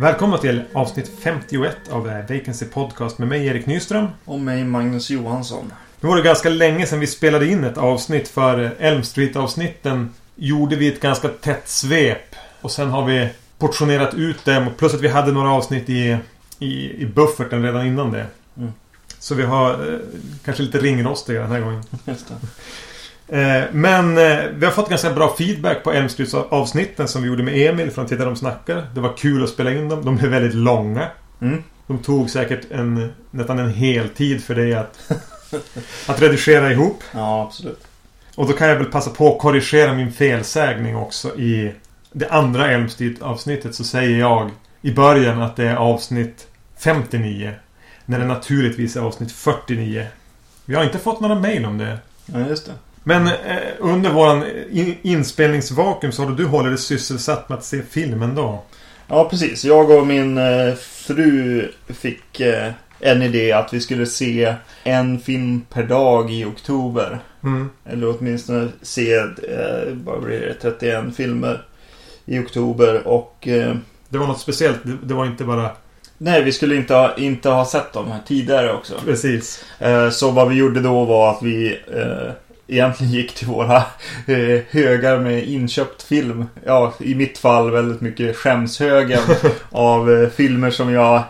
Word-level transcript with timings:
Välkomna 0.00 0.38
till 0.38 0.62
avsnitt 0.72 1.10
51 1.18 1.76
av 1.90 2.04
Vacancy 2.28 2.66
Podcast 2.66 3.18
med 3.18 3.28
mig 3.28 3.46
Erik 3.46 3.66
Nyström. 3.66 4.06
Och 4.24 4.40
mig 4.40 4.64
Magnus 4.64 5.10
Johansson. 5.10 5.72
Nu 6.00 6.08
var 6.08 6.16
det 6.16 6.22
ganska 6.22 6.48
länge 6.48 6.86
sedan 6.86 7.00
vi 7.00 7.06
spelade 7.06 7.46
in 7.46 7.64
ett 7.64 7.78
avsnitt 7.78 8.28
för 8.28 8.76
Elm 8.78 9.02
Street-avsnitten 9.02 10.14
gjorde 10.34 10.76
vi 10.76 10.88
ett 10.88 11.00
ganska 11.00 11.28
tätt 11.28 11.68
svep. 11.68 12.34
Och 12.60 12.70
sen 12.70 12.88
har 12.88 13.06
vi 13.06 13.28
portionerat 13.58 14.14
ut 14.14 14.44
dem. 14.44 14.66
Plus 14.78 14.94
att 14.94 15.00
vi 15.00 15.08
hade 15.08 15.32
några 15.32 15.50
avsnitt 15.52 15.88
i, 15.88 16.18
i, 16.58 17.02
i 17.02 17.06
bufferten 17.06 17.62
redan 17.62 17.86
innan 17.86 18.12
det. 18.12 18.26
Mm. 18.56 18.72
Så 19.18 19.34
vi 19.34 19.42
har 19.42 19.70
eh, 19.70 19.98
kanske 20.44 20.62
lite 20.62 20.78
ringrostiga 20.78 21.40
den 21.40 21.50
här 21.50 21.60
gången. 21.60 21.82
Eh, 23.30 23.62
men 23.72 24.18
eh, 24.18 24.38
vi 24.54 24.66
har 24.66 24.72
fått 24.72 24.88
ganska 24.88 25.12
bra 25.12 25.34
feedback 25.38 25.84
på 25.84 25.92
Elm 25.92 26.08
Street 26.08 26.34
avsnitten 26.34 27.08
som 27.08 27.22
vi 27.22 27.28
gjorde 27.28 27.42
med 27.42 27.68
Emil 27.68 27.90
från 27.90 28.06
Titta 28.06 28.24
de 28.24 28.36
snackar. 28.36 28.86
Det 28.94 29.00
var 29.00 29.16
kul 29.16 29.44
att 29.44 29.50
spela 29.50 29.72
in 29.72 29.88
dem. 29.88 30.04
De 30.04 30.16
blev 30.16 30.30
väldigt 30.30 30.54
långa. 30.54 31.08
Mm. 31.40 31.62
De 31.86 31.98
tog 31.98 32.30
säkert 32.30 32.60
en, 32.70 33.12
nästan 33.30 33.58
en 33.58 33.70
hel 33.70 34.08
tid 34.08 34.44
för 34.44 34.54
dig 34.54 34.74
att, 34.74 35.12
att 36.06 36.22
redigera 36.22 36.72
ihop. 36.72 37.02
Ja, 37.12 37.42
absolut. 37.42 37.86
Och 38.34 38.46
då 38.46 38.52
kan 38.52 38.68
jag 38.68 38.76
väl 38.76 38.86
passa 38.86 39.10
på 39.10 39.32
att 39.32 39.38
korrigera 39.38 39.94
min 39.94 40.12
felsägning 40.12 40.96
också 40.96 41.38
i 41.38 41.72
det 42.18 42.28
andra 42.28 42.70
Elm 42.70 42.88
Street 42.88 43.22
avsnittet 43.22 43.74
så 43.74 43.84
säger 43.84 44.18
jag 44.18 44.50
i 44.82 44.92
början 44.92 45.42
att 45.42 45.56
det 45.56 45.64
är 45.64 45.76
avsnitt 45.76 46.46
59. 46.78 47.52
När 48.06 48.18
det 48.18 48.24
naturligtvis 48.24 48.96
är 48.96 49.00
avsnitt 49.00 49.32
49. 49.32 50.06
Vi 50.64 50.74
har 50.74 50.84
inte 50.84 50.98
fått 50.98 51.20
några 51.20 51.34
mail 51.34 51.64
om 51.64 51.78
det. 51.78 51.98
Ja, 52.26 52.40
just 52.48 52.66
det. 52.66 52.72
Men 53.04 53.26
eh, 53.26 53.32
under 53.78 54.10
våran 54.10 54.44
in 54.70 54.96
inspelningsvakuum 55.02 56.12
så 56.12 56.24
har 56.24 56.30
du 56.30 56.44
hållit 56.44 56.70
dig 56.70 56.78
sysselsatt 56.78 57.48
med 57.48 57.58
att 57.58 57.64
se 57.64 57.82
filmen 57.90 58.34
då. 58.34 58.64
Ja, 59.08 59.28
precis. 59.30 59.64
Jag 59.64 59.90
och 59.90 60.06
min 60.06 60.38
eh, 60.38 60.74
fru 60.74 61.68
fick 61.88 62.40
eh, 62.40 62.72
en 63.00 63.22
idé 63.22 63.52
att 63.52 63.74
vi 63.74 63.80
skulle 63.80 64.06
se 64.06 64.54
en 64.84 65.20
film 65.20 65.64
per 65.70 65.82
dag 65.82 66.32
i 66.32 66.44
oktober. 66.44 67.18
Mm. 67.42 67.70
Eller 67.84 68.16
åtminstone 68.18 68.68
se, 68.82 69.14
eh, 69.14 69.24
vad 70.04 70.22
blir 70.22 70.40
det, 70.40 70.54
31 70.54 71.16
filmer 71.16 71.67
i 72.28 72.38
oktober. 72.38 73.08
Och 73.08 73.48
eh, 73.48 73.74
Det 74.08 74.18
var 74.18 74.26
något 74.26 74.40
speciellt. 74.40 74.78
Det, 74.82 74.96
det 75.02 75.14
var 75.14 75.26
inte 75.26 75.44
bara... 75.44 75.70
nej, 76.18 76.42
vi 76.42 76.52
skulle 76.52 76.76
inte 76.76 76.94
ha, 76.94 77.16
inte 77.16 77.48
ha 77.50 77.64
sett 77.64 77.92
dem 77.92 78.06
här 78.10 78.20
tidigare 78.26 78.72
också. 78.72 78.94
Precis. 79.04 79.64
Eh, 79.78 80.10
Så 80.10 80.30
vad 80.30 80.48
vi 80.48 80.54
gjorde 80.54 80.80
då 80.80 81.04
var 81.04 81.30
att 81.30 81.42
vi 81.42 81.78
eh, 81.94 82.32
egentligen 82.66 83.12
gick 83.12 83.34
till 83.34 83.46
våra 83.48 83.76
eh, 84.26 84.60
högar 84.70 85.18
med 85.18 85.44
inköpt 85.48 86.02
film. 86.02 86.46
Ja, 86.64 86.94
i 87.00 87.14
mitt 87.14 87.38
fall 87.38 87.70
väldigt 87.70 88.00
mycket 88.00 88.36
skämshögen 88.36 89.20
av 89.70 90.30
filmer 90.36 90.70
som 90.70 90.92
jag 90.92 91.22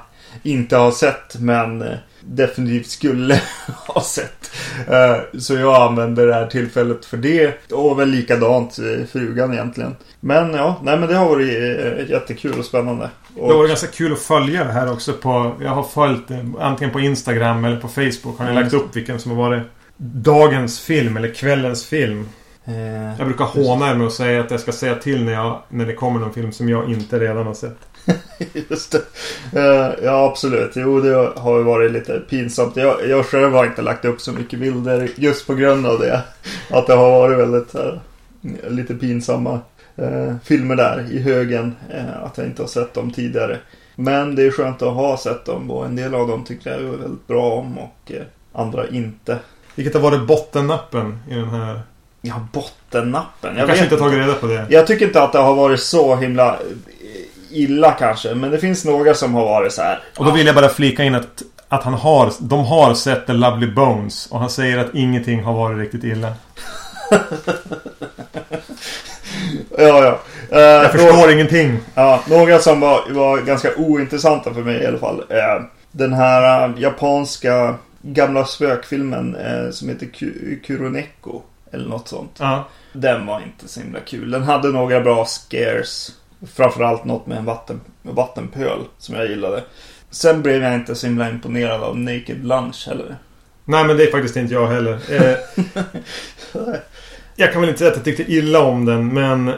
inte 0.42 0.76
har 0.76 0.90
sett 0.90 1.36
men 1.40 1.84
definitivt 2.28 2.86
skulle 2.86 3.40
ha 3.86 4.00
sett. 4.00 4.50
Eh, 4.88 5.38
så 5.38 5.54
jag 5.54 5.82
använde 5.82 6.26
det 6.26 6.34
här 6.34 6.46
tillfället 6.46 7.04
för 7.04 7.16
det 7.16 7.72
och 7.72 7.98
väl 7.98 8.08
likadant 8.08 8.78
eh, 8.78 9.06
frugan 9.12 9.52
egentligen. 9.52 9.96
Men 10.20 10.54
ja, 10.54 10.80
nej 10.82 10.98
men 10.98 11.08
det 11.08 11.14
har 11.14 11.28
varit 11.28 11.48
eh, 11.48 12.10
jättekul 12.10 12.58
och 12.58 12.64
spännande. 12.64 13.10
Och, 13.36 13.48
Det 13.48 13.54
var 13.54 13.68
ganska 13.68 13.86
kul 13.86 14.12
att 14.12 14.18
följa 14.18 14.64
det 14.64 14.72
här 14.72 14.92
också 14.92 15.12
på... 15.12 15.52
Jag 15.60 15.70
har 15.70 15.82
följt 15.82 16.28
det 16.28 16.46
antingen 16.60 16.92
på 16.92 17.00
Instagram 17.00 17.64
eller 17.64 17.80
på 17.80 17.88
Facebook. 17.88 18.38
Har 18.38 18.44
ni 18.44 18.50
Mm. 18.50 18.62
lagt 18.62 18.74
upp 18.74 18.96
vilken 18.96 19.18
som 19.20 19.30
har 19.30 19.38
varit 19.50 19.62
dagens 19.96 20.80
film 20.80 21.16
eller 21.16 21.34
kvällens 21.34 21.86
film. 21.86 22.28
eh, 22.64 23.18
Jag 23.18 23.26
brukar 23.26 23.44
håna 23.44 23.90
er 23.90 23.94
med 23.94 24.06
att 24.06 24.12
säga 24.12 24.40
att 24.40 24.50
jag 24.50 24.60
ska 24.60 24.72
säga 24.72 24.94
till 24.94 25.24
när, 25.24 25.32
jag, 25.32 25.62
när 25.68 25.86
det 25.86 25.94
kommer 25.94 26.20
någon 26.20 26.32
film 26.32 26.52
som 26.52 26.68
jag 26.68 26.90
inte 26.90 27.18
redan 27.18 27.46
har 27.46 27.54
sett. 27.54 27.78
Just 28.70 28.92
det. 28.92 29.02
Eh, 29.60 30.04
ja, 30.04 30.30
absolut. 30.30 30.72
Jo, 30.74 31.00
det 31.00 31.32
har 31.36 31.58
ju 31.58 31.62
varit 31.64 31.92
lite 31.92 32.20
pinsamt. 32.20 32.76
Jag, 32.76 33.08
jag 33.08 33.26
själv 33.26 33.52
har 33.52 33.66
inte 33.66 33.82
lagt 33.82 34.04
upp 34.04 34.20
så 34.20 34.32
mycket 34.32 34.60
bilder 34.60 35.10
just 35.16 35.46
på 35.46 35.54
grund 35.54 35.86
av 35.86 35.98
det. 36.00 36.22
Att 36.70 36.86
det 36.86 36.94
har 36.94 37.10
varit 37.10 37.38
väldigt 37.38 37.74
eh, 37.74 37.94
lite 38.68 38.94
pinsamma 38.94 39.60
eh, 39.96 40.34
filmer 40.44 40.76
där 40.76 41.06
i 41.10 41.18
högen. 41.18 41.76
Eh, 41.90 42.22
att 42.24 42.38
jag 42.38 42.46
inte 42.46 42.62
har 42.62 42.68
sett 42.68 42.94
dem 42.94 43.10
tidigare. 43.10 43.58
Men 43.94 44.34
det 44.34 44.46
är 44.46 44.50
skönt 44.50 44.82
att 44.82 44.94
ha 44.94 45.16
sett 45.16 45.44
dem 45.44 45.70
och 45.70 45.84
en 45.84 45.96
del 45.96 46.14
av 46.14 46.28
dem 46.28 46.44
tycker 46.44 46.70
jag 46.70 46.80
är 46.80 46.84
väldigt 46.84 47.26
bra 47.26 47.52
om 47.52 47.78
och 47.78 48.12
eh, 48.12 48.22
andra 48.52 48.88
inte. 48.88 49.38
Vilket 49.74 49.94
har 49.94 50.00
varit 50.00 50.26
bottennappen 50.26 51.18
i 51.30 51.34
den 51.34 51.48
här... 51.48 51.80
Ja, 52.20 52.46
bottennappen. 52.52 53.56
Jag, 53.56 53.66
kanske 53.66 53.84
inte 53.84 53.96
har 53.96 54.10
tagit 54.10 54.18
reda 54.18 54.34
på 54.34 54.46
det. 54.46 54.66
Jag 54.70 54.86
tycker 54.86 55.06
inte 55.06 55.22
att 55.22 55.32
det 55.32 55.38
har 55.38 55.54
varit 55.54 55.80
så 55.80 56.16
himla 56.16 56.58
illa 57.50 57.90
kanske. 57.92 58.34
Men 58.34 58.50
det 58.50 58.58
finns 58.58 58.84
några 58.84 59.14
som 59.14 59.34
har 59.34 59.44
varit 59.44 59.72
så 59.72 59.82
här. 59.82 60.02
Och 60.18 60.24
då 60.24 60.30
vill 60.30 60.46
jag 60.46 60.54
bara 60.54 60.68
flika 60.68 61.04
in 61.04 61.14
att, 61.14 61.42
att 61.68 61.82
han 61.84 61.94
har... 61.94 62.32
De 62.40 62.64
har 62.64 62.94
sett 62.94 63.26
The 63.26 63.32
Lovely 63.32 63.66
Bones. 63.72 64.26
Och 64.26 64.40
han 64.40 64.50
säger 64.50 64.78
att 64.78 64.94
ingenting 64.94 65.42
har 65.42 65.52
varit 65.52 65.78
riktigt 65.78 66.04
illa. 66.04 66.32
Ja, 69.78 70.04
ja. 70.04 70.18
Eh, 70.56 70.60
Jag 70.60 70.92
förstår 70.92 71.30
ingenting. 71.32 71.78
Ja, 71.94 72.20
några 72.28 72.58
som 72.58 72.80
var, 72.80 73.10
var 73.10 73.38
ganska 73.38 73.74
ointressanta 73.76 74.54
för 74.54 74.60
mig 74.62 74.82
i 74.82 74.86
alla 74.86 74.98
fall. 74.98 75.24
Eh, 75.28 75.62
den 75.92 76.12
här 76.12 76.68
eh, 76.68 76.74
japanska 76.78 77.74
gamla 78.02 78.44
spökfilmen 78.44 79.36
eh, 79.36 79.70
som 79.70 79.88
heter 79.88 80.06
Ku- 80.06 80.60
Kuroneko. 80.66 81.42
Eller 81.72 81.88
något 81.88 82.08
sånt. 82.08 82.36
Ja. 82.38 82.68
Den 82.92 83.26
var 83.26 83.40
inte 83.40 83.68
så 83.68 83.80
himla 83.80 84.00
kul. 84.00 84.30
Den 84.30 84.42
hade 84.42 84.68
några 84.68 85.00
bra 85.00 85.24
scares. 85.24 86.10
Framförallt 86.54 87.04
något 87.04 87.26
med 87.26 87.38
en 87.38 87.44
vatten, 87.44 87.80
vattenpöl 88.02 88.80
som 88.98 89.14
jag 89.14 89.28
gillade. 89.28 89.64
Sen 90.10 90.42
blev 90.42 90.62
jag 90.62 90.74
inte 90.74 90.94
så 90.94 91.06
himla 91.06 91.30
imponerad 91.30 91.82
av 91.82 91.98
Naked 91.98 92.44
Lunch 92.44 92.86
heller. 92.88 93.16
Nej 93.64 93.84
men 93.84 93.96
det 93.96 94.04
är 94.04 94.10
faktiskt 94.10 94.36
inte 94.36 94.54
jag 94.54 94.66
heller. 94.66 94.98
Eh, 95.10 95.36
jag 97.36 97.52
kan 97.52 97.60
väl 97.60 97.68
inte 97.68 97.78
säga 97.78 97.90
att 97.90 97.96
jag 97.96 98.04
tyckte 98.04 98.32
illa 98.32 98.60
om 98.60 98.84
den 98.84 99.14
men 99.14 99.48
eh, 99.48 99.54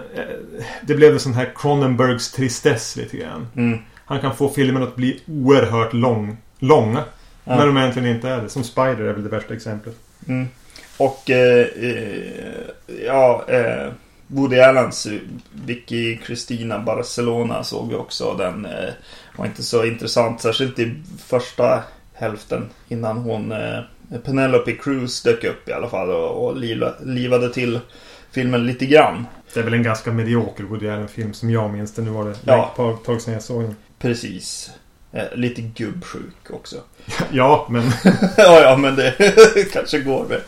det 0.83 0.95
blev 0.95 1.13
en 1.13 1.21
sån 1.21 1.35
här 1.35 1.53
Cronenbergs 1.57 2.33
tristess 2.33 2.97
lite 2.97 3.17
grann. 3.17 3.49
Mm. 3.57 3.79
Han 4.05 4.21
kan 4.21 4.37
få 4.37 4.49
filmen 4.49 4.83
att 4.83 4.97
bli 4.97 5.21
oerhört 5.27 5.93
lång, 5.93 6.37
långa. 6.59 7.05
Ja. 7.45 7.57
När 7.57 7.67
de 7.67 7.77
egentligen 7.77 8.09
inte 8.09 8.29
är 8.29 8.43
det. 8.43 8.49
Som 8.49 8.65
Spider 8.65 9.01
är 9.01 9.13
väl 9.13 9.23
det 9.23 9.29
värsta 9.29 9.55
exemplet. 9.55 9.97
Mm. 10.29 10.49
Och 10.97 11.31
eh, 11.31 11.67
eh, 11.67 12.23
ja, 13.07 13.45
eh, 13.49 13.93
Woody 14.33 14.59
Allens 14.61 15.07
Vicky 15.53 16.17
Cristina 16.17 16.79
Barcelona 16.79 17.65
såg 17.65 17.89
vi 17.89 17.95
också. 17.95 18.35
Den 18.35 18.67
eh, 18.67 18.91
var 19.37 19.47
inte 19.47 19.63
så 19.63 19.85
intressant, 19.85 20.41
särskilt 20.43 20.79
i 20.79 20.95
första 21.27 21.83
hälften 22.15 22.69
innan 22.89 23.17
hon 23.19 23.53
eh, 23.53 23.79
Penelope 24.25 24.73
Cruz 24.73 25.23
dök 25.23 25.45
upp 25.45 25.69
i 25.69 25.73
alla 25.73 25.89
fall 25.89 26.11
och, 26.11 26.47
och 26.47 26.57
liva, 26.57 26.93
livade 27.05 27.53
till 27.53 27.81
filmen 28.33 28.67
lite 28.67 28.87
grann. 28.87 29.27
Det 29.55 29.61
är 29.61 29.65
väl 29.65 29.75
en 29.75 29.83
ganska 29.83 30.13
medioker 30.13 30.65
Woody 30.65 30.89
Allen-film 30.89 31.33
som 31.33 31.51
jag 31.51 31.71
minns 31.71 31.95
det. 31.95 32.03
Nu 32.03 32.11
var 32.11 32.25
det 32.25 32.35
Ja. 32.45 32.71
ett 33.01 33.05
tag 33.07 33.21
sedan 33.21 33.35
jag 33.35 33.43
såg 33.43 33.63
den. 33.63 33.77
Precis. 33.99 34.71
Eh, 35.13 35.25
lite 35.35 35.63
gubbsjuk 35.63 36.51
också. 36.51 36.77
Ja, 37.33 37.67
men 37.71 37.83
ja, 38.37 38.61
ja, 38.61 38.77
men 38.77 38.97
det 38.97 39.15
kanske 39.73 39.99
går 40.01 40.25
med. 40.29 40.41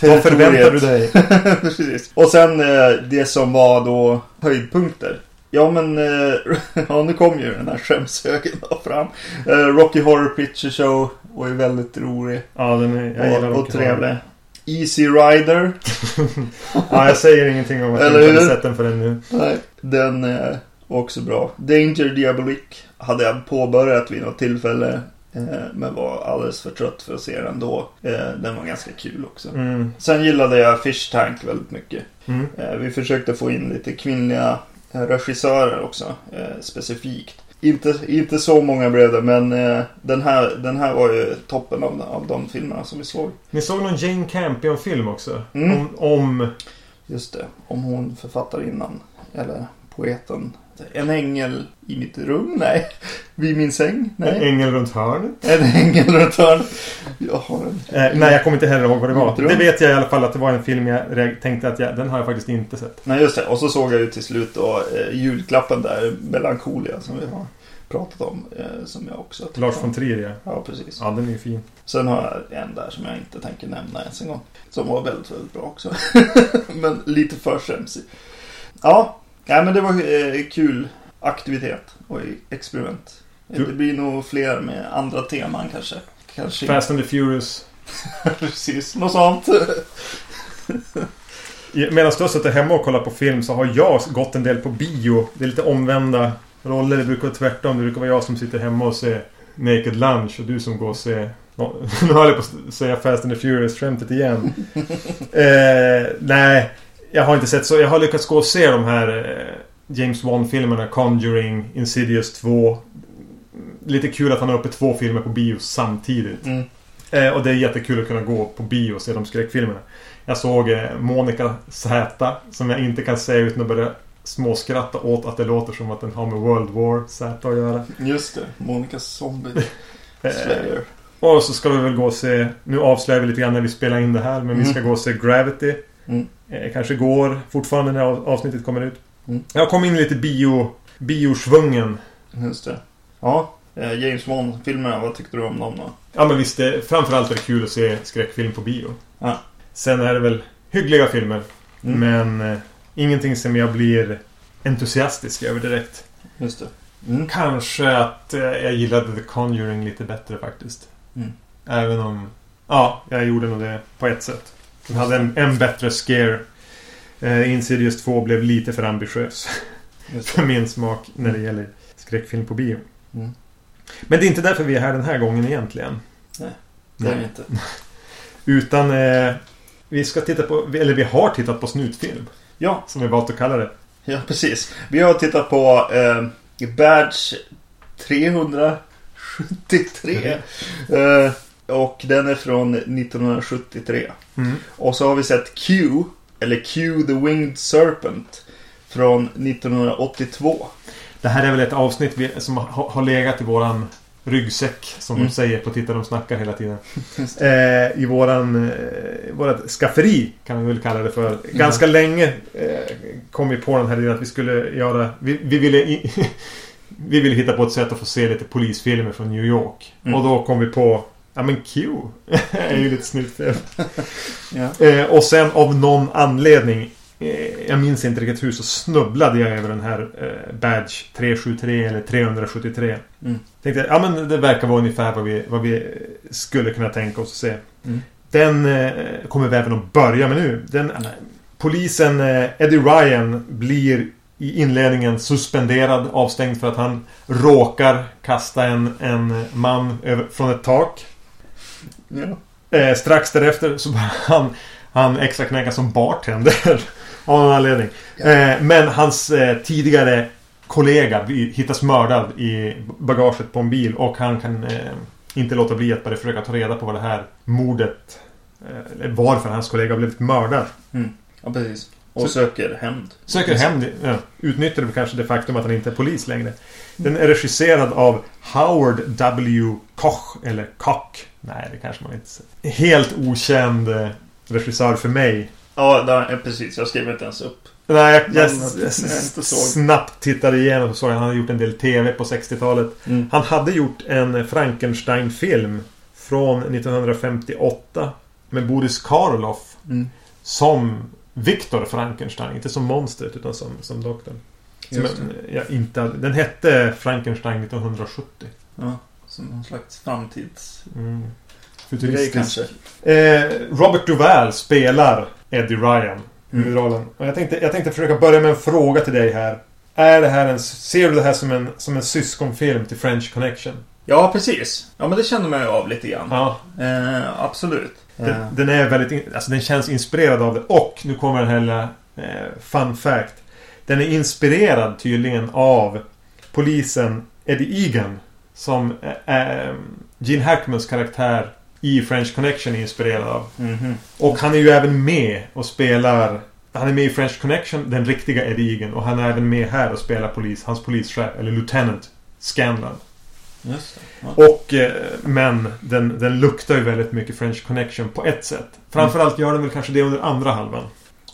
Vad 0.00 0.22
förväntar 0.22 0.70
du 0.70 0.78
dig? 0.78 1.10
Precis. 1.60 2.10
Och 2.14 2.28
sen 2.28 2.60
eh, 2.60 2.90
det 3.10 3.24
som 3.24 3.52
var 3.52 3.84
då 3.84 4.20
höjdpunkter. 4.40 5.20
Ja 5.50 5.70
men, 5.70 5.98
eh, 5.98 6.34
ja 6.88 7.02
nu 7.02 7.12
kom 7.12 7.40
ju 7.40 7.54
den 7.54 7.68
här 7.68 7.78
skämshögen 7.78 8.52
fram. 8.84 9.06
Eh, 9.46 9.52
Rocky 9.56 10.00
Horror 10.00 10.28
Picture 10.28 10.70
Show 10.72 11.10
var 11.34 11.46
ju 11.48 11.54
väldigt 11.54 11.98
rolig 11.98 12.40
Ja, 12.56 12.76
den 12.76 12.96
är, 12.96 13.14
jag 13.18 13.32
gillar 13.32 13.50
och, 13.50 13.58
och 13.58 13.70
trevlig. 13.70 14.16
Easy 14.66 15.06
Rider. 15.08 15.72
Ja, 16.90 17.08
jag 17.08 17.16
säger 17.16 17.46
ingenting 17.48 17.84
om 17.84 17.94
att 17.94 18.00
jag 18.00 18.08
Eller 18.08 18.20
inte 18.20 18.32
har 18.34 18.40
hur? 18.40 18.48
sett 18.48 18.62
den 18.62 18.76
förrän 18.76 18.98
nu. 18.98 19.16
Nej, 19.30 19.56
den 19.80 20.22
var 20.86 20.98
också 20.98 21.20
bra. 21.20 21.52
Danger 21.56 22.14
Diabolique 22.14 22.76
hade 22.98 23.24
jag 23.24 23.46
påbörjat 23.46 24.10
vid 24.10 24.22
något 24.22 24.38
tillfälle. 24.38 25.00
Eh, 25.32 25.42
men 25.74 25.94
var 25.94 26.22
alldeles 26.24 26.60
för 26.60 26.70
trött 26.70 27.02
för 27.02 27.14
att 27.14 27.20
se 27.20 27.40
den 27.40 27.60
då. 27.60 27.88
Eh, 28.02 28.30
den 28.42 28.56
var 28.56 28.64
ganska 28.64 28.92
kul 28.92 29.24
också. 29.24 29.48
Mm. 29.48 29.92
Sen 29.98 30.24
gillade 30.24 30.58
jag 30.58 30.82
Fish 30.82 31.10
Tank 31.12 31.44
väldigt 31.44 31.70
mycket. 31.70 32.02
Mm. 32.26 32.46
Eh, 32.58 32.74
Vi 32.74 32.90
försökte 32.90 33.34
få 33.34 33.50
in 33.50 33.68
lite 33.68 33.92
kvinnliga 33.92 34.58
regissörer 34.90 35.80
också, 35.80 36.14
specifikt. 36.60 37.42
Inte, 37.60 37.94
inte 38.08 38.38
så 38.38 38.62
många 38.62 38.90
blev 38.90 39.12
det, 39.12 39.22
men 39.22 39.50
den, 40.02 40.22
här, 40.22 40.56
den 40.62 40.76
här 40.76 40.94
var 40.94 41.12
ju 41.12 41.34
toppen 41.46 41.82
av, 41.82 42.02
av 42.02 42.26
de 42.26 42.48
filmerna 42.48 42.84
som 42.84 42.98
vi 42.98 43.04
såg. 43.04 43.30
Ni 43.50 43.60
såg 43.62 43.82
någon 43.82 43.96
Jane 43.96 44.24
Campion-film 44.24 45.08
också? 45.08 45.42
Mm. 45.52 45.78
Om, 45.78 45.88
om... 45.98 46.46
Just 47.06 47.32
det, 47.32 47.44
om 47.68 47.82
hon 47.82 48.16
författarinnan, 48.16 49.00
eller 49.34 49.66
poeten. 49.96 50.52
En 50.92 51.10
ängel 51.10 51.66
i 51.86 51.98
mitt 51.98 52.18
rum? 52.18 52.54
Nej. 52.58 52.86
Vid 53.34 53.56
min 53.56 53.72
säng? 53.72 53.94
En 53.94 54.12
Nej. 54.16 54.48
ängel 54.48 54.70
runt 54.70 54.90
hörnet. 54.90 55.44
En 55.44 55.62
ängel 55.62 56.06
runt 56.06 56.34
hörn. 56.34 56.62
Jag 57.18 57.36
har 57.36 57.56
en... 57.56 57.80
Eh, 57.88 58.18
nej, 58.18 58.32
jag 58.32 58.44
kommer 58.44 58.56
inte 58.56 58.66
heller 58.66 58.84
ihåg 58.84 58.98
vad 59.00 59.10
det 59.10 59.14
var. 59.14 59.36
Det 59.36 59.56
vet 59.56 59.80
jag 59.80 59.90
i 59.90 59.94
alla 59.94 60.08
fall 60.08 60.24
att 60.24 60.32
det 60.32 60.38
var 60.38 60.52
en 60.52 60.62
film 60.62 60.86
jag 60.86 61.40
tänkte 61.42 61.68
att 61.68 61.78
jag, 61.78 61.96
den 61.96 62.08
har 62.08 62.18
jag 62.18 62.26
faktiskt 62.26 62.48
inte 62.48 62.76
sett. 62.76 63.06
Nej 63.06 63.20
just 63.20 63.36
det. 63.36 63.46
Och 63.46 63.58
så 63.58 63.68
såg 63.68 63.92
jag 63.92 64.00
ju 64.00 64.06
till 64.06 64.24
slut 64.24 64.54
då 64.54 64.82
eh, 64.94 65.16
julklappen 65.16 65.82
där, 65.82 66.16
Melancholia, 66.30 67.00
som 67.00 67.20
vi 67.20 67.26
har 67.26 67.46
pratat 67.88 68.20
om. 68.20 68.44
Eh, 68.56 68.84
som 68.84 69.08
jag 69.10 69.20
också 69.20 69.48
Lars 69.54 69.74
von 69.82 69.94
Trier, 69.94 70.18
ja. 70.18 70.52
Ja, 70.52 70.62
precis. 70.66 70.98
Ja, 71.00 71.10
den 71.10 71.28
är 71.28 71.32
ju 71.32 71.38
fin. 71.38 71.60
Sen 71.84 72.06
har 72.06 72.44
jag 72.50 72.62
en 72.62 72.74
där 72.74 72.90
som 72.90 73.04
jag 73.04 73.16
inte 73.16 73.40
tänker 73.40 73.66
nämna 73.68 74.02
ens 74.02 74.20
en 74.20 74.28
gång. 74.28 74.40
Som 74.70 74.88
var 74.88 75.02
väldigt, 75.02 75.30
väldigt 75.30 75.52
bra 75.52 75.62
också. 75.62 75.94
men 76.74 77.02
lite 77.06 77.36
för 77.36 77.58
skämsig. 77.58 78.02
Ja, 78.82 79.20
ja 79.48 79.62
men 79.62 79.74
det 79.74 79.80
var 79.80 79.90
eh, 79.90 80.42
kul 80.50 80.88
aktivitet 81.20 81.94
och 82.08 82.20
experiment. 82.50 83.22
Du- 83.46 83.66
Det 83.66 83.72
blir 83.72 83.92
nog 83.92 84.26
fler 84.26 84.60
med 84.60 84.86
andra 84.92 85.22
teman 85.22 85.66
kanske. 85.72 85.96
Kanske 86.34 86.66
Fast 86.66 86.90
and 86.90 87.00
the 87.00 87.06
Furious. 87.06 87.64
Precis, 88.38 88.96
något 88.96 89.12
sånt. 89.12 89.48
Medan 91.72 92.12
du 92.18 92.28
suttit 92.28 92.54
hemma 92.54 92.74
och 92.74 92.84
kollat 92.84 93.04
på 93.04 93.10
film 93.10 93.42
så 93.42 93.54
har 93.54 93.70
jag 93.74 94.00
gått 94.08 94.34
en 94.34 94.42
del 94.42 94.56
på 94.56 94.68
bio. 94.68 95.28
Det 95.34 95.44
är 95.44 95.48
lite 95.48 95.62
omvända 95.62 96.32
roller. 96.62 96.96
Det 96.96 97.04
brukar 97.04 97.22
vara 97.22 97.34
tvärtom. 97.34 97.76
Det 97.76 97.82
brukar 97.82 98.00
vara 98.00 98.10
jag 98.10 98.24
som 98.24 98.36
sitter 98.36 98.58
hemma 98.58 98.84
och 98.84 98.96
ser 98.96 99.24
Naked 99.54 99.96
Lunch 99.96 100.40
och 100.40 100.46
du 100.46 100.60
som 100.60 100.78
går 100.78 100.88
och 100.88 100.96
ser... 100.96 101.30
Nu 102.02 102.12
höll 102.12 102.26
jag 102.28 102.36
på 102.36 102.42
att 102.68 102.74
säga 102.74 102.96
Fast 102.96 103.24
and 103.24 103.34
the 103.34 103.40
Furious-skämtet 103.40 104.10
igen. 104.10 104.52
eh, 105.32 106.12
nej, 106.20 106.70
jag 107.10 107.24
har 107.24 107.34
inte 107.34 107.46
sett 107.46 107.66
så. 107.66 107.80
Jag 107.80 107.88
har 107.88 107.98
lyckats 107.98 108.26
gå 108.26 108.36
och 108.36 108.44
se 108.44 108.70
de 108.70 108.84
här 108.84 109.08
eh, 109.88 109.96
James 109.96 110.24
Wan-filmerna. 110.24 110.86
Conjuring, 110.86 111.64
Insidious 111.74 112.32
2. 112.40 112.78
Lite 113.86 114.08
kul 114.08 114.32
att 114.32 114.40
han 114.40 114.48
har 114.48 114.58
uppe 114.58 114.68
två 114.68 114.94
filmer 114.94 115.20
på 115.20 115.28
bio 115.28 115.56
samtidigt. 115.58 116.46
Mm. 116.46 116.62
Eh, 117.10 117.28
och 117.28 117.42
det 117.42 117.50
är 117.50 117.54
jättekul 117.54 118.00
att 118.02 118.08
kunna 118.08 118.20
gå 118.20 118.44
på 118.44 118.62
bio 118.62 118.92
och 118.94 119.02
se 119.02 119.12
de 119.12 119.24
skräckfilmerna. 119.26 119.80
Jag 120.24 120.36
såg 120.36 120.70
eh, 120.70 120.98
Monica 121.00 121.54
Z 121.68 122.36
som 122.50 122.70
jag 122.70 122.80
inte 122.80 123.02
kan 123.02 123.16
säga 123.18 123.38
utan 123.46 123.62
att 123.62 123.68
börja 123.68 123.88
småskratta 124.24 124.98
åt 124.98 125.26
att 125.26 125.36
det 125.36 125.44
låter 125.44 125.72
som 125.72 125.90
att 125.90 126.00
den 126.00 126.12
har 126.12 126.26
med 126.26 126.38
World 126.38 126.70
War 126.70 127.04
Z 127.08 127.48
att 127.48 127.56
göra. 127.56 127.84
Just 127.98 128.34
det, 128.34 128.40
Monica 128.58 128.98
Zombie 128.98 129.50
Eh, 130.22 130.30
Slayer. 130.32 130.80
och 131.20 131.42
så 131.42 131.52
ska 131.52 131.68
vi 131.68 131.76
väl 131.76 131.96
gå 131.96 132.04
och 132.04 132.12
se... 132.12 132.46
Nu 132.64 132.80
avslöjar 132.80 133.20
vi 133.20 133.26
lite 133.26 133.40
grann 133.40 133.52
när 133.52 133.60
vi 133.60 133.68
spelar 133.68 133.98
in 134.00 134.12
det 134.12 134.20
här 134.20 134.38
men 134.42 134.48
vi 134.56 134.62
Mm. 134.62 134.66
ska 134.74 134.80
gå 134.80 134.90
och 134.90 134.98
se 134.98 135.12
Gravity. 135.12 135.74
Mm. 136.08 136.26
Eh, 136.48 136.72
kanske 136.72 136.94
går 136.94 137.40
fortfarande 137.50 137.92
när 137.92 138.00
av- 138.00 138.28
avsnittet 138.28 138.64
kommer 138.64 138.80
ut. 138.80 139.00
Mm. 139.28 139.44
Jag 139.52 139.68
kom 139.68 139.84
in 139.84 139.96
lite 139.96 140.14
bio... 140.14 140.70
Biosvungen. 140.98 141.98
Just 142.32 142.64
det. 142.64 142.76
Ja, 143.20 143.54
eh, 143.74 143.92
James 143.92 144.26
Wan-filmerna, 144.26 144.98
vad 144.98 145.14
tyckte 145.14 145.36
du 145.36 145.42
om 145.44 145.58
dem 145.60 145.74
då? 145.76 145.90
Ja 146.12 146.24
men 146.24 146.38
visst, 146.38 146.56
det, 146.56 146.88
framförallt 146.88 147.30
är 147.30 147.34
det 147.34 147.40
kul 147.40 147.64
att 147.64 147.70
se 147.70 147.96
skräckfilm 148.04 148.52
på 148.52 148.60
bio. 148.60 148.94
Ja. 149.18 149.40
Sen 149.72 150.00
är 150.00 150.14
det 150.14 150.20
väl 150.20 150.42
hyggliga 150.70 151.06
filmer. 151.06 151.42
Mm. 151.84 152.00
Men 152.00 152.52
eh, 152.52 152.58
ingenting 152.94 153.36
som 153.36 153.56
jag 153.56 153.72
blir 153.72 154.20
entusiastisk 154.64 155.42
över 155.42 155.60
direkt. 155.60 156.04
Just 156.38 156.58
det. 156.58 156.66
Mm. 157.12 157.26
Kanske 157.26 157.96
att 157.96 158.34
eh, 158.34 158.40
jag 158.40 158.74
gillade 158.74 159.14
The 159.14 159.22
Conjuring 159.22 159.84
lite 159.84 160.04
bättre 160.04 160.38
faktiskt. 160.38 160.88
Mm. 161.16 161.32
Även 161.66 162.00
om... 162.00 162.28
Ja, 162.66 163.02
jag 163.08 163.24
gjorde 163.24 163.46
nog 163.46 163.60
det 163.60 163.80
på 163.98 164.06
ett 164.06 164.22
sätt. 164.22 164.52
Den 164.88 164.96
hade 164.96 165.16
en, 165.16 165.32
en 165.36 165.58
bättre 165.58 165.90
scare. 165.90 166.40
Eh, 167.20 167.52
Insidious 167.52 168.02
2 168.04 168.20
blev 168.20 168.42
lite 168.42 168.72
för 168.72 168.82
ambitiös. 168.82 169.48
För 170.22 170.42
min 170.42 170.68
smak 170.68 171.06
när 171.14 171.32
det 171.32 171.38
gäller 171.38 171.68
skräckfilm 171.96 172.46
på 172.46 172.54
bio. 172.54 172.76
Mm. 173.14 173.30
Men 174.02 174.20
det 174.20 174.26
är 174.26 174.28
inte 174.28 174.40
därför 174.42 174.64
vi 174.64 174.76
är 174.76 174.80
här 174.80 174.92
den 174.92 175.04
här 175.04 175.18
gången 175.18 175.46
egentligen. 175.46 176.00
Nej, 176.38 176.50
Det 176.96 177.08
är 177.08 177.14
det 177.16 177.22
inte. 177.22 177.42
Utan 178.44 178.90
eh, 178.90 179.34
vi 179.88 180.04
ska 180.04 180.20
titta 180.20 180.42
på, 180.42 180.68
eller 180.74 180.94
vi 180.94 181.02
har 181.02 181.30
tittat 181.30 181.60
på 181.60 181.66
snutfilm. 181.66 182.26
Ja, 182.58 182.84
Som 182.88 183.02
vi 183.02 183.08
valt 183.08 183.30
att 183.30 183.36
kalla 183.38 183.56
det. 183.56 183.70
ja 184.04 184.20
precis. 184.26 184.74
Vi 184.88 184.98
har 185.00 185.14
tittat 185.14 185.50
på 185.50 185.90
eh, 185.92 186.26
Badge 186.68 187.34
373. 187.98 190.38
Eh, 190.88 191.32
och 191.68 192.04
den 192.04 192.28
är 192.28 192.34
från 192.34 192.74
1973. 192.74 194.12
Mm. 194.36 194.52
Och 194.76 194.96
så 194.96 195.08
har 195.08 195.14
vi 195.14 195.22
sett 195.22 195.54
Q, 195.54 195.88
eller 196.40 196.64
Q 196.64 197.02
the 197.06 197.12
Winged 197.12 197.58
Serpent. 197.58 198.44
Från 198.88 199.24
1982. 199.24 200.66
Det 201.20 201.28
här 201.28 201.46
är 201.46 201.50
väl 201.50 201.60
ett 201.60 201.72
avsnitt 201.72 202.18
som 202.38 202.56
har, 202.56 203.02
legat 203.02 203.40
i 203.40 203.44
våran 203.44 203.86
ryggsäck. 204.24 204.94
Som 204.98 205.16
Mm. 205.16 205.28
de 205.28 205.34
säger 205.34 205.58
på 205.58 205.70
Titta 205.70 205.92
de 205.92 206.04
snackar 206.04 206.36
hela 206.36 206.52
tiden. 206.52 206.76
Eh, 207.40 208.02
I 208.02 208.06
våran... 208.08 208.70
Eh, 208.70 209.34
vårat 209.34 209.70
skafferi 209.70 210.32
kan 210.44 210.60
vi 210.60 210.66
väl 210.72 210.82
kalla 210.82 211.02
det 211.02 211.10
för. 211.10 211.38
Ganska 211.52 211.86
länge 211.86 212.32
eh, 212.54 212.78
kom 213.30 213.48
vi 213.48 213.56
på 213.56 213.78
den 213.78 213.86
här 213.86 213.98
idén 213.98 214.14
att 214.14 214.22
vi 214.22 214.26
skulle 214.26 214.52
göra... 214.70 215.10
Vi, 215.18 215.38
vi 215.42 215.58
ville... 215.58 215.78
I, 215.78 216.12
vi 216.88 217.20
ville 217.20 217.34
hitta 217.34 217.52
på 217.52 217.62
ett 217.62 217.72
sätt 217.72 217.92
att 217.92 217.98
få 217.98 218.04
se 218.06 218.28
lite 218.28 218.44
polisfilmer 218.44 219.12
från 219.12 219.32
New 219.32 219.44
York. 219.44 219.94
Mm. 220.04 220.14
Och 220.14 220.24
då 220.24 220.42
kom 220.42 220.58
vi 220.58 220.66
på... 220.66 221.04
Ja 221.34 221.42
men 221.42 221.56
Q 221.62 221.88
är 222.50 222.76
ju 222.76 222.90
lite 222.90 223.02
snyggt. 223.02 223.40
Ja. 224.54 224.86
Eh, 224.86 225.04
och 225.04 225.24
sen 225.24 225.50
av 225.50 225.74
någon 225.74 226.08
anledning 226.12 226.90
eh, 227.18 227.68
Jag 227.68 227.78
minns 227.78 228.04
inte 228.04 228.20
riktigt 228.20 228.42
hur 228.42 228.52
så 228.52 228.62
snubblade 228.62 229.40
jag 229.40 229.50
över 229.50 229.68
den 229.68 229.80
här 229.80 230.08
eh, 230.20 230.54
Badge 230.54 231.04
373 231.16 231.84
eller 231.84 232.00
373. 232.00 232.96
Mm. 233.24 233.38
Tänkte 233.62 233.86
ja 233.88 233.98
men 233.98 234.28
det 234.28 234.36
verkar 234.36 234.68
vara 234.68 234.78
ungefär 234.78 235.14
vad 235.14 235.24
vi, 235.24 235.42
vad 235.48 235.62
vi 235.62 235.82
skulle 236.30 236.70
kunna 236.70 236.88
tänka 236.88 237.20
oss 237.20 237.28
att 237.28 237.36
se. 237.36 237.54
Mm. 237.84 238.00
Den 238.30 238.66
eh, 238.66 238.92
kommer 239.28 239.48
vi 239.48 239.56
även 239.56 239.72
att 239.72 239.92
börja 239.92 240.28
med 240.28 240.36
nu. 240.36 240.66
Den, 240.68 240.92
polisen 241.58 242.20
eh, 242.20 242.50
Eddie 242.58 242.78
Ryan 242.78 243.44
blir 243.48 244.06
i 244.38 244.62
inledningen 244.62 245.18
suspenderad, 245.18 246.08
avstängd 246.12 246.60
för 246.60 246.68
att 246.68 246.76
han 246.76 247.06
råkar 247.26 248.04
kasta 248.22 248.64
en, 248.64 248.94
en 249.00 249.44
man 249.52 249.98
över, 250.02 250.26
från 250.30 250.50
ett 250.50 250.62
tak. 250.62 251.06
Ja. 252.08 252.36
Eh, 252.78 252.94
strax 252.94 253.32
därefter 253.32 253.76
så 253.76 253.88
börjar 253.90 254.12
han, 254.26 254.50
han 254.92 255.16
extra 255.18 255.46
knäcka 255.46 255.72
som 255.72 255.90
bartender. 255.92 256.54
av 257.24 257.40
någon 257.44 257.52
anledning. 257.52 257.88
Eh, 258.16 258.60
men 258.60 258.88
hans 258.88 259.30
eh, 259.30 259.56
tidigare 259.58 260.26
kollega 260.66 261.24
hittas 261.24 261.82
mördad 261.82 262.40
i 262.40 262.76
bagaget 262.98 263.52
på 263.52 263.60
en 263.60 263.70
bil 263.70 263.94
och 263.94 264.18
han 264.18 264.40
kan 264.40 264.64
eh, 264.64 264.70
inte 265.34 265.54
låta 265.54 265.74
bli 265.74 265.92
att 265.92 266.04
börja 266.04 266.16
försöka 266.16 266.40
ta 266.40 266.52
reda 266.52 266.74
på 266.74 266.86
vad 266.86 266.94
det 266.94 267.00
här 267.00 267.22
mordet 267.44 268.20
eh, 268.68 269.10
varför 269.10 269.48
hans 269.48 269.68
kollega 269.68 269.96
blivit 269.96 270.20
mördad. 270.20 270.66
ja, 271.42 271.52
precis. 271.52 271.90
Och 272.12 272.22
Så- 272.22 272.28
söker 272.28 272.78
hämnd. 272.80 273.08
Söker 273.26 273.54
det. 273.54 273.90
Ja, 274.02 274.14
utnyttjar 274.40 274.86
kanske 274.94 275.16
det 275.16 275.24
faktum 275.24 275.56
att 275.56 275.62
han 275.62 275.72
inte 275.72 275.90
är 275.90 275.94
polis 275.94 276.26
längre. 276.28 276.52
Den 276.96 277.16
är 277.16 277.28
regisserad 277.28 277.92
av 277.92 278.22
Howard 278.40 279.00
W. 279.06 279.74
Koch. 279.94 280.36
Eller 280.44 280.68
Koch. 280.76 281.26
Nej, 281.40 281.68
det 281.72 281.76
kanske 281.78 282.04
man 282.04 282.12
inte 282.12 282.28
säger. 282.28 282.72
Helt 282.74 283.14
okänd 283.18 283.88
eh, 283.88 284.08
regissör 284.46 284.96
för 284.96 285.08
mig. 285.08 285.50
Ja, 285.74 286.28
eh, 286.32 286.38
precis. 286.38 286.78
Jag 286.78 286.88
skrev 286.88 287.08
inte 287.08 287.24
ens 287.24 287.40
upp. 287.40 287.68
Nej, 287.86 288.14
jag, 288.14 288.44
jag, 288.44 288.50
jag, 288.54 288.82
jag 289.36 289.44
snabbt 289.44 290.20
tittade 290.20 290.58
igenom 290.58 290.90
och 290.90 290.96
såg 290.96 291.10
att 291.10 291.16
han 291.16 291.24
hade 291.24 291.38
gjort 291.38 291.50
en 291.50 291.58
del 291.58 291.72
TV 291.72 292.12
på 292.12 292.24
60-talet. 292.24 292.86
Mm. 293.04 293.28
Han 293.32 293.42
hade 293.42 293.72
gjort 293.72 294.02
en 294.06 294.46
Frankenstein-film 294.46 295.80
från 296.14 296.58
1958 296.58 298.12
med 298.50 298.66
Boris 298.66 298.98
Karloff 298.98 299.76
Mm. 299.88 300.10
som 300.42 301.02
Viktor 301.34 301.84
Frankenstein. 301.84 302.56
Inte 302.56 302.68
som 302.68 302.84
monstret 302.84 303.36
utan 303.36 303.54
som, 303.54 303.68
som 303.80 304.02
doktorn. 304.02 304.34
Som 304.90 305.04
en, 305.04 305.32
ja, 305.52 305.62
inte, 305.68 306.00
den 306.08 306.32
hette 306.32 306.94
Frankenstein 306.98 307.62
1970. 307.62 308.46
Ja, 308.74 308.98
som 309.28 309.44
någon 309.44 309.64
slags 309.64 309.98
framtids... 310.00 310.84
Mm. 310.96 311.22
Futuristisk. 311.88 312.32
kanske. 312.32 312.62
Eh, 313.12 313.50
Robert 313.70 314.06
Duvall 314.06 314.52
spelar 314.52 315.28
Eddie 315.50 315.76
Ryan. 315.76 316.02
Mm. 316.06 316.20
Huvudrollen. 316.50 317.06
Och 317.16 317.26
jag 317.26 317.34
tänkte, 317.34 317.58
jag 317.62 317.72
tänkte 317.72 317.90
försöka 317.90 318.16
börja 318.18 318.40
med 318.40 318.50
en 318.50 318.56
fråga 318.56 319.00
till 319.00 319.12
dig 319.12 319.32
här. 319.32 319.58
Är 319.94 320.20
det 320.20 320.28
här 320.28 320.46
en, 320.46 320.58
ser 320.58 321.08
du 321.08 321.14
det 321.14 321.22
här 321.22 321.32
som 321.32 321.50
en, 321.52 321.68
som 321.76 321.96
en 321.96 322.02
syskonfilm 322.02 322.86
till 322.86 322.96
French 322.96 323.34
Connection? 323.34 323.72
Ja, 324.04 324.30
precis. 324.32 324.90
Ja, 324.96 325.08
men 325.08 325.18
det 325.18 325.24
känner 325.24 325.48
man 325.48 325.60
ju 325.60 325.66
av 325.66 325.88
lite 325.88 326.08
grann. 326.08 326.28
Ja. 326.30 326.60
Eh, 326.80 327.40
absolut. 327.44 327.94
Eh, 328.16 328.24
Den, 328.26 328.54
den 328.54 328.68
är 328.68 328.88
väldigt... 328.88 329.34
Alltså 329.34 329.50
den 329.50 329.60
känns 329.60 329.88
inspirerad 329.88 330.42
av 330.42 330.54
det. 330.54 330.60
Och 330.60 331.00
nu 331.04 331.14
kommer 331.14 331.40
den 331.40 331.48
här 331.48 331.60
lilla 331.60 331.88
eh, 332.16 332.46
fun 332.60 332.96
fact. 332.96 333.34
Den 333.86 334.00
är 334.00 334.06
inspirerad 334.06 334.98
tydligen 334.98 335.50
av 335.52 335.98
polisen 336.52 337.26
Eddie 337.44 337.84
Egan. 337.86 338.20
Som 338.58 338.94
eh, 339.26 339.74
Gene 340.18 340.42
Hackmans 340.42 340.86
karaktär 340.86 341.52
i 341.80 342.02
French 342.02 342.34
Connection 342.34 342.74
är 342.74 342.80
inspirerad 342.80 343.28
av. 343.28 343.46
mhm. 343.56 343.94
Och 344.18 344.38
han 344.38 344.54
är 344.54 344.58
ju 344.58 344.68
även 344.68 345.04
med 345.04 345.42
och 345.52 345.66
spelar... 345.66 346.40
Han 346.72 346.88
är 346.88 346.92
med 346.92 347.04
i 347.04 347.08
French 347.08 347.40
Connection, 347.40 347.90
den 347.90 348.04
riktiga 348.04 348.44
Eddie 348.46 348.74
Egan. 348.74 348.94
Och 348.94 349.02
han 349.02 349.18
är 349.18 349.30
även 349.30 349.48
med 349.48 349.68
här 349.68 349.92
och 349.92 349.98
spelar 349.98 350.28
polis. 350.28 350.64
Hans 350.64 350.82
polischef, 350.82 351.30
eller 351.38 351.52
Lieutenant 351.52 352.10
Scanlan. 352.38 352.94
Just. 353.62 354.00
Ja. 354.20 354.28
Och, 354.36 354.74
eh, 354.74 354.92
men 355.22 355.72
den, 355.80 356.18
den 356.18 356.40
luktar 356.40 356.74
ju 356.74 356.80
väldigt 356.80 357.12
mycket 357.12 357.38
French 357.38 357.66
Connection 357.66 358.08
på 358.08 358.24
ett 358.24 358.44
sätt. 358.44 358.68
Framförallt 358.90 359.38
gör 359.38 359.52
den 359.52 359.62
väl 359.62 359.70
kanske 359.70 359.92
det 359.92 360.02
under 360.02 360.18
andra 360.18 360.52
halvan. 360.52 360.84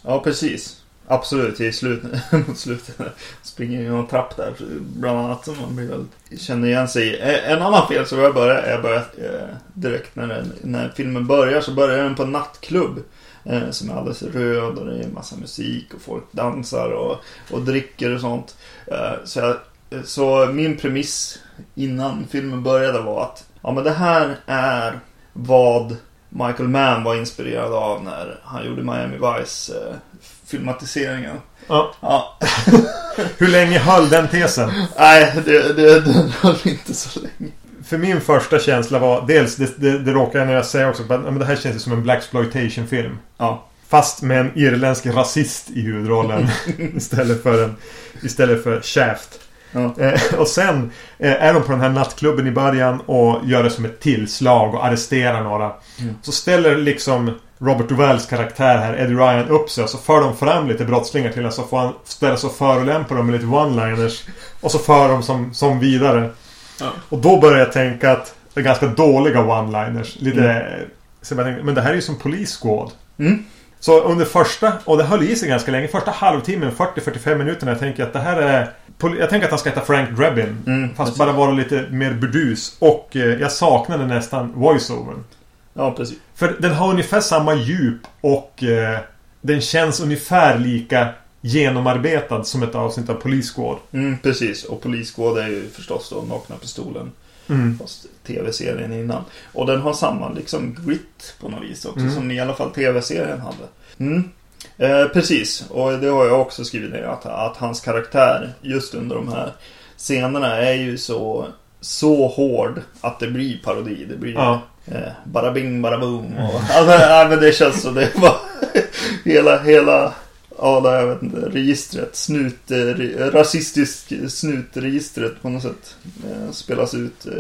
Ja, 0.03 0.21
precis. 0.21 0.84
Absolut, 1.07 1.61
i 1.61 1.73
slut 1.73 2.03
mot 2.49 2.59
slutet. 2.59 2.97
Springer 3.43 3.81
i 3.81 3.89
någon 3.89 4.07
trapp 4.07 4.37
där, 4.37 4.55
bland 4.81 5.19
annat. 5.19 5.45
Som 5.45 5.61
man 5.61 5.77
blir 5.77 5.87
väl, 5.87 6.05
känner 6.39 6.69
igen 6.69 6.89
sig 6.89 7.07
i. 7.07 7.21
En 7.21 7.63
annan 7.63 7.89
film 7.89 8.05
som 8.05 8.19
jag 8.19 8.35
börjar, 8.35 8.67
jag 8.69 8.83
börjar 8.83 9.05
eh, 9.19 9.57
direkt 9.75 10.17
när, 10.17 10.27
den, 10.27 10.53
när 10.63 10.89
filmen 10.97 11.27
börjar 11.27 11.61
så 11.61 11.75
börjar 11.75 12.05
den 12.05 12.15
på 12.15 12.23
en 12.23 12.33
nattklubb. 12.33 13.03
Eh, 13.45 13.71
som 13.71 13.91
är 13.91 13.95
alldeles 13.95 14.23
röd 14.23 14.79
och 14.79 14.87
det 14.87 15.05
är 15.05 15.09
massa 15.09 15.37
musik 15.37 15.95
och 15.95 16.01
folk 16.01 16.25
dansar 16.33 16.91
och, 16.91 17.17
och 17.51 17.63
dricker 17.63 18.15
och 18.15 18.21
sånt. 18.21 18.57
Eh, 18.87 19.25
så, 19.25 19.41
jag, 19.41 19.57
så 20.05 20.47
min 20.47 20.77
premiss 20.77 21.39
innan 21.75 22.27
filmen 22.31 22.63
började 22.63 23.01
var 23.01 23.23
att 23.23 23.45
ja 23.63 23.73
men 23.73 23.85
det 23.85 23.91
här 23.91 24.37
är 24.47 25.01
vad 25.33 25.97
Michael 26.29 26.69
Mann 26.69 27.05
var 27.05 27.15
inspirerad 27.15 27.73
av 27.73 28.05
när 28.05 28.41
han 28.45 28.67
gjorde 28.67 28.83
Miami 28.83 29.17
Vice 29.17 29.73
eh, 29.73 29.97
filmatiseringen. 30.47 31.37
Ja. 31.67 31.95
Ja, 32.01 32.39
Hur 33.39 33.49
länge 33.49 33.79
höll 33.79 34.09
den 34.09 34.29
tesen? 34.29 34.71
nej, 34.99 35.33
det, 35.45 35.73
det, 35.73 36.01
den 36.01 36.29
höll 36.41 36.57
inte 36.65 36.95
så 36.95 37.21
länge. 37.21 37.53
För 37.87 37.99
min 37.99 38.21
första 38.21 38.59
känsla 38.59 38.99
var 38.99 39.27
dels, 39.27 39.57
det, 39.57 39.79
det, 39.81 39.99
det 39.99 40.13
råkar 40.13 40.39
jag 40.39 40.49
när 40.49 40.55
jag 40.55 40.67
säger 40.67 40.91
också, 40.91 41.03
men 41.09 41.39
det 41.39 41.45
här 41.45 41.57
känns 41.57 41.75
ju 41.77 41.81
som 41.81 41.93
en 41.93 42.03
Black 42.03 42.19
exploitation 42.19 42.87
film 42.87 43.19
Ja, 43.39 43.67
Fast 43.89 44.23
med 44.23 44.41
en 44.41 44.59
irländsk 44.59 45.07
rasist 45.07 45.71
i 45.71 45.81
huvudrollen 45.81 46.49
istället 46.97 47.43
för 47.43 47.65
en 47.65 47.77
Istället 48.23 48.63
för 48.63 48.81
Shaft. 48.81 49.41
ja, 49.73 49.95
Eh, 49.99 50.21
och 50.39 50.49
sen 50.49 50.91
eh, 51.19 51.33
är 51.43 51.55
de 51.55 51.63
på 51.63 51.73
den 51.73 51.81
här 51.81 51.89
nattklubben 51.89 52.47
i 52.47 52.51
början 52.51 53.01
och 53.01 53.41
gör 53.45 53.63
det 53.63 53.71
som 53.71 53.85
ett 53.85 54.01
tillslag 54.01 54.75
och 54.75 54.85
arresterar 54.87 55.43
några. 55.43 55.73
Mm. 56.01 56.15
Så 56.23 56.33
ställer 56.33 56.77
liksom 56.77 57.39
Robert 57.59 57.89
Duvalls 57.89 58.27
karaktär 58.27 58.79
här, 58.79 59.01
Eddie 59.01 59.15
Ryan, 59.15 59.49
upp 59.49 59.71
sig 59.71 59.85
och 59.85 59.91
så 59.91 59.99
för 59.99 60.21
de 60.21 60.37
fram 60.37 60.69
lite 60.69 60.85
brottslingar 60.85 61.31
till 61.31 61.39
honom 61.39 61.53
så 61.53 61.63
får 61.63 61.79
han 61.79 61.93
ställa 62.05 62.37
sig 62.37 62.49
och 62.49 62.57
förolämpa 62.57 63.15
dem 63.15 63.27
med 63.27 63.33
lite 63.33 63.47
one-liners. 63.47 64.29
Och 64.61 64.71
så 64.71 64.79
för 64.79 65.09
de 65.09 65.23
som, 65.23 65.55
som 65.55 65.81
vidare. 65.81 66.31
Ja. 66.81 66.91
Och 67.09 67.19
då 67.19 67.41
börjar 67.41 67.59
jag 67.59 67.73
tänka 67.73 68.13
att 68.13 68.35
det 68.55 68.61
är 68.61 68.65
ganska 68.65 68.87
dåliga 68.87 69.41
one-liners. 69.41 70.17
Lite... 70.19 70.67
Så 71.23 71.35
jag 71.35 71.45
tänkte, 71.45 71.65
men 71.65 71.75
det 71.75 71.81
här 71.81 71.91
är 71.91 71.95
ju 71.95 72.03
som 72.03 72.19
Police 72.19 72.59
Squad. 72.61 72.91
Mm. 73.19 73.45
Så 73.81 74.01
under 74.01 74.25
första, 74.25 74.73
och 74.85 74.99
det 74.99 75.05
höll 75.05 75.23
i 75.23 75.37
sig 75.37 75.49
ganska 75.49 75.73
länge, 75.73 75.89
första 75.89 76.11
halvtimmen, 76.11 76.71
40-45 76.71 77.39
minuterna, 77.39 77.73
jag 77.73 77.79
tänker 77.79 78.03
att 78.03 78.13
det 78.13 78.19
här 78.19 78.37
är... 78.37 78.73
Jag 79.19 79.31
tänker 79.31 79.45
att 79.45 79.51
han 79.51 79.59
ska 79.59 79.69
heta 79.69 79.81
Frank 79.81 80.11
Drebin. 80.11 80.57
Mm, 80.67 80.95
fast 80.95 81.19
bara 81.19 81.33
vara 81.33 81.51
lite 81.51 81.87
mer 81.91 82.13
burdus. 82.13 82.77
Och 82.79 83.17
eh, 83.17 83.23
jag 83.23 83.53
saknade 83.53 84.07
nästan 84.07 84.53
voiceovern. 84.55 85.25
Ja 85.75 85.91
precis. 85.91 86.19
För 86.35 86.57
den 86.59 86.73
har 86.73 86.91
ungefär 86.91 87.21
samma 87.21 87.55
djup 87.55 88.01
och 88.21 88.63
eh, 88.63 88.99
den 89.41 89.61
känns 89.61 90.01
ungefär 90.01 90.59
lika 90.59 91.09
genomarbetad 91.41 92.45
som 92.45 92.63
ett 92.63 92.75
avsnitt 92.75 93.11
av 93.11 93.15
Police 93.15 93.55
Squad. 93.55 93.79
Mm, 93.93 94.19
precis. 94.19 94.65
Och 94.65 94.83
Police 94.83 95.13
Squad 95.15 95.39
är 95.39 95.49
ju 95.49 95.69
förstås 95.69 96.11
då 96.11 96.23
Nakna 96.23 96.57
Pistolen. 96.57 97.13
Mm. 97.49 97.79
Fast 97.79 98.07
tv-serien 98.27 98.93
innan. 98.93 99.25
Och 99.53 99.67
den 99.67 99.81
har 99.81 99.93
samma 99.93 100.33
liksom 100.33 100.77
grit 100.87 101.37
på 101.41 101.49
något 101.49 101.63
vis 101.63 101.85
också. 101.85 102.01
Mm. 102.01 102.15
Som 102.15 102.31
i 102.31 102.41
alla 102.41 102.55
fall 102.55 102.71
tv-serien 102.71 103.41
hade. 103.41 103.69
Mm. 103.99 104.31
Eh, 104.77 105.09
precis. 105.09 105.65
Och 105.71 105.99
det 105.99 106.09
har 106.09 106.27
jag 106.27 106.41
också 106.41 106.65
skrivit 106.65 106.93
ner. 106.93 107.03
Att, 107.03 107.27
att 107.27 107.57
hans 107.57 107.81
karaktär 107.81 108.53
just 108.61 108.95
under 108.95 109.17
de 109.17 109.29
här 109.29 109.53
scenerna 109.97 110.57
är 110.57 110.75
ju 110.75 110.99
så, 110.99 111.47
så 111.85 112.29
hård 112.29 112.81
att 113.01 113.21
det 113.21 113.27
blir 113.29 113.59
parodi. 113.65 114.05
Det 114.09 114.17
blir 114.17 114.33
Ja. 114.35 114.63
eh, 114.87 114.99
bara 115.25 115.51
bing, 115.51 115.83
bara 115.83 115.99
boom. 115.99 116.37
Och, 116.37 116.55
alltså, 116.71 116.85
nej, 116.99 117.29
men 117.29 117.41
det 117.41 117.53
känns 117.53 117.83
så. 117.83 117.91
Det 117.91 118.11
var 118.17 118.37
hela, 119.25 119.63
hela 119.63 120.15
Ja, 120.59 120.81
det, 120.81 120.91
jag 120.91 121.07
vet 121.07 121.23
inte, 121.23 121.37
registret, 121.41 122.17
snut, 122.17 122.71
eh, 122.71 123.25
rasistisk 123.33 124.13
snutregistret 124.29 125.43
på 125.43 125.49
något 125.49 125.63
sätt 125.63 125.97
eh, 126.25 126.51
spelas 126.53 126.95
ut 126.95 127.27
eh, 127.27 127.33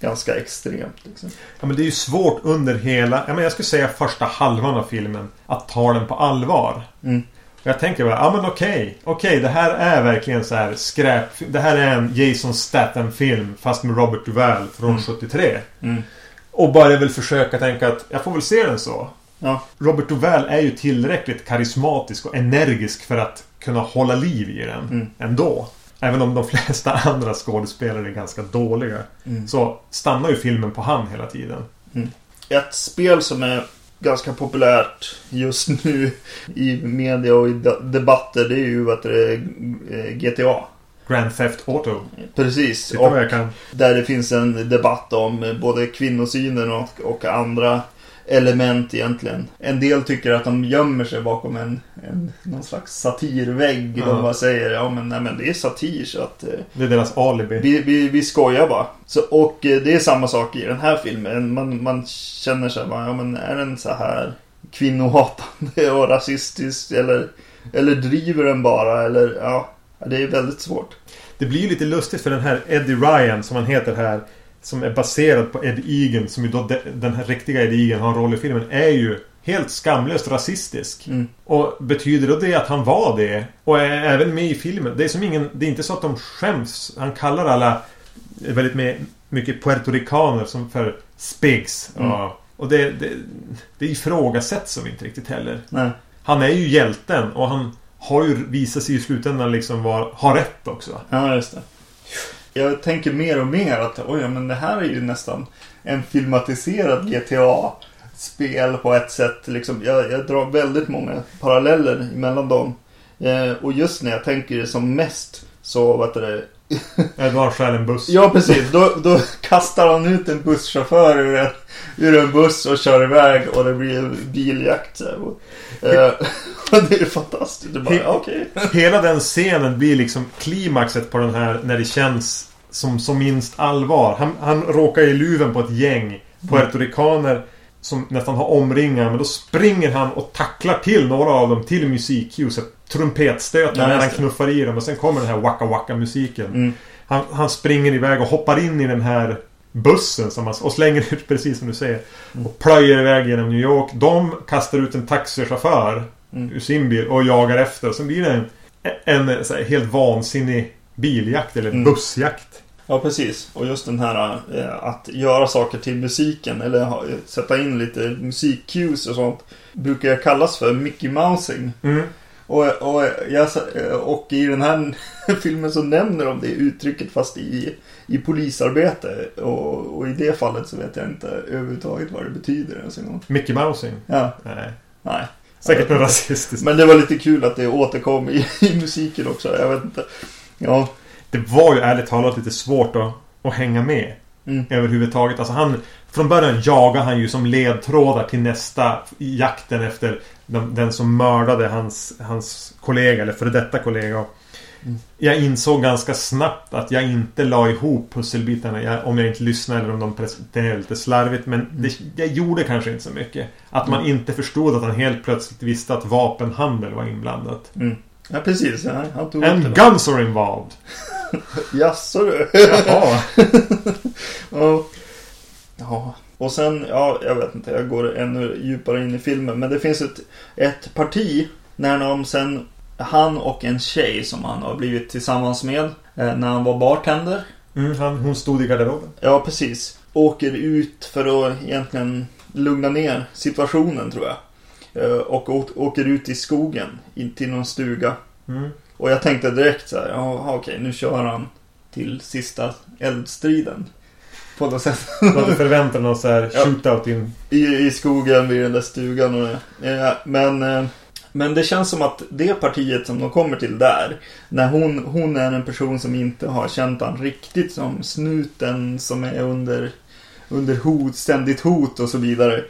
ganska 0.00 0.34
extremt. 0.36 0.96
Liksom. 1.04 1.30
Ja, 1.60 1.66
men 1.66 1.76
det 1.76 1.82
är 1.82 1.84
ju 1.84 1.90
svårt 1.90 2.40
under 2.42 2.74
hela, 2.74 3.24
ja, 3.26 3.34
men 3.34 3.42
jag 3.42 3.52
skulle 3.52 3.66
säga 3.66 3.88
första 3.88 4.24
halvan 4.24 4.74
av 4.74 4.84
filmen, 4.90 5.28
att 5.46 5.68
ta 5.68 5.92
den 5.92 6.06
på 6.06 6.14
allvar. 6.14 6.82
Mm. 7.04 7.22
Jag 7.62 7.78
tänker 7.80 8.04
bara, 8.04 8.14
ja 8.14 8.32
men 8.36 8.44
okej. 8.50 8.98
Okej, 9.04 9.40
det 9.40 9.48
här 9.48 9.70
är 9.70 10.02
verkligen 10.02 10.44
så 10.44 10.54
här 10.54 10.74
skräp. 10.74 11.24
Det 11.48 11.60
här 11.60 11.76
är 11.76 11.96
en 11.96 12.10
Jason 12.14 12.54
Statham-film 12.54 13.54
fast 13.60 13.82
med 13.82 13.96
Robert 13.96 14.24
Duvall 14.24 14.66
från 14.78 14.90
Mm. 14.90 15.02
73. 15.02 15.58
Mm. 15.82 16.02
Och 16.50 16.72
börjar 16.72 16.98
väl 16.98 17.08
försöka 17.08 17.58
tänka 17.58 17.88
att 17.88 18.04
jag 18.08 18.24
får 18.24 18.32
väl 18.32 18.42
se 18.42 18.62
den 18.66 18.78
så. 18.78 19.08
Ja, 19.38 19.62
Robert 19.78 20.08
Duvall 20.08 20.44
är 20.48 20.60
ju 20.60 20.70
tillräckligt 20.70 21.46
karismatisk 21.48 22.26
och 22.26 22.36
energisk 22.36 23.04
för 23.04 23.16
att 23.18 23.44
kunna 23.58 23.80
hålla 23.80 24.14
liv 24.14 24.50
i 24.50 24.64
den 24.66 24.88
Mm. 24.90 25.10
ändå. 25.18 25.68
Även 26.00 26.22
om 26.22 26.34
de 26.34 26.46
flesta 26.48 26.92
andra 26.92 27.34
skådespelare 27.34 28.08
är 28.08 28.12
ganska 28.12 28.42
dåliga. 28.42 28.98
Mm. 29.26 29.48
Så 29.48 29.78
stannar 29.90 30.28
ju 30.30 30.36
filmen 30.36 30.70
på 30.70 30.82
han 30.82 31.06
hela 31.08 31.26
tiden. 31.26 31.64
Ett 32.48 32.74
spel 32.74 33.22
som 33.22 33.42
är 33.42 33.64
ganska 34.02 34.32
populärt 34.32 35.16
just 35.30 35.68
nu 35.84 36.10
i 36.54 36.76
media 36.82 37.34
och 37.34 37.48
i 37.48 37.52
de- 37.52 37.92
debatter 37.92 38.48
det 38.48 38.54
är 38.54 38.66
ju 38.66 38.84
vad 38.84 39.02
det 39.02 39.32
är, 39.32 39.42
eh, 39.90 40.12
GTA. 40.16 40.64
Grand 41.08 41.36
Theft 41.36 41.68
Auto. 41.68 42.00
Precis. 42.34 42.88
Titta 42.88 43.02
Och 43.02 43.12
där 43.70 43.94
det 43.94 44.04
finns 44.04 44.32
en 44.32 44.68
debatt 44.68 45.12
om 45.12 45.58
både 45.60 45.86
kvinnosynen 45.86 46.72
och, 46.72 47.00
och 47.04 47.24
andra 47.24 47.80
element 48.26 48.94
egentligen. 48.94 49.48
En 49.58 49.80
del 49.80 50.02
tycker 50.02 50.32
att 50.32 50.44
de 50.44 50.64
gömmer 50.64 51.04
sig 51.04 51.22
bakom 51.22 51.56
en, 51.56 51.80
en 52.08 52.32
någon 52.42 52.62
slags 52.62 52.92
satirvägg. 53.00 53.98
Ja. 53.98 54.06
De 54.06 54.22
bara 54.22 54.34
säger 54.34 54.70
ja 54.70 54.90
men, 54.90 55.08
nej, 55.08 55.20
men 55.20 55.38
det 55.38 55.48
är 55.48 55.52
satir 55.54 56.04
så 56.04 56.22
att 56.22 56.42
eh, 56.44 56.48
Det 56.72 56.84
är 56.84 56.88
deras 56.88 57.16
alibi. 57.18 57.58
vi, 57.58 57.82
vi, 57.82 58.08
vi 58.08 58.22
skojar 58.22 58.68
bara. 58.68 58.86
Så, 59.06 59.20
och 59.20 59.66
eh, 59.66 59.82
det 59.82 59.94
är 59.94 59.98
samma 59.98 60.28
sak 60.28 60.56
i 60.56 60.64
den 60.64 60.80
här 60.80 60.96
filmen. 60.96 61.54
Man, 61.54 61.82
man 61.82 62.06
känner 62.06 62.68
sig 62.68 62.86
bara, 62.86 63.06
ja 63.06 63.12
men 63.12 63.36
är 63.36 63.56
den 63.56 63.78
så 63.78 63.88
här 63.88 64.32
kvinnohatande 64.70 65.90
och 65.90 66.08
rasistisk 66.08 66.90
eller, 66.92 67.28
eller 67.72 67.94
driver 67.94 68.44
den 68.44 68.62
bara 68.62 69.02
eller 69.02 69.38
ja. 69.42 69.68
Det 70.06 70.22
är 70.22 70.26
väldigt 70.26 70.60
svårt. 70.60 70.96
Det 71.38 71.46
blir 71.46 71.60
ju 71.60 71.68
lite 71.68 71.84
lustigt 71.84 72.20
för 72.20 72.30
den 72.30 72.40
här 72.40 72.60
Eddie 72.68 72.94
Ryan 72.94 73.42
som 73.42 73.56
han 73.56 73.66
heter 73.66 73.94
här. 73.94 74.20
Som 74.62 74.82
är 74.82 74.90
baserad 74.90 75.52
på 75.52 75.64
Ed 75.64 75.82
Egan. 75.88 76.28
Som 76.28 76.44
ju 76.44 76.50
då 76.50 76.62
de, 76.62 76.78
den 76.94 77.14
här 77.14 77.24
riktiga 77.24 77.62
Ed 77.62 77.72
Egan 77.72 78.00
har 78.00 78.08
en 78.08 78.14
roll 78.14 78.34
i 78.34 78.36
filmen. 78.36 78.64
Är 78.70 78.88
ju 78.88 79.18
helt 79.42 79.70
skamlöst 79.70 80.28
rasistisk. 80.28 81.06
Mm. 81.08 81.28
Och 81.44 81.76
betyder 81.80 82.28
då 82.28 82.36
det 82.36 82.54
att 82.54 82.68
han 82.68 82.84
var 82.84 83.16
det? 83.16 83.44
Och 83.64 83.80
är 83.80 83.90
även 83.90 84.34
med 84.34 84.44
i 84.44 84.54
filmen? 84.54 84.96
Det 84.96 85.04
är 85.04 85.08
som 85.08 85.22
ingen... 85.22 85.50
Det 85.52 85.66
är 85.66 85.70
inte 85.70 85.82
så 85.82 85.92
att 85.92 86.02
de 86.02 86.16
skäms. 86.16 86.94
Han 86.98 87.12
kallar 87.12 87.46
alla 87.46 87.82
väldigt 88.34 88.74
med, 88.74 88.96
mycket 89.28 89.64
puertoricaner 89.64 90.44
som 90.44 90.70
för 90.70 90.96
spigs. 91.16 91.90
Mm. 91.98 92.12
Och, 92.12 92.30
och 92.56 92.68
det, 92.68 92.90
det, 92.90 93.10
det 93.78 93.86
ifrågasätts 93.86 94.72
som 94.72 94.86
inte 94.86 95.04
riktigt 95.04 95.28
heller. 95.28 95.60
Nej. 95.68 95.90
Han 96.22 96.42
är 96.42 96.48
ju 96.48 96.68
hjälten 96.68 97.32
och 97.32 97.48
han 97.48 97.76
har 97.98 98.24
ju 98.24 98.46
visat 98.48 98.82
sig 98.82 98.94
i 98.94 99.00
slutändan 99.00 99.52
liksom 99.52 99.82
var, 99.82 100.12
ha 100.12 100.36
rätt 100.36 100.68
också. 100.68 101.00
Ja, 101.08 101.34
just 101.34 101.52
det. 101.52 101.62
Jag 102.54 102.82
tänker 102.82 103.12
mer 103.12 103.40
och 103.40 103.46
mer 103.46 103.78
att 103.78 104.00
oj, 104.08 104.28
men 104.28 104.48
det 104.48 104.54
här 104.54 104.76
är 104.76 104.84
ju 104.84 105.00
nästan 105.00 105.46
en 105.82 106.02
filmatiserad 106.02 107.10
GTA-spel 107.10 108.76
på 108.76 108.94
ett 108.94 109.10
sätt. 109.10 109.48
Liksom, 109.48 109.82
jag, 109.84 110.12
jag 110.12 110.26
drar 110.26 110.50
väldigt 110.50 110.88
många 110.88 111.22
paralleller 111.40 112.08
mellan 112.14 112.48
dem. 112.48 112.74
Eh, 113.18 113.52
och 113.52 113.72
just 113.72 114.02
när 114.02 114.10
jag 114.10 114.24
tänker 114.24 114.56
det 114.56 114.66
som 114.66 114.94
mest 114.94 115.46
så, 115.62 115.96
vet 115.96 116.14
du. 116.14 116.48
Edvard 117.16 117.52
stjäl 117.52 117.74
en 117.74 117.86
buss. 117.86 118.08
Ja, 118.08 118.30
precis. 118.30 118.70
Då, 118.72 118.92
då 119.04 119.20
kastar 119.40 119.92
han 119.92 120.06
ut 120.06 120.28
en 120.28 120.42
busschaufför 120.42 121.18
ur 121.18 121.36
en, 121.36 121.46
ur 121.96 122.18
en 122.18 122.32
buss 122.32 122.66
och 122.66 122.78
kör 122.78 123.04
iväg 123.04 123.48
och 123.48 123.64
det 123.64 123.74
blir 123.74 123.98
en 123.98 124.16
biljakt. 124.32 125.00
Och, 125.00 125.40
eh, 125.88 126.12
och 126.72 126.82
det 126.88 127.00
är 127.00 127.04
fantastiskt. 127.04 127.74
Det 127.74 127.78
är 127.78 127.82
bara, 127.82 127.94
He- 127.94 128.06
okej. 128.06 128.48
Hela 128.72 129.02
den 129.02 129.20
scenen 129.20 129.78
blir 129.78 129.96
liksom 129.96 130.24
klimaxet 130.38 131.10
på 131.10 131.18
den 131.18 131.34
här 131.34 131.60
när 131.64 131.78
det 131.78 131.84
känns 131.84 132.48
som, 132.70 132.98
som 133.00 133.18
minst 133.18 133.52
allvar. 133.56 134.16
Han, 134.18 134.32
han 134.40 134.62
råkar 134.62 135.02
i 135.02 135.14
luven 135.14 135.52
på 135.52 135.60
ett 135.60 135.70
gäng 135.70 136.22
puertoricaner 136.50 137.44
som 137.80 138.06
nästan 138.10 138.34
har 138.34 138.44
omringat 138.50 139.06
men 139.08 139.18
då 139.18 139.24
springer 139.24 139.90
han 139.90 140.12
och 140.12 140.30
tacklar 140.32 140.78
till 140.78 141.08
några 141.08 141.30
av 141.30 141.48
dem 141.48 141.64
till 141.64 141.88
musikljus. 141.88 142.58
Trumpetstötar 142.92 143.88
när 143.88 143.98
han 143.98 144.10
knuffar 144.10 144.48
i 144.48 144.64
dem 144.64 144.76
och 144.76 144.82
sen 144.82 144.96
kommer 144.96 145.20
den 145.20 145.28
här 145.28 145.36
waka 145.36 145.64
waka 145.64 145.96
musiken. 145.96 146.46
Mm. 146.46 146.72
Han, 147.06 147.24
han 147.32 147.50
springer 147.50 147.92
iväg 147.94 148.20
och 148.20 148.26
hoppar 148.26 148.58
in 148.58 148.80
i 148.80 148.86
den 148.86 149.00
här 149.00 149.36
bussen 149.72 150.30
som 150.30 150.46
han, 150.46 150.54
och 150.62 150.72
slänger 150.72 151.00
ut 151.14 151.28
precis 151.28 151.58
som 151.58 151.68
du 151.68 151.74
säger. 151.74 151.98
Mm. 152.34 152.46
Och 152.46 152.58
plöjer 152.58 152.98
iväg 152.98 153.28
genom 153.28 153.48
New 153.48 153.60
York. 153.60 153.90
De 153.94 154.34
kastar 154.48 154.78
ut 154.78 154.94
en 154.94 155.06
taxichaufför. 155.06 156.02
Mm. 156.34 156.52
ur 156.52 156.60
sin 156.60 156.88
bil 156.88 157.06
och 157.08 157.24
jagar 157.24 157.56
efter. 157.58 157.88
Och 157.88 157.94
så 157.94 158.02
blir 158.02 158.22
det 158.22 158.44
en, 159.04 159.28
en 159.28 159.44
så 159.44 159.54
här, 159.54 159.62
helt 159.62 159.92
vansinnig 159.92 160.72
biljakt 160.94 161.56
eller 161.56 161.70
Mm. 161.70 161.84
bussjakt. 161.84 162.62
Ja, 162.86 162.98
precis. 162.98 163.50
Och 163.52 163.66
just 163.66 163.86
den 163.86 163.98
här 164.00 164.40
eh, 164.54 164.84
att 164.84 165.08
göra 165.12 165.46
saker 165.46 165.78
till 165.78 165.94
musiken 165.94 166.60
eller 166.62 166.84
ha, 166.84 167.04
sätta 167.26 167.58
in 167.58 167.78
lite 167.78 168.00
musikcues 168.00 169.06
och 169.06 169.14
sånt 169.14 169.38
brukar 169.72 170.16
kallas 170.22 170.58
för 170.58 170.72
Mickey 170.72 171.08
Mousing. 171.08 171.72
Mm. 171.82 172.02
Och, 172.52 172.94
och, 172.94 173.04
jag, 173.30 173.48
och 174.02 174.26
i 174.32 174.46
den 174.46 174.62
här 174.62 174.94
filmen 175.42 175.72
så 175.72 175.82
nämner 175.82 176.24
de 176.24 176.40
det 176.40 176.46
uttrycket 176.46 177.12
fast 177.12 177.36
i, 177.36 177.76
i 178.06 178.18
polisarbete. 178.18 179.28
Och, 179.36 179.98
och 179.98 180.08
i 180.08 180.12
det 180.12 180.38
fallet 180.38 180.68
så 180.68 180.76
vet 180.76 180.96
jag 180.96 181.06
inte 181.06 181.26
överhuvudtaget 181.26 182.10
vad 182.10 182.24
det 182.24 182.30
betyder 182.30 182.78
ens 182.78 182.98
en 182.98 183.06
gång. 183.06 183.24
Mickey 183.26 183.52
Mousing. 183.52 183.92
Ja, 184.06 184.38
Nej. 184.42 184.70
nej. 185.02 185.26
Säkert 185.60 185.88
något 185.88 186.00
rasistiskt. 186.00 186.64
Men 186.64 186.76
det 186.76 186.86
var 186.86 186.94
lite 186.94 187.18
kul 187.18 187.44
att 187.44 187.56
det 187.56 187.68
återkom 187.68 188.28
i, 188.28 188.46
i 188.60 188.80
musiken 188.80 189.26
också. 189.26 189.58
Jag 189.58 189.68
vet 189.68 189.84
inte. 189.84 190.04
Ja. 190.58 190.88
Det 191.30 191.38
var 191.38 191.74
ju 191.74 191.80
ärligt 191.80 192.06
talat 192.06 192.36
lite 192.36 192.50
svårt 192.50 192.96
att, 192.96 193.12
att 193.42 193.54
hänga 193.54 193.82
med. 193.82 194.12
Mm. 194.46 194.64
Överhuvudtaget. 194.70 195.38
Alltså 195.38 195.54
han... 195.54 195.76
Från 196.10 196.28
början 196.28 196.60
jagar 196.64 197.02
han 197.02 197.18
ju 197.18 197.28
som 197.28 197.46
ledtrådar 197.46 198.24
till 198.24 198.40
nästa 198.40 198.98
jakten 199.18 199.82
efter 199.82 200.20
den, 200.46 200.74
den 200.74 200.92
som 200.92 201.16
mördade 201.16 201.68
hans, 201.68 202.12
hans 202.20 202.74
kollega 202.80 203.22
eller 203.22 203.32
före 203.32 203.50
detta 203.50 203.78
kollega. 203.78 204.24
Mm. 204.84 204.98
Jag 205.18 205.36
insåg 205.36 205.82
ganska 205.82 206.14
snabbt 206.14 206.74
att 206.74 206.90
jag 206.90 207.02
inte 207.02 207.44
la 207.44 207.70
ihop 207.70 208.14
pusselbitarna 208.14 208.82
jag, 208.82 209.06
om 209.06 209.18
jag 209.18 209.28
inte 209.28 209.42
lyssnade 209.42 209.80
eller 209.80 209.92
om 209.92 210.00
de 210.00 210.14
presenterade 210.14 210.76
lite 210.76 210.96
slarvigt. 210.96 211.46
Men 211.46 211.66
det, 211.72 212.00
jag 212.16 212.28
gjorde 212.28 212.64
kanske 212.64 212.90
inte 212.90 213.02
så 213.02 213.10
mycket. 213.10 213.46
Att 213.70 213.88
man 213.88 214.06
inte 214.06 214.32
förstod 214.32 214.76
att 214.76 214.82
han 214.82 214.96
helt 214.96 215.24
plötsligt 215.24 215.62
visste 215.62 215.94
att 215.94 216.06
vapenhandel 216.06 216.94
var 216.94 217.08
inblandat. 217.08 217.70
Mm. 217.76 217.96
Ja, 218.32 218.40
precis. 218.40 218.84
Ja, 218.84 219.04
han 219.14 219.30
tog 219.30 219.44
And 219.44 219.74
guns 219.74 220.08
are 220.08 220.22
involved. 220.22 220.72
Jaså 221.72 222.24
du? 222.24 222.50
Jaha. 222.52 223.22
Ja. 224.50 224.84
ja. 225.76 226.14
Och 226.38 226.52
sen, 226.52 226.86
ja, 226.88 227.20
jag 227.24 227.34
vet 227.34 227.54
inte, 227.54 227.70
jag 227.70 227.88
går 227.88 228.18
ännu 228.18 228.60
djupare 228.62 229.02
in 229.02 229.14
i 229.14 229.18
filmen. 229.18 229.58
Men 229.58 229.70
det 229.70 229.78
finns 229.80 230.00
ett, 230.02 230.20
ett 230.56 230.94
parti 230.94 231.48
när 231.76 231.98
de 231.98 232.24
sen, 232.24 232.68
han 232.96 233.38
och 233.38 233.64
en 233.64 233.78
tjej 233.78 234.24
som 234.24 234.44
han 234.44 234.62
har 234.62 234.74
blivit 234.74 235.08
tillsammans 235.08 235.64
med 235.64 235.84
eh, 236.14 236.36
när 236.36 236.48
han 236.48 236.64
var 236.64 236.78
bartender. 236.78 237.44
Mm, 237.76 237.98
han, 237.98 238.18
hon 238.18 238.36
stod 238.36 238.62
i 238.62 238.66
garderoben. 238.66 239.08
Ja, 239.20 239.40
precis. 239.40 239.98
Åker 240.12 240.50
ut 240.50 241.04
för 241.04 241.46
att 241.46 241.62
egentligen 241.62 242.26
lugna 242.52 242.88
ner 242.88 243.24
situationen 243.32 244.10
tror 244.10 244.24
jag. 244.24 244.36
Eh, 244.94 245.10
Och 245.18 245.48
åker 245.76 246.04
ut 246.04 246.28
i 246.28 246.34
skogen, 246.34 246.88
in 247.14 247.30
till 247.34 247.48
någon 247.50 247.64
stuga. 247.66 248.12
Mm. 248.48 248.68
Och 248.96 249.10
jag 249.10 249.22
tänkte 249.22 249.50
direkt 249.50 249.88
så 249.88 249.96
här, 249.96 250.08
ja 250.08 250.54
okej, 250.54 250.78
nu 250.80 250.92
kör 250.92 251.24
han 251.24 251.48
till 251.94 252.20
sista 252.20 252.74
eldstriden. 252.98 253.84
På 254.58 254.70
något 254.70 254.82
sätt. 254.82 254.98
Du 255.20 255.28
hade 255.28 255.54
förväntat 255.56 255.92
dig 255.92 256.02
någon 256.02 256.16
så 256.16 256.28
här 256.28 256.50
Ja. 256.54 256.64
shootout 256.64 257.06
in. 257.06 257.32
I, 257.50 257.64
I 257.66 257.90
skogen 257.90 258.48
vid 258.48 258.62
den 258.62 258.72
där 258.72 258.80
stugan 258.80 259.34
och 259.42 259.48
det. 259.80 259.90
Eh, 260.00 260.12
Men, 260.24 260.62
eh, 260.62 260.84
men 261.32 261.54
det 261.54 261.62
känns 261.62 261.90
som 261.90 262.02
att 262.02 262.22
det 262.30 262.54
partiet 262.54 263.06
som 263.06 263.18
de 263.18 263.30
kommer 263.30 263.56
till 263.56 263.78
där. 263.78 264.20
När 264.48 264.68
hon, 264.68 264.98
hon 264.98 265.36
är 265.36 265.52
en 265.52 265.64
person 265.64 266.00
som 266.00 266.14
inte 266.14 266.48
har 266.48 266.68
känt 266.68 267.00
han 267.00 267.16
riktigt 267.16 267.72
som 267.72 268.02
snuten 268.02 268.98
som 268.98 269.24
är 269.24 269.40
under, 269.42 269.90
under 270.48 270.76
hot, 270.76 271.16
ständigt 271.16 271.60
hot 271.60 272.00
och 272.00 272.08
så 272.08 272.18
vidare. 272.18 272.64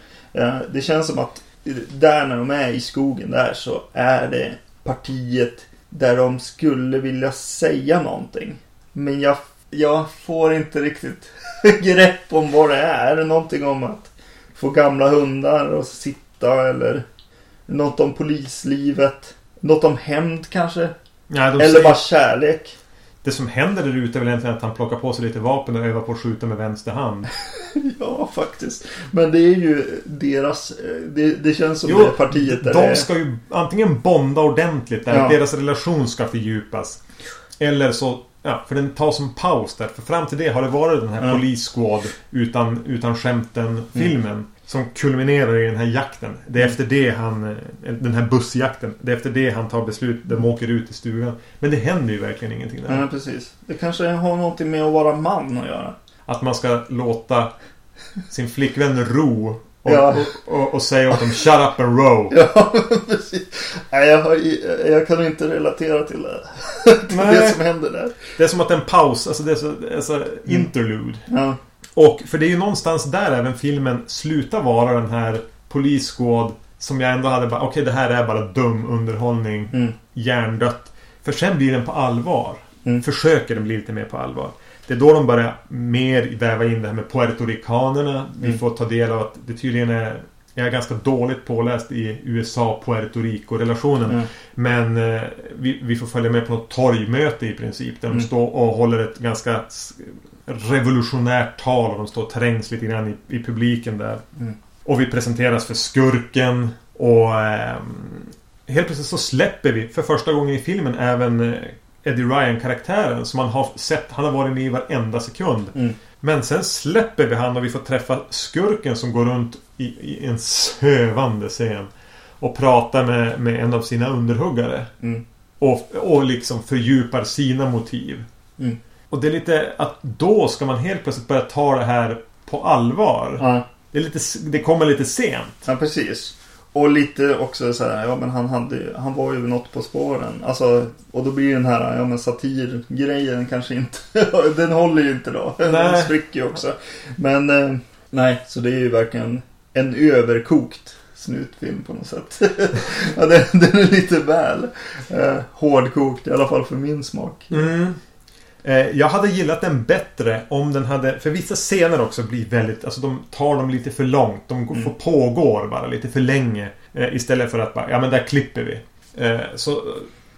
Det 0.72 0.80
känns 0.80 1.06
som 1.06 1.18
att 1.18 1.42
där 1.92 2.26
när 2.26 2.36
de 2.36 2.50
är 2.50 2.68
i 2.68 2.80
skogen 2.80 3.30
där 3.30 3.52
så 3.54 3.82
är 3.92 4.28
det 4.28 4.54
partiet 4.84 5.66
där 5.88 6.16
de 6.16 6.40
skulle 6.40 6.98
vilja 6.98 7.32
säga 7.32 8.02
någonting. 8.02 8.54
Men 8.92 9.20
jag, 9.20 9.36
jag 9.70 10.10
får 10.10 10.54
inte 10.54 10.80
riktigt 10.80 11.30
grepp 11.82 12.32
om 12.32 12.52
vad 12.52 12.70
det 12.70 12.76
är. 12.76 13.12
Är 13.12 13.16
det 13.16 13.24
någonting 13.24 13.66
om 13.66 13.84
att 13.84 14.10
få 14.54 14.70
gamla 14.70 15.08
hundar 15.08 15.66
och 15.66 15.86
sitta 15.86 16.68
eller 16.68 17.02
något 17.66 18.00
om 18.00 18.14
polislivet? 18.14 19.34
Något 19.60 19.84
om 19.84 19.96
hämnd 19.96 20.48
kanske? 20.48 20.88
Ja, 21.26 21.46
Eller 21.46 21.68
säger, 21.68 21.82
bara 21.82 21.94
kärlek? 21.94 22.78
Det 23.24 23.30
som 23.30 23.48
händer 23.48 23.82
där 23.82 23.96
ute 23.96 24.18
är 24.18 24.20
väl 24.20 24.28
egentligen 24.28 24.56
att 24.56 24.62
han 24.62 24.74
plockar 24.74 24.96
på 24.96 25.12
sig 25.12 25.24
lite 25.24 25.40
vapen 25.40 25.76
och 25.76 25.86
övar 25.86 26.00
på 26.00 26.12
att 26.12 26.18
skjuta 26.18 26.46
med 26.46 26.56
vänster 26.56 26.92
hand. 26.92 27.26
Ja, 28.00 28.30
faktiskt. 28.34 28.86
Men 29.10 29.32
det 29.32 29.38
är 29.38 29.54
ju 29.54 30.00
deras... 30.04 30.70
eh, 30.70 30.96
Det, 31.08 31.34
det 31.34 31.54
känns 31.54 31.80
som 31.80 31.90
Jo, 31.90 31.98
det 31.98 32.04
partiet 32.10 32.64
där 32.64 32.74
De 32.74 32.78
är- 32.80 32.94
ska 32.94 33.14
ju 33.18 33.36
antingen 33.50 34.00
bonda 34.00 34.40
ordentligt 34.40 35.04
där, 35.04 35.18
Ja. 35.18 35.28
deras 35.28 35.54
relation 35.54 36.08
ska 36.08 36.26
fördjupas. 36.26 37.02
Eller 37.58 37.92
så, 37.92 38.18
ja, 38.42 38.64
för 38.68 38.74
den 38.74 38.90
tar 38.90 39.12
som 39.12 39.34
paus 39.34 39.74
där. 39.76 39.88
För 39.88 40.02
fram 40.02 40.26
till 40.26 40.38
det 40.38 40.48
har 40.48 40.62
det 40.62 40.68
varit 40.68 41.00
den 41.00 41.08
här 41.08 41.26
Ja. 41.28 41.34
Police 41.34 41.70
Squad 41.74 42.02
utan, 42.30 42.84
utan 42.86 43.16
skämten-filmen. 43.16 44.46
Som 44.72 44.84
kulminerar 44.94 45.58
i 45.58 45.66
den 45.66 45.76
här 45.76 45.86
jakten. 45.86 46.36
Det 46.46 46.58
är 46.58 46.62
Mm. 46.62 46.70
efter 46.70 46.84
det 46.84 47.10
han... 47.10 47.44
eh, 47.84 47.92
Den 47.92 48.14
här 48.14 48.26
bussjakten. 48.30 48.94
Det 49.00 49.12
är 49.12 49.16
efter 49.16 49.30
det 49.30 49.50
han 49.50 49.68
tar 49.68 49.86
beslut. 49.86 50.20
De 50.24 50.44
åker 50.44 50.70
ut 50.70 50.90
i 50.90 50.94
stugan. 50.94 51.32
Men 51.58 51.70
det 51.70 51.76
händer 51.76 52.14
ju 52.14 52.20
verkligen 52.20 52.54
ingenting 52.54 52.80
där. 52.88 53.00
Ja, 53.00 53.06
precis. 53.06 53.54
Det 53.66 53.74
kanske 53.74 54.08
har 54.08 54.36
någonting 54.36 54.70
med 54.70 54.82
att 54.82 54.92
vara 54.92 55.16
man 55.16 55.58
att 55.58 55.66
göra. 55.66 55.94
Att 56.26 56.42
man 56.42 56.54
ska 56.54 56.80
låta 56.88 57.52
sin 58.30 58.48
flickvän 58.48 59.04
ro. 59.04 59.60
Och, 59.82 59.92
Ja. 59.92 60.16
och, 60.46 60.54
och, 60.60 60.74
och 60.74 60.82
säga 60.82 61.10
åt 61.10 61.20
dem 61.20 61.30
Shut 61.30 61.54
up 61.54 61.80
and 61.80 61.98
row. 61.98 62.32
Ja, 62.54 62.72
precis. 63.08 63.48
Nej, 63.92 64.08
jag, 64.08 64.22
har, 64.22 64.36
jag 64.90 65.06
kan 65.06 65.26
inte 65.26 65.48
relatera 65.48 66.02
till 66.02 66.22
det. 66.22 66.40
till 67.08 67.16
Nej. 67.16 67.34
det 67.34 67.48
som 67.48 67.60
händer 67.60 67.90
där. 67.90 68.10
Det 68.38 68.44
är 68.44 68.48
som 68.48 68.60
att 68.60 68.70
en 68.70 68.80
paus, 68.88 69.26
alltså 69.26 69.42
det 69.42 69.52
är 69.52 69.56
så, 69.56 69.74
alltså 69.96 70.24
interlude. 70.44 71.18
Ja, 71.26 71.56
Och 71.94 72.20
för 72.26 72.38
det 72.38 72.46
är 72.46 72.50
ju 72.50 72.58
någonstans 72.58 73.04
där 73.04 73.32
även 73.32 73.54
filmen 73.58 74.02
slutar 74.06 74.62
vara 74.62 75.00
den 75.00 75.10
här 75.10 75.40
Police 75.68 76.12
Squad 76.16 76.52
som 76.78 77.00
jag 77.00 77.12
ändå 77.12 77.28
hade 77.28 77.46
bara, 77.46 77.60
okej 77.60 77.84
det 77.84 77.92
här 77.92 78.10
är 78.10 78.26
bara 78.26 78.46
dum 78.46 78.86
underhållning, 78.90 79.68
mm, 79.72 79.92
hjärndött. 80.14 80.92
För 81.22 81.32
sen 81.32 81.56
blir 81.56 81.72
den 81.72 81.84
på 81.86 81.92
allvar. 81.92 82.54
Mm. 82.84 83.02
Försöker 83.02 83.54
den 83.54 83.64
bli 83.64 83.76
lite 83.76 83.92
mer 83.92 84.04
på 84.04 84.16
allvar. 84.18 84.48
Det 84.86 84.94
är 84.94 84.98
då 84.98 85.12
de 85.12 85.26
börjar 85.26 85.56
mer 85.68 86.36
väva 86.38 86.64
in 86.64 86.82
det 86.82 86.88
här 86.88 86.94
med 86.94 87.10
puertoricanerna. 87.12 88.26
Vi 88.40 88.46
Mm. 88.46 88.58
får 88.58 88.70
ta 88.70 88.84
del 88.84 89.10
av 89.12 89.20
att 89.20 89.34
det 89.46 89.52
tydligen 89.54 89.90
är 89.90 90.22
jag 90.54 90.66
är 90.66 90.70
ganska 90.70 90.94
dåligt 90.94 91.44
påläst 91.46 91.92
i 91.92 92.18
USA-Puerto 92.24 93.22
Rico-relationen. 93.22 94.10
mm, 94.10 94.24
Men 94.54 95.14
eh, 95.14 95.22
vi, 95.58 95.80
vi 95.82 95.96
får 95.96 96.06
följa 96.06 96.30
med 96.30 96.46
på 96.46 96.52
något 96.54 96.68
torgmöte 96.70 97.46
i 97.46 97.52
princip. 97.52 98.00
Där 98.00 98.08
de 98.08 98.12
Mm. 98.12 98.24
står 98.24 98.46
och 98.54 98.74
håller 98.76 98.98
ett 98.98 99.18
ganska 99.18 99.60
revolutionärt 100.46 101.60
tal. 101.62 101.90
Och 101.90 101.98
de 101.98 102.06
står 102.06 102.22
och 102.22 102.30
trängs 102.30 102.70
lite 102.70 102.86
grann 102.86 103.08
i, 103.28 103.36
i 103.36 103.42
publiken 103.42 103.98
där. 103.98 104.18
Mm. 104.40 104.54
Och 104.84 105.00
vi 105.00 105.06
presenteras 105.06 105.66
för 105.66 105.74
skurken. 105.74 106.68
Och 106.92 107.40
ehm, 107.40 108.26
helt 108.66 108.86
plötsligt 108.86 109.08
så 109.08 109.18
släpper 109.18 109.72
vi 109.72 109.88
för 109.88 110.02
första 110.02 110.32
gången 110.32 110.54
i 110.54 110.58
filmen 110.58 110.94
även 110.94 111.52
eh, 111.52 111.58
Eddie 112.04 112.22
Ryan-karaktären. 112.22 113.26
Som 113.26 113.38
man 113.38 113.48
har 113.48 113.68
sett. 113.76 114.06
Han 114.10 114.24
har 114.24 114.32
varit 114.32 114.54
med 114.54 114.64
i 114.64 114.68
varenda 114.68 115.20
sekund. 115.20 115.66
mm. 115.74 115.94
Men 116.24 116.42
sen 116.42 116.64
släpper 116.64 117.26
vi 117.26 117.34
han 117.34 117.56
och 117.56 117.64
vi 117.64 117.70
får 117.70 117.78
träffa 117.78 118.20
skurken 118.30 118.96
som 118.96 119.12
går 119.12 119.24
runt 119.24 119.56
i, 119.76 119.84
i 119.84 120.26
en 120.26 120.38
sövande 120.38 121.48
scen. 121.48 121.86
Och 122.38 122.56
pratar 122.56 123.06
med, 123.06 123.40
med 123.40 123.60
en 123.60 123.74
av 123.74 123.82
sina 123.82 124.08
underhuggare. 124.08 124.86
Mm. 125.02 125.26
Och, 125.58 125.94
och 125.94 126.24
liksom 126.24 126.62
fördjupar 126.62 127.24
sina 127.24 127.70
motiv. 127.70 128.24
Mm. 128.58 128.76
Och 129.12 129.20
det 129.20 129.26
är 129.26 129.32
lite 129.32 129.72
att 129.76 129.98
då 130.02 130.48
ska 130.48 130.64
man 130.66 130.78
helt 130.78 131.02
plötsligt 131.02 131.28
börja 131.28 131.40
ta 131.42 131.76
det 131.78 131.84
här 131.84 132.20
på 132.50 132.64
allvar. 132.64 133.36
Ja, 133.40 133.66
Det, 133.90 133.98
är 133.98 134.02
lite, 134.02 134.18
det 134.42 134.58
kommer 134.58 134.86
lite 134.86 135.04
sent. 135.04 135.46
ja, 135.64 135.76
precis. 135.76 136.36
Och 136.72 136.90
lite 136.90 137.36
också 137.38 137.72
så 137.72 137.84
här, 137.84 138.06
ja 138.06 138.16
men 138.16 138.30
han 138.30 138.48
hade 138.48 138.76
ju- 138.76 138.94
han 138.96 139.14
var 139.14 139.32
ju 139.32 139.38
något 139.38 139.72
på 139.72 139.82
spåren. 139.82 140.44
Alltså, 140.46 140.86
och 141.10 141.24
då 141.24 141.30
blir 141.30 141.54
den 141.54 141.66
här, 141.66 141.96
ja 141.98 142.04
men 142.04 142.18
satirgrejen 142.18 143.46
kanske 143.46 143.74
inte, 143.74 143.98
den 144.56 144.72
håller 144.72 145.02
ju 145.02 145.10
inte 145.10 145.30
då. 145.30 145.54
Den 145.58 145.72
Nej. 145.72 146.02
spricker 146.02 146.40
ju 146.40 146.46
också. 146.46 146.72
Men, 147.16 147.50
eh, 147.50 147.76
nej, 148.10 148.42
så 148.48 148.60
det 148.60 148.68
är 148.70 148.78
ju 148.78 148.88
verkligen 148.88 149.42
en 149.74 149.94
överkokt 149.94 150.96
snutfilm 151.14 151.82
på 151.86 151.92
något 151.92 152.06
sätt. 152.06 152.40
ja, 153.16 153.26
den, 153.26 153.42
den 153.52 153.78
är 153.80 153.90
lite 153.90 154.18
väl 154.18 154.66
eh, 155.08 155.36
hårdkokt, 155.52 156.26
i 156.26 156.30
alla 156.32 156.48
fall 156.48 156.64
för 156.64 156.76
min 156.76 157.04
smak. 157.04 157.46
Mm. 157.50 157.94
Eh, 158.64 158.90
jag 158.90 159.08
hade 159.08 159.28
gillat 159.28 159.60
den 159.60 159.84
bättre 159.84 160.40
om 160.48 160.72
den 160.72 160.84
hade... 160.84 161.18
För 161.20 161.30
vissa 161.30 161.54
scener 161.54 162.00
också 162.00 162.22
blir 162.22 162.44
väldigt... 162.44 162.84
Alltså 162.84 163.00
de 163.00 163.24
tar 163.30 163.56
dem 163.56 163.70
lite 163.70 163.90
för 163.90 164.04
långt. 164.04 164.42
De 164.48 164.68
Mm. 164.68 164.82
får 164.82 164.90
pågår 164.90 165.68
bara 165.68 165.86
lite 165.86 166.08
för 166.08 166.20
länge. 166.20 166.68
Eh, 166.94 167.14
istället 167.14 167.50
för 167.50 167.58
att 167.58 167.74
bara, 167.74 167.90
ja 167.90 168.00
men 168.00 168.10
där 168.10 168.26
klipper 168.26 168.62
vi. 168.62 168.78
Eh, 169.24 169.40
så 169.56 169.82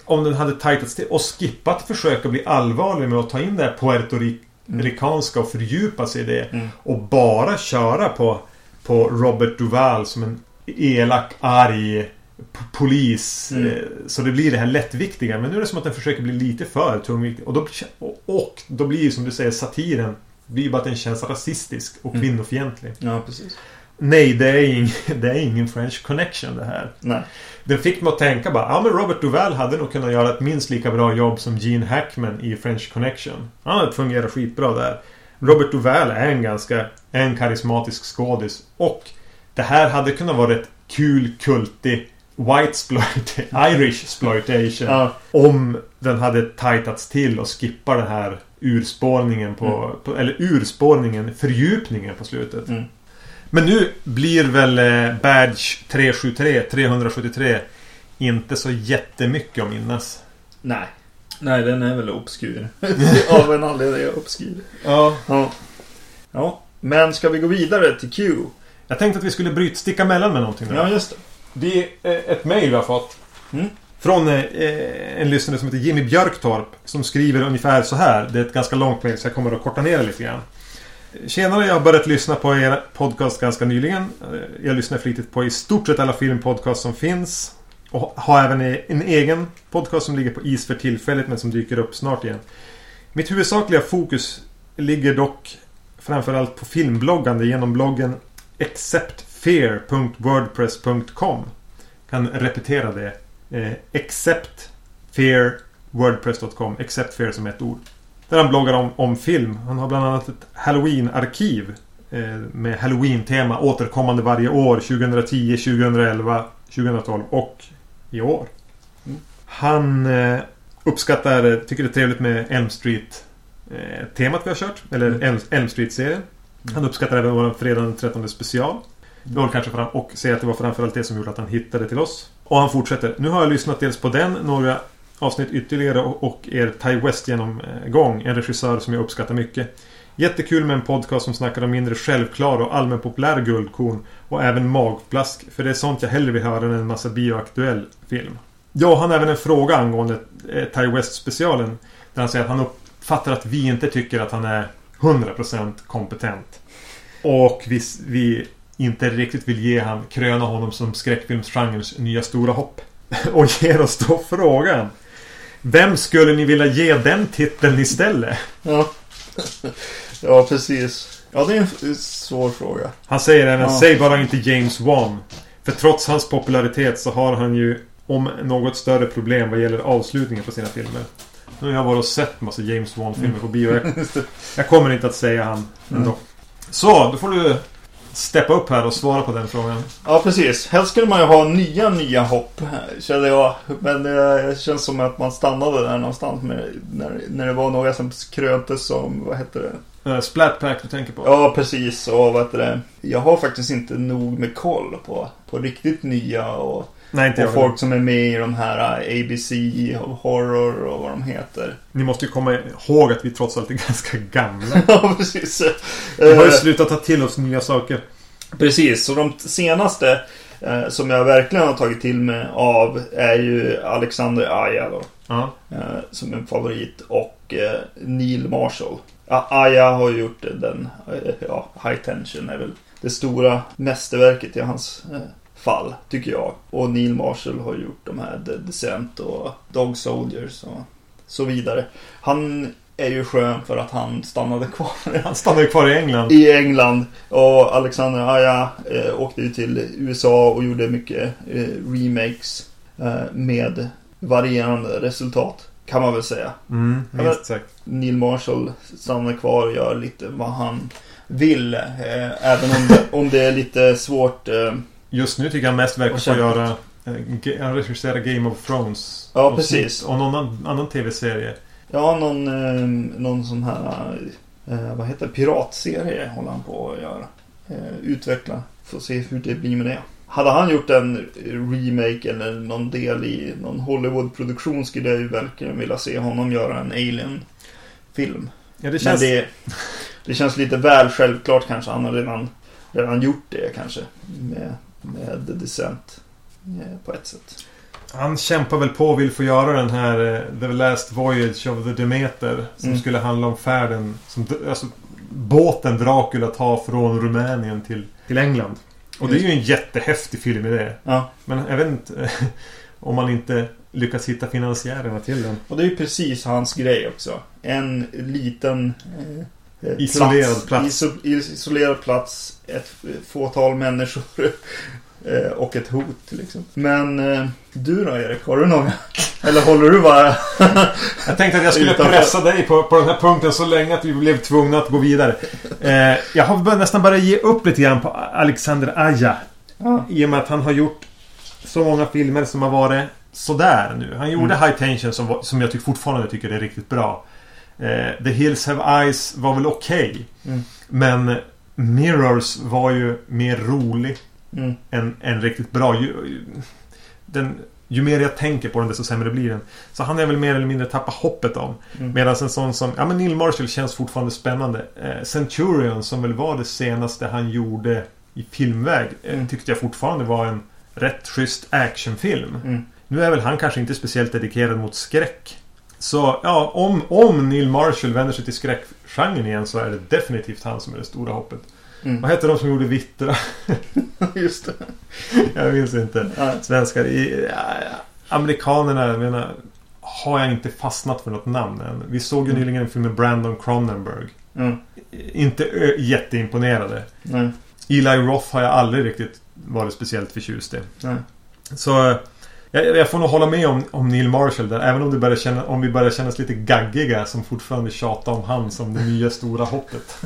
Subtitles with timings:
[0.05, 3.63] om den hade tajtats till och skippat försöka bli allvarlig med att ta in det
[3.63, 6.45] här puertoricanska och fördjupa sig i det.
[6.53, 6.69] Mm.
[6.83, 8.41] Och bara köra på,
[8.87, 12.11] på Robert Duval som en elak, arg
[12.73, 13.53] polis.
[13.53, 13.67] Mm.
[13.67, 13.75] eh,
[14.07, 15.39] Så det blir det här lättviktiga.
[15.39, 17.49] Men nu är det som att den försöker bli lite för tungviktig.
[17.49, 17.67] Och då,
[18.27, 20.17] och, då blir ju som du säger satiren.
[20.47, 22.27] blir bara att den känns rasistisk och Mm.
[22.27, 22.93] kvinnofientlig.
[22.99, 23.59] Ja, precis.
[23.99, 24.89] Nej, det är, ing,
[25.21, 26.93] det är ingen French connection det här.
[27.01, 27.23] Nej.
[27.65, 30.41] Den fick mig att tänka bara, ja men Robert Duvall hade nog kunnat göra ett
[30.41, 33.51] minst lika bra jobb som Gene Hackman i French Connection.
[33.63, 35.01] Han hade fungerat skitbra där.
[35.39, 38.63] Robert Duvall är en ganska, en karismatisk skådis.
[38.77, 39.03] Och
[39.55, 44.89] det här hade kunnat vara ett kul, kultig White exploit, Irish exploitation.
[44.89, 45.17] Ja.
[45.31, 52.15] Om den hade tajtats till och skippat den här urspårningen på, på eller urspårningen, fördjupningen
[52.15, 52.69] på slutet.
[52.69, 52.85] Mm.
[53.51, 57.59] Men nu blir väl eh, Badge 373, 373
[58.19, 60.23] inte så jättemycket att minnas.
[60.63, 60.87] Nej.
[61.39, 62.69] Nej, den är väl obskur.
[63.31, 64.55] Av en anledning obskur.
[64.85, 65.17] Ja.
[65.27, 65.53] Ja.
[66.31, 66.61] Ja.
[66.81, 68.37] Men ska vi gå vidare till Q?
[68.87, 70.75] Jag tänkte att vi skulle bryta, sticka emellan med någonting nu.
[70.75, 71.17] Ja, just det.
[71.55, 73.17] Det är eh, ett mail vi har fått.
[73.53, 73.67] Mm.
[73.99, 74.43] Från eh,
[75.21, 76.69] en lyssnare som heter Jimmy Björktorp.
[76.85, 78.29] Som skriver ungefär så här.
[78.33, 80.41] Det är ett ganska långt mail så jag kommer att korta ner det lite grann.
[81.27, 84.03] Tjenare, jag har börjat lyssna på er podcast ganska nyligen.
[84.33, 87.55] Eh, Jag lyssnar flitigt på i stort sett alla filmpodcasts som finns.
[87.91, 91.79] Och har även en egen podcast som ligger på is för tillfället men som dyker
[91.79, 92.39] upp snart igen.
[93.13, 94.43] Mitt huvudsakliga fokus
[94.77, 95.59] ligger dock
[95.99, 98.15] framförallt på filmbloggande genom bloggen
[99.45, 101.45] acceptfear.wordpress.com
[102.11, 103.13] Kan repetera det.
[103.51, 107.79] Eh, acceptfear.wordpress.com Accept fear som ett ord.
[108.29, 109.57] Där han bloggar om, om film.
[109.57, 111.75] Han har bland annat ett Halloween-arkiv.
[112.11, 114.81] Eh, med Halloween-tema återkommande varje år.
[114.81, 117.65] 2010, 2011, 2012 och
[118.11, 118.47] i år.
[119.07, 119.19] Mm.
[119.47, 120.41] Han eh,
[120.85, 123.25] uppskattar, eh, tycker det är trevligt med Elm Street
[123.71, 124.83] eh, temat vi har kört.
[124.91, 125.23] Eller Mm.
[125.23, 126.23] Elm, Elm Street-serien.
[126.75, 128.77] Han uppskattar även vår fredag den 13 special.
[129.25, 131.49] Det var kanske fram, och säger att det var framförallt det som gjorde att han
[131.49, 132.31] hittade till oss.
[132.45, 133.15] Och han fortsätter.
[133.19, 134.81] Nu har jag lyssnat dels på den, några
[135.19, 138.23] avsnitt ytterligare och, er Ty West genomgång.
[138.23, 139.79] En regissör som jag uppskattar mycket.
[140.17, 144.05] Jättekul med en podcast som snackar om mindre självklara och allmänpopulär guldkorn.
[144.29, 145.51] Och även magplask.
[145.51, 148.39] För det är sånt jag hellre vill höra än en massa bioaktuell film.
[148.73, 151.79] Ja, han har även en fråga angående eh, Ty West specialen.
[152.15, 154.69] Där han säger att han uppfattar att vi inte tycker att han är
[155.01, 156.61] 100% kompetent.
[157.23, 162.81] Och vi, vi inte riktigt vill ge han, kröna honom som skräckfilmsgenrens nya stora hopp.
[163.33, 164.87] Och ger oss då frågan.
[165.63, 168.39] Vem skulle ni vilja ge den titeln istället?
[168.63, 168.91] Ja.
[170.21, 171.23] ja, precis.
[171.33, 172.91] Ja, det är en svår fråga.
[173.07, 173.81] Han säger även, Ja.
[173.81, 175.19] säg bara inte James Wan.
[175.65, 180.45] För trots hans popularitet så har han ju om något större problem vad gäller avslutningen
[180.45, 181.03] på sina filmer.
[181.61, 183.75] Nu har jag varit och sett massa James Wan-filmer på bio.
[183.75, 184.07] Jag,
[184.57, 186.17] jag kommer inte att säga han ändå.
[186.71, 187.57] Så, då får du
[188.17, 189.83] steppa upp här och svara på den frågan.
[190.07, 190.67] Ja, precis.
[190.67, 192.61] Helst skulle man ju ha nya, nya hopp,
[193.01, 193.55] kände jag.
[193.81, 197.95] Men det känns som att man stannade där någonstans med, när, när det var några
[197.95, 200.11] som kröntes som, vad heter det?
[200.11, 201.23] Uh, Splatpack du tänker på?
[201.27, 202.09] Ja, precis.
[202.09, 202.81] Och vad heter det?
[203.01, 207.49] Jag har faktiskt inte nog med koll på, på riktigt nya och, Nej, inte och
[207.49, 207.55] jag.
[207.55, 209.53] folk som är med i de här ABC
[210.01, 211.75] och Horror och vad de heter.
[211.93, 212.55] Ni måste ju komma
[212.89, 214.83] ihåg att vi trots allt är ganska gamla.
[214.89, 215.63] Ja, precis.
[216.19, 218.01] Vi har ju Eh, slutat ta till oss nya saker.
[218.59, 220.21] Precis, så de senaste
[220.61, 225.03] eh, som jag verkligen har tagit till mig av är ju Alexander Aja då.
[225.27, 225.55] Ja.
[225.71, 225.79] Eh,
[226.11, 228.97] som en favorit och eh, Neil Marshall.
[229.27, 234.57] Ja, Aja har ju gjort den, eh, ja, High Tension är väl det stora mästerverket
[234.57, 235.19] i hans eh,
[235.65, 236.55] fall, tycker jag.
[236.71, 240.81] Och Neil Marshall har gjort de här The Descent och Dog Soldiers och
[241.27, 241.85] så vidare.
[242.21, 244.91] Han är ju skön för att han stannade kvar
[245.25, 246.33] Han stannade kvar i England.
[246.33, 247.07] i England.
[247.29, 253.89] Och Alexander Aja eh, åkte ju till USA och gjorde mycket eh, remakes eh, med
[254.21, 255.69] varierande resultat.
[255.87, 256.53] Kan man väl säga.
[256.71, 257.65] Mm, minst sagt.
[257.85, 260.91] Neil Marshall stannar kvar och gör lite vad han
[261.27, 261.75] vill.
[261.75, 264.49] Eh, även om det, om det är lite svårt.
[265.15, 266.77] Eh, Just nu tycker jag mest verkar få göra...
[267.05, 269.31] eh, ge- Han regisserar Game of Thrones.
[269.35, 270.03] Ja, Och precis.
[270.03, 271.55] Och någon annan, annan tv-serie.
[271.91, 272.89] ja, någon, eh,
[273.21, 274.19] någon sån här,
[274.67, 277.25] eh, vad heter det, piratserie håller han på att göra.
[277.69, 278.63] Eh, utveckla.
[278.85, 279.99] Får se hur det blir med det.
[280.27, 285.79] Hade han gjort en remake eller någon del i någon Hollywood-produktion skulle jag ju verkligen
[285.79, 288.51] vilja se honom göra en Alien-film.
[288.81, 289.21] Ja, det känns...
[289.21, 289.45] Men det,
[290.25, 291.91] det känns lite väl självklart kanske.
[291.91, 292.49] Han har redan,
[292.93, 294.01] redan gjort det kanske.
[294.41, 294.75] Med,
[295.15, 296.21] med Descent.
[296.67, 297.65] eh, På ett sätt.
[298.13, 301.85] Han kämpar väl på och vill få göra den här eh, The Last Voyage of
[301.85, 302.67] the Demeter.
[302.77, 303.01] Som Mm.
[303.01, 304.15] skulle handla om färden.
[304.29, 304.87] Som, alltså,
[305.31, 308.77] båten Dracula tar från Rumänien till, till England.
[309.21, 310.95] Och det är ju en jättehäftig film i det.
[311.05, 311.31] Ja.
[311.45, 312.31] Men jag vet inte
[313.01, 315.57] om man inte lyckas hitta finansiärerna till den.
[315.69, 317.41] Och det är ju precis hans grej också.
[317.63, 318.95] En liten...
[319.19, 319.45] Eh,
[319.99, 320.87] Isolerad plats.
[320.87, 322.59] Iso, isolerad plats.
[322.67, 322.93] Ett
[323.29, 324.23] fåtal människor.
[325.25, 326.65] eh, och ett hot liksom.
[326.75, 328.45] Men eh, du då Erik?
[328.45, 328.93] Har du några?
[329.43, 330.37] Eller håller du bara...
[331.27, 334.05] Jag tänkte att jag skulle pressa dig på, på den här punkten så länge att
[334.05, 335.37] vi blev tvungna att gå vidare.
[335.81, 339.37] Eh, jag har nästan börjat ge upp lite grann på Alexander Aja.
[339.79, 340.05] ja.
[340.09, 341.01] I och med att han har gjort
[341.65, 344.15] så många filmer som har varit sådär nu.
[344.19, 344.63] Han gjorde Mm.
[344.63, 347.25] High Tension som, som jag tycker fortfarande tycker är riktigt bra.
[347.79, 350.27] Eh, The Hills Have Eyes var väl okej.
[350.47, 350.61] Mm.
[350.89, 351.37] Men
[351.75, 354.17] Mirrors var ju mer rolig
[354.57, 354.75] Mm.
[354.91, 356.01] än, än riktigt bra.
[356.01, 356.15] Ju,
[357.27, 357.55] den,
[357.89, 359.61] ju mer jag tänker på den desto sämre blir den.
[359.93, 361.75] Så han är väl mer eller mindre tappat hoppet om.
[361.99, 362.13] Mm.
[362.13, 362.93] Medan en sån som...
[362.97, 364.85] Ja men Neil Marshall känns fortfarande spännande.
[365.03, 369.09] Eh, Centurion som väl var det senaste han gjorde i filmväg.
[369.23, 369.49] Eh, Mm.
[369.49, 370.63] Tyckte jag fortfarande var en
[370.95, 372.57] rätt schysst actionfilm.
[372.65, 372.85] Mm.
[373.09, 375.59] Nu är väl han kanske inte speciellt dedikerad mot skräck.
[376.05, 380.63] Så ja, om, om Neil Marshall vänder sig till skräckgenren igen så är det definitivt
[380.65, 381.59] han som är det stora hoppet.
[382.03, 382.25] Vad Mm.
[382.25, 383.37] hette de som gjorde Vittra?
[384.35, 384.73] Just det.
[385.55, 386.31] jag minns inte.
[386.39, 386.57] Nej.
[386.63, 387.05] Svenskar.
[387.05, 387.65] I, ja,
[388.29, 389.53] amerikanerna, jag menar,
[390.01, 392.03] har jag inte fastnat för något namn än.
[392.09, 392.63] Vi såg ju Mm.
[392.63, 394.27] nyligen en film med Brandon Cronenberg.
[394.57, 394.77] Mm.
[395.33, 397.03] Inte ö, jätteimponerade.
[397.23, 397.51] Nej.
[397.89, 400.79] Eli Roth har jag aldrig riktigt varit speciellt förtjust i.
[401.01, 401.17] Nej.
[401.77, 402.15] Så
[402.75, 404.81] jag, jag får nog hålla med om, om Neil Marshall där.
[404.81, 408.43] Även om, det börjar känna, om vi börjar kännas lite gaggiga som fortfarande tjatar om
[408.43, 410.17] han som det nya stora hoppet.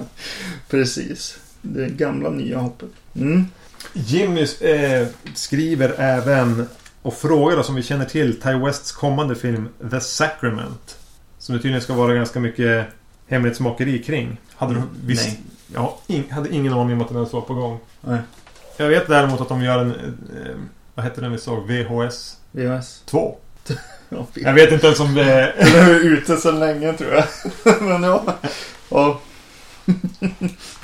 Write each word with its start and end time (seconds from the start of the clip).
Precis. 0.70 1.38
Det 1.62 1.88
gamla 1.88 2.30
nya 2.30 2.58
hoppet. 2.58 2.88
Mm. 3.16 3.46
Jimmy 3.92 4.46
eh, 4.60 5.06
skriver 5.34 5.94
även 5.98 6.68
och 7.02 7.14
frågar 7.14 7.56
oss 7.56 7.68
om 7.68 7.74
vi 7.74 7.82
känner 7.82 8.04
till 8.04 8.40
Ty 8.40 8.52
Wests 8.52 8.92
kommande 8.92 9.34
film 9.34 9.68
The 9.90 10.00
Sacrament. 10.00 10.98
Som 11.38 11.54
det 11.54 11.62
tydligen 11.62 11.82
ska 11.82 11.94
vara 11.94 12.14
ganska 12.14 12.40
mycket 12.40 12.86
hemlighetsmakeri 13.26 13.98
kring. 14.02 14.36
Hade 14.56 14.74
du 14.74 14.82
visst... 15.04 15.26
Nej. 15.26 15.40
Jag 15.74 16.34
hade 16.34 16.54
ingen 16.54 16.72
aning 16.72 16.92
om 16.92 17.00
att 17.00 17.08
den 17.08 17.16
ens 17.16 17.32
var 17.32 17.40
på 17.40 17.54
gång. 17.54 17.78
Nej. 18.00 18.18
Jag 18.76 18.88
vet 18.88 19.06
däremot 19.08 19.40
att 19.40 19.48
de 19.48 19.62
gör 19.62 19.78
en... 19.78 19.90
Eh, 19.90 20.56
vad 20.98 21.04
hette 21.04 21.20
den 21.20 21.32
vi 21.32 21.38
såg? 21.38 21.66
VHS 21.66 22.36
VHS. 22.52 23.02
2. 23.04 23.36
Ja, 24.08 24.26
fy. 24.34 24.40
Jag 24.40 24.54
vet 24.54 24.72
inte 24.72 24.86
ens 24.86 25.00
om 25.00 25.14
det... 25.14 25.54
Den 25.58 25.88
är 25.88 25.94
ute 25.94 26.36
sedan 26.36 26.60
länge 26.60 26.92
tror 26.92 27.12
jag. 27.14 27.24
Men 27.82 28.02
ja. 28.02 28.24
ja. 28.88 29.20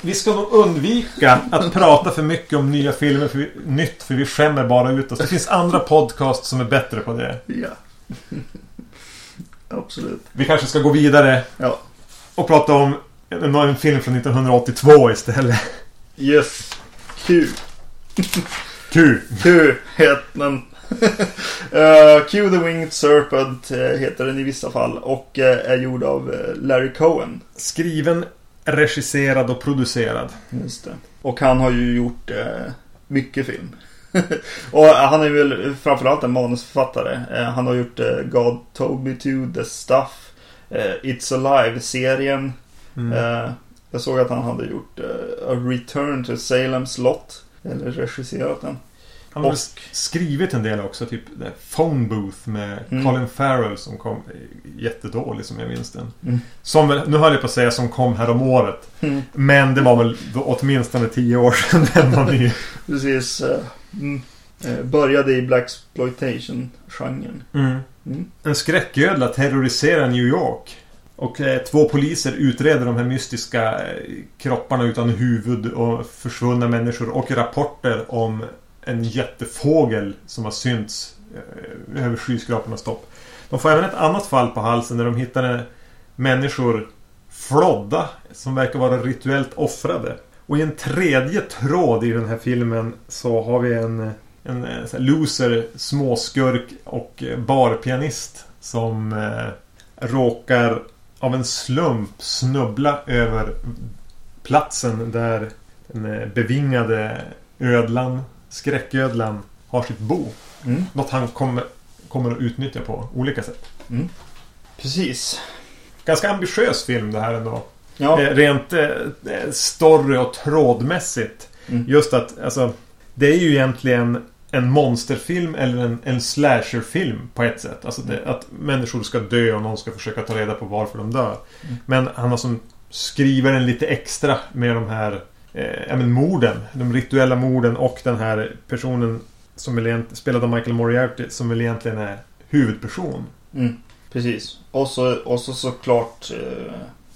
Vi 0.01 0.13
ska 0.13 0.33
nog 0.33 0.51
undvika 0.51 1.39
att 1.51 1.73
prata 1.73 2.11
för 2.11 2.21
mycket 2.21 2.59
om 2.59 2.71
nya 2.71 2.91
filmer 2.91 3.27
för 3.27 3.37
vi, 3.37 3.51
nytt 3.65 4.03
för 4.03 4.13
vi 4.13 4.25
skämmer 4.25 4.67
bara 4.67 4.91
ut 4.91 5.11
oss. 5.11 5.19
Det 5.19 5.27
finns 5.27 5.47
andra 5.47 5.79
podcasts 5.79 6.47
som 6.47 6.59
är 6.61 6.65
bättre 6.65 6.99
på 6.99 7.13
det. 7.13 7.37
ja. 7.45 7.69
Absolut. 9.69 10.21
Vi 10.31 10.45
kanske 10.45 10.67
ska 10.67 10.79
gå 10.79 10.91
vidare 10.91 11.41
Ja. 11.57 11.79
och 12.35 12.47
prata 12.47 12.73
om 12.73 12.95
en, 13.29 13.55
en 13.55 13.75
film 13.75 14.01
från 14.01 14.15
1982 14.15 15.11
istället. 15.11 15.59
Yes. 16.17 16.71
Q. 17.25 17.47
Q. 18.95 19.19
Q 19.43 19.75
heter 19.95 20.23
den. 20.33 20.53
uh, 20.53 22.25
Q 22.29 22.49
the 22.49 22.57
Winged 22.57 22.93
Serpent 22.93 23.71
eh, 23.71 23.77
heter 23.77 24.25
den 24.25 24.39
i 24.39 24.43
vissa 24.43 24.71
fall. 24.71 24.97
Och 24.97 25.39
eh, 25.39 25.71
är 25.71 25.77
gjord 25.77 26.03
av 26.03 26.33
eh, 26.33 26.55
Larry 26.61 26.93
Cohen. 26.93 27.41
Skriven, 27.55 28.25
regisserad 28.65 29.49
och 29.49 29.61
producerad. 29.61 30.29
Just 30.49 30.83
det. 30.83 30.91
Och 31.21 31.39
han 31.39 31.59
har 31.59 31.71
ju 31.71 31.95
gjort 31.95 32.31
eh, 32.31 32.71
mycket 33.07 33.45
film. 33.45 33.75
och 34.71 34.85
han 34.85 35.21
är 35.21 35.29
väl 35.29 35.75
framförallt 35.81 36.23
en 36.23 36.31
manusförfattare. 36.31 37.19
Eh, 37.31 37.43
han 37.43 37.67
har 37.67 37.73
gjort 37.73 37.99
God 38.31 38.57
Told 38.73 39.03
Me 39.03 39.15
To, 39.15 39.53
The 39.53 39.65
Stuff, 39.65 40.31
It's 41.03 41.33
Alive-serien. 41.33 42.53
Mm. 42.97 43.51
Jag 43.91 44.01
såg 44.01 44.19
att 44.19 44.29
han 44.29 44.43
hade 44.43 44.65
gjort 44.65 44.99
A 45.47 45.53
Return 45.53 46.23
to 46.23 46.31
Salem's 46.31 47.01
Lot. 47.01 47.44
Eller 47.65 47.91
regisserat 47.91 48.61
den. 48.61 48.77
Han 49.31 49.43
har 49.43 49.51
och- 49.51 49.57
skrivit 49.91 50.53
en 50.53 50.63
del 50.63 50.79
också. 50.79 51.05
Typ 51.05 51.21
Phone 51.75 52.07
Booth 52.07 52.37
med 52.49 52.79
Mm. 52.89 53.05
Colin 53.05 53.27
Farrell 53.27 53.77
som 53.77 53.97
kom 53.97 54.21
jättedålig 54.77 55.45
som 55.45 55.59
jag 55.59 55.69
minns 55.69 55.91
den. 55.91 56.13
Mm. 56.23 56.39
Som 56.61 56.87
nu 57.07 57.17
höll 57.17 57.31
jag 57.31 57.41
på 57.41 57.45
att 57.47 57.51
säga 57.53 57.71
som 57.71 57.89
kom 57.89 58.15
här 58.15 58.29
om 58.29 58.41
året. 58.41 58.89
Mm. 59.01 59.21
Men 59.33 59.75
det 59.75 59.81
var 59.81 59.95
väl 60.03 60.17
åtminstone 60.35 61.07
tio 61.07 61.37
år 61.37 61.51
sedan 61.51 61.87
den 61.93 62.11
var 62.11 62.31
ny. 62.31 62.51
Precis. 62.85 63.41
Eh, 63.41 63.59
mm, 63.93 64.21
eh, 64.65 64.83
började 64.83 65.37
i 65.37 65.41
Blaxploitation-genren. 65.41 67.43
Mm. 67.53 67.77
Mm. 68.05 68.25
En 68.43 68.55
skräcködla 68.55 69.27
terroriserar 69.27 70.07
New 70.07 70.25
York. 70.25 70.77
Och 71.15 71.41
eh, 71.41 71.61
två 71.61 71.89
poliser 71.89 72.31
utreder 72.31 72.85
de 72.85 72.95
här 72.95 73.03
mystiska 73.03 73.79
eh, 73.79 74.13
kropparna 74.37 74.83
utan 74.83 75.09
huvud 75.09 75.71
och 75.71 76.05
försvunna 76.05 76.67
människor 76.67 77.09
och 77.09 77.31
rapporter 77.31 78.05
om 78.07 78.43
en 78.81 79.03
jättefågel 79.03 80.13
som 80.25 80.43
har 80.43 80.51
synts 80.51 81.15
eh, 81.35 82.05
över 82.05 82.17
skyskrapornas 82.17 82.83
topp. 82.83 83.11
De 83.49 83.59
får 83.59 83.71
även 83.71 83.83
ett 83.83 83.95
annat 83.95 84.25
fall 84.25 84.47
på 84.47 84.59
halsen 84.59 84.97
där 84.97 85.05
de 85.05 85.15
hittar 85.15 85.65
människor 86.15 86.87
flodda 87.29 88.09
som 88.31 88.55
verkar 88.55 88.79
vara 88.79 88.97
rituellt 88.97 89.53
offrade. 89.55 90.15
Och 90.45 90.57
i 90.57 90.61
en 90.61 90.75
tredje 90.75 91.41
tråd 91.41 92.03
i 92.03 92.11
den 92.11 92.25
här 92.25 92.37
filmen 92.37 92.93
så 93.07 93.43
har 93.43 93.59
vi 93.59 93.73
en, 93.73 94.11
en, 94.43 94.65
eh, 94.65 94.99
loser, 94.99 95.65
småskurk 95.75 96.69
och 96.83 97.23
eh, 97.23 97.39
barpianist 97.39 98.45
som 98.59 99.13
eh, 99.13 100.07
råkar 100.07 100.81
av 101.19 101.35
en 101.35 101.45
slump 101.45 102.09
snubbla 102.17 102.99
över 103.07 103.53
platsen 104.43 105.11
där 105.11 105.49
den 105.87 106.13
eh, 106.13 106.27
bevingade 106.27 107.21
ödlan, 107.59 108.21
skräcködlan, 108.49 109.43
har 109.67 109.83
sitt 109.83 109.99
bo. 109.99 110.27
Mm. 110.65 110.85
Något 110.93 111.09
han 111.09 111.27
kommer, 111.27 111.63
kommer 112.07 112.31
att 112.31 112.37
utnyttja 112.37 112.81
på 112.81 113.07
olika 113.15 113.43
sätt. 113.43 113.65
Precis. 114.81 115.39
Ganska 116.05 116.29
ambitiös 116.29 116.83
film 116.85 117.11
det 117.11 117.19
här 117.19 117.33
ändå. 117.33 117.63
Ja. 117.97 118.21
Eh, 118.21 118.35
Rent 118.35 118.73
eh, 118.73 118.89
story 119.51 120.17
och 120.17 120.33
trådmässigt. 120.33 121.49
Mm. 121.67 121.85
Just 121.87 122.13
att, 122.13 122.39
alltså. 122.39 122.73
Det 123.13 123.27
är 123.27 123.37
ju 123.37 123.51
egentligen 123.51 124.25
en 124.57 124.69
monsterfilm 124.71 125.55
eller 125.55 125.85
en, 125.85 125.97
en 126.03 126.21
slasherfilm 126.21 127.19
på 127.33 127.43
ett 127.43 127.61
sätt. 127.61 127.85
Alltså 127.85 128.01
det, 128.01 128.25
att 128.25 128.47
människor 128.59 129.03
ska 129.03 129.19
dö 129.19 129.53
och 129.53 129.61
någon 129.61 129.77
ska 129.77 129.91
försöka 129.91 130.21
ta 130.21 130.35
reda 130.37 130.53
på 130.53 130.65
varför 130.65 130.97
de 130.97 131.11
dör. 131.13 131.37
Mm. 131.63 131.75
Men 131.85 132.09
han 132.15 132.29
har 132.29 132.37
som 132.37 132.59
skriver 132.89 133.53
en 133.53 133.65
lite 133.65 133.85
extra 133.87 134.37
med 134.53 134.75
de 134.75 134.89
här 134.89 135.23
eh, 135.53 135.97
men 135.97 136.11
morden. 136.11 136.57
De 136.73 136.93
rituella 136.93 137.35
morden 137.35 137.77
och 137.77 137.99
den 138.03 138.17
här 138.19 138.55
personen 138.67 139.19
som 139.55 139.79
egent- 139.79 140.15
spelad 140.15 140.43
av 140.43 140.49
Michael 140.49 140.73
Moriarty 140.73 141.23
som 141.29 141.49
väl 141.49 141.61
egentligen 141.61 141.97
är 141.97 142.17
huvudperson. 142.49 143.23
Mm. 143.55 143.75
Precis. 144.11 144.59
Och 144.71 144.87
så, 144.87 145.15
och 145.15 145.39
så 145.39 145.53
såklart 145.53 146.31
eh, 146.31 146.73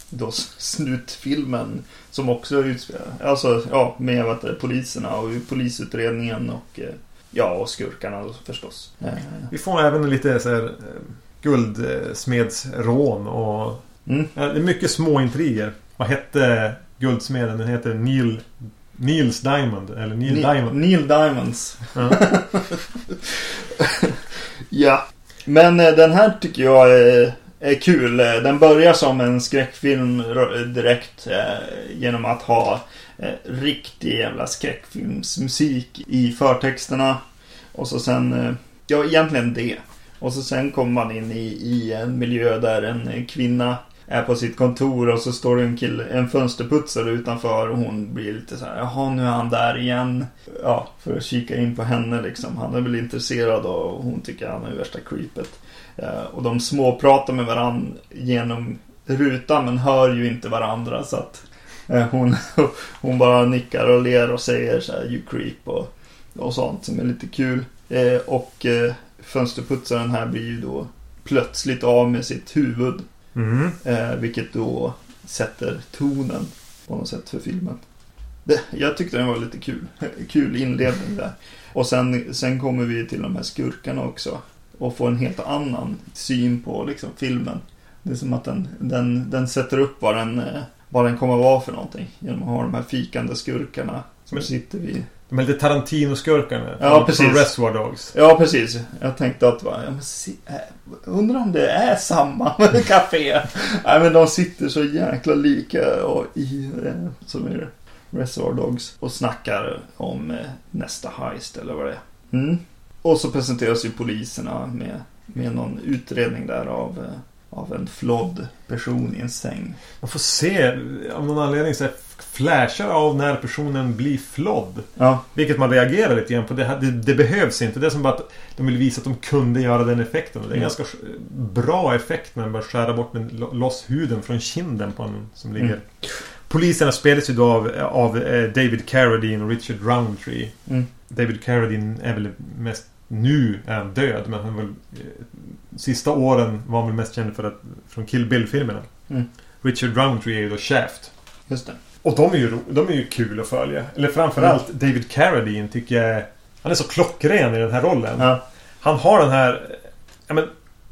då 0.10 0.28
s- 0.30 0.54
slutfilmen 0.58 1.84
som 2.12 2.30
också 2.30 2.64
utspelar 2.64 3.08
Alltså 3.24 3.64
ja, 3.72 3.96
med 4.00 4.26
det, 4.42 4.54
poliserna 4.62 5.16
och 5.16 5.30
polisutredningen 5.50 6.50
och 6.50 6.80
eh, 6.80 6.90
ja, 7.32 7.50
och 7.52 7.70
skurkarna 7.70 8.24
då, 8.24 8.34
förstås. 8.46 8.94
Eh, 9.00 9.08
Vi 9.52 9.58
får 9.58 9.82
även 9.86 10.10
lite 10.10 10.40
så 10.40 10.50
här 10.50 10.64
eh, 10.64 10.70
guldsmedsrån 11.42 13.28
och 13.28 13.86
Mm. 14.08 14.28
ja, 14.34 14.44
det 14.44 14.60
är 14.60 14.64
mycket 14.64 14.92
små 14.92 15.22
intriger. 15.22 15.72
Vad 15.98 16.08
hette 16.08 16.74
guldsmeden? 17.00 17.58
Den 17.58 17.68
heter 17.68 17.94
Neil 17.94 18.40
Niels 18.92 19.42
Diamond. 19.42 19.90
Eller 19.90 20.16
Neil 20.16 20.34
Ni- 20.34 20.42
Diamond. 20.42 20.76
Neil 20.76 21.08
Diamonds. 21.08 21.78
Ja. 21.96 22.10
Ja. 24.70 25.06
Men 25.46 25.80
eh, 25.80 25.92
den 25.92 26.12
här 26.12 26.34
tycker 26.42 26.64
jag 26.64 26.92
är, 27.00 27.34
är 27.60 27.76
kul. 27.76 28.20
Eh, 28.20 28.26
Den 28.44 28.60
börjar 28.60 28.94
som 28.94 29.22
en 29.22 29.42
skräckfilm 29.42 30.24
direkt 30.74 31.28
eh, 31.28 31.94
genom 31.96 32.26
att 32.26 32.42
ha 32.42 32.82
eh, 33.20 33.34
riktig 33.44 34.18
jävla 34.18 34.48
skräckfilmsmusik 34.48 36.04
i 36.08 36.32
förtexterna. 36.32 37.18
Och 37.72 37.88
så 37.88 38.00
sen, 38.00 38.34
eh, 38.34 38.54
ja 38.88 39.06
egentligen 39.06 39.54
det. 39.54 39.78
Och 40.20 40.34
så 40.34 40.42
sen 40.42 40.72
kommer 40.72 40.92
man 40.92 41.18
in 41.18 41.32
i, 41.32 41.46
i 41.48 41.94
en 41.94 42.20
miljö 42.20 42.60
där 42.60 42.82
en 42.82 43.08
eh, 43.08 43.26
kvinna 43.26 43.78
är 44.12 44.24
på 44.24 44.36
sitt 44.36 44.58
kontor 44.58 45.10
och 45.10 45.20
så 45.20 45.32
står 45.32 45.58
det 45.58 45.64
en 45.64 45.78
kille, 45.78 46.06
en 46.06 46.30
fönsterputsare 46.30 47.10
utanför 47.10 47.70
och 47.70 47.78
hon 47.78 48.14
blir 48.14 48.34
lite 48.34 48.58
så 48.58 48.66
här, 48.66 48.78
jaha 48.78 49.10
nu 49.10 49.22
är 49.22 49.28
han 49.28 49.50
där 49.50 49.78
igen. 49.78 50.26
Ja, 50.64 50.88
för 51.00 51.18
att 51.18 51.24
kika 51.24 51.58
in 51.58 51.76
på 51.76 51.84
henne 51.84 52.22
liksom. 52.22 52.58
Han 52.58 52.76
är 52.76 52.82
väl 52.82 52.96
intresserad 52.96 53.66
och 53.66 54.04
hon 54.04 54.22
tycker 54.22 54.50
han 54.50 54.66
är 54.66 54.76
värsta 54.76 55.00
creepet. 55.00 55.60
Eh, 55.96 56.24
och 56.34 56.44
de 56.44 56.60
småpratar 56.60 57.34
med 57.34 57.46
varandra 57.46 57.92
genom 58.10 58.80
rutan 59.06 59.66
men 59.66 59.78
hör 59.78 60.16
ju 60.16 60.28
inte 60.28 60.50
varandra 60.50 61.04
så 61.04 61.16
att 61.16 61.44
hon, 62.12 62.36
hon 63.02 63.18
bara 63.18 63.46
nickar 63.46 63.88
och 63.88 64.02
ler 64.02 64.32
och 64.32 64.42
säger 64.42 64.80
så 64.80 64.92
här 64.92 65.06
you 65.06 65.22
creep 65.30 65.68
och, 65.68 65.94
och 66.36 66.54
sånt 66.54 66.86
som 66.86 67.00
är 67.00 67.04
lite 67.04 67.28
kul. 67.28 67.66
Eh, 67.90 68.18
och 68.26 68.66
eh, 68.66 68.94
fönsterputsaren 69.20 70.12
här 70.12 70.26
blir 70.26 70.46
ju 70.46 70.62
då 70.62 70.88
plötsligt 71.24 71.84
av 71.84 72.12
med 72.12 72.26
sitt 72.26 72.58
huvud. 72.58 73.02
Mm. 73.36 73.72
Eh, 73.84 74.16
vilket 74.16 74.54
då 74.54 74.94
sätter 75.26 75.82
tonen 75.92 76.48
på 76.88 76.96
något 76.96 77.08
sätt 77.08 77.30
för 77.30 77.40
filmen. 77.40 77.80
Det, 78.44 78.62
jag 78.72 78.98
tyckte 78.98 79.18
den 79.18 79.28
var 79.28 79.38
lite 79.38 79.58
kul. 79.58 79.86
Kul 80.30 80.56
inledning 80.56 81.16
där. 81.16 81.32
Och 81.74 81.88
sen, 81.88 82.34
sen 82.34 82.60
kommer 82.60 82.86
vi 82.86 83.08
till 83.08 83.22
de 83.22 83.36
här 83.36 83.44
skurkarna 83.44 84.04
också. 84.04 84.42
Och 84.78 84.98
får 84.98 85.08
en 85.08 85.18
helt 85.18 85.40
annan 85.40 85.98
syn 86.14 86.62
på 86.64 86.84
liksom, 86.84 87.10
filmen. 87.18 87.58
Det 88.04 88.12
är 88.12 88.16
som 88.16 88.34
att 88.34 88.44
den, 88.44 88.68
den, 88.80 89.30
den 89.30 89.48
sätter 89.48 89.80
upp 89.80 90.02
vad 90.02 90.16
den, 90.16 90.40
eh, 90.40 90.62
vad 90.90 91.06
den 91.06 91.18
kommer 91.18 91.34
att 91.34 91.40
vara 91.40 91.62
för 91.62 91.72
någonting. 91.72 92.08
Genom 92.20 92.42
att 92.44 92.50
ha 92.50 92.62
de 92.62 92.74
här 92.74 92.84
fikande 92.84 93.36
skurkarna 93.36 94.04
som 94.26 94.36
Men- 94.36 94.44
sitter 94.44 94.78
vid... 94.78 95.04
De 95.30 95.38
här 95.40 95.46
lite 95.46 95.60
Tarantino-skurkarna. 95.68 96.70
Ja, 96.80 96.90
från- 96.96 97.06
precis. 97.06 97.26
Från 97.26 97.36
Reservoir 97.36 97.74
Dogs. 97.74 98.14
Ja, 98.16 98.36
precis. 98.38 98.80
Jag 99.02 99.18
tänkte 99.18 99.48
att, 99.48 99.64
va, 99.64 99.80
ja, 99.86 99.92
men, 99.92 100.02
se, 100.02 100.32
äh, 100.46 100.54
undrar 101.04 101.40
om 101.40 101.52
det 101.52 101.70
är 101.72 101.96
samma 101.96 102.50
café. 102.88 103.42
Nej, 103.86 104.00
men 104.00 104.14
de 104.14 104.28
sitter 104.28 104.70
så 104.70 104.84
jäkla 104.84 105.36
lika 105.36 106.04
och 106.06 106.26
i, 106.34 106.72
eh, 106.86 106.94
som 107.26 107.48
är 107.48 107.70
Reservoir 108.10 108.54
Dogs 108.54 108.96
och 109.00 109.12
snackar 109.12 109.80
om 109.98 110.32
eh, 110.32 110.38
nästa 110.72 111.10
heist 111.18 111.58
eller 111.58 111.74
vad 111.74 111.86
det 111.86 111.92
är. 111.92 112.00
Mm. 112.32 112.58
Och 113.02 113.18
så 113.18 113.32
presenteras 113.32 113.86
ju 113.86 113.92
poliserna 113.92 114.66
med, 114.68 115.02
med 115.26 115.56
någon 115.56 115.80
utredning 115.86 116.48
där 116.48 116.66
av, 116.66 116.98
eh, 117.06 117.20
av 117.50 117.74
en 117.74 117.88
flodd 117.88 118.48
person 118.68 119.16
i 119.18 119.22
en 119.22 119.30
säng. 119.30 119.76
Man 120.02 120.10
får 120.10 120.20
se 120.20 120.68
av 121.16 121.26
någon 121.26 121.40
anledning 121.40 121.76
så 121.76 121.84
här 121.84 121.94
flashar 122.20 122.88
av 122.90 123.16
när 123.16 123.36
personen 123.36 123.96
blir 123.96 124.18
flodd. 124.18 124.84
Ja, 124.96 125.24
Vilket 125.34 125.58
man 125.58 125.70
reagerar 125.70 126.16
lite 126.16 126.34
grann 126.34 126.46
på. 126.46 126.54
Det, 126.54 126.64
här- 126.66 126.80
det, 126.80 126.92
det 126.92 127.16
behövs 127.16 127.62
inte. 127.62 127.80
Det 127.80 127.86
är 127.86 127.90
som 127.90 128.04
bara 128.04 128.14
att 128.14 128.32
de 128.58 128.66
vill 128.66 128.78
visa 128.78 129.00
att 129.00 129.04
de 129.06 129.16
kunde 129.16 129.62
göra 129.62 129.84
den 129.84 130.00
effekten. 130.00 130.42
Det 130.42 130.48
är 130.48 130.52
en 130.52 130.58
Ja. 130.58 130.62
ganska 130.62 130.84
sk- 130.84 131.20
bra 131.54 131.96
effekt 131.96 132.36
när 132.36 132.44
de 132.44 132.52
bara 132.52 132.64
skära 132.64 132.94
bort 132.94 133.12
lo- 133.32 133.54
loss 133.54 133.84
huden 133.88 134.22
från 134.22 134.40
kinden 134.40 134.92
på 134.92 135.04
en 135.04 135.30
som 135.34 135.54
ligger. 135.54 135.66
Mm. 135.68 135.80
Poliserna 136.48 136.92
spelas 136.92 137.30
ju 137.30 137.34
då 137.34 137.52
av, 137.52 137.72
av 137.92 138.18
eh, 138.18 138.44
David 138.50 138.86
Carradine 138.90 139.44
och 139.44 139.50
Richard 139.50 139.78
Roundtree. 139.86 140.52
Mm. 140.70 140.86
David 141.08 141.44
Carradine 141.44 141.98
är 142.04 142.14
väl 142.14 142.30
mest 142.60 142.86
nu 143.12 143.60
är 143.66 143.76
han 143.76 143.94
död 143.94 144.24
men 144.28 144.40
han 144.40 144.56
väl, 144.56 144.66
eh, 144.66 145.00
Sista 145.78 146.12
åren 146.12 146.64
var 146.68 146.80
han 146.80 146.88
väl 146.88 146.96
mest 146.96 147.16
känd 147.16 147.36
för 147.36 147.44
att, 147.44 147.62
från 147.88 148.06
Kill 148.06 148.26
Bill-filmerna. 148.26 148.80
Mm. 149.10 149.24
Richard 149.62 149.98
Roundtree 149.98 150.36
är 150.36 150.40
ju 150.40 150.50
då 150.50 150.58
Shaft. 150.58 151.12
just 151.48 151.66
det. 151.66 151.74
Och 152.02 152.16
de 152.16 152.32
är 152.32 152.38
ju, 152.38 152.58
de 152.70 152.88
är 152.88 152.94
ju 152.94 153.08
kul 153.08 153.40
att 153.40 153.48
följa. 153.48 153.86
Eller 153.96 154.08
framförallt 154.08 154.68
David 154.70 155.12
Carradine 155.12 155.68
tycker 155.68 156.04
jag 156.04 156.24
Han 156.62 156.72
är 156.72 156.76
så 156.76 156.84
klockren 156.88 157.56
i 157.56 157.60
den 157.60 157.72
här 157.72 157.82
rollen. 157.82 158.20
Ja, 158.20 158.48
Han 158.80 158.96
har 158.96 159.20
den 159.20 159.32
här 159.32 159.78
ja, 160.28 160.34
men, 160.34 160.48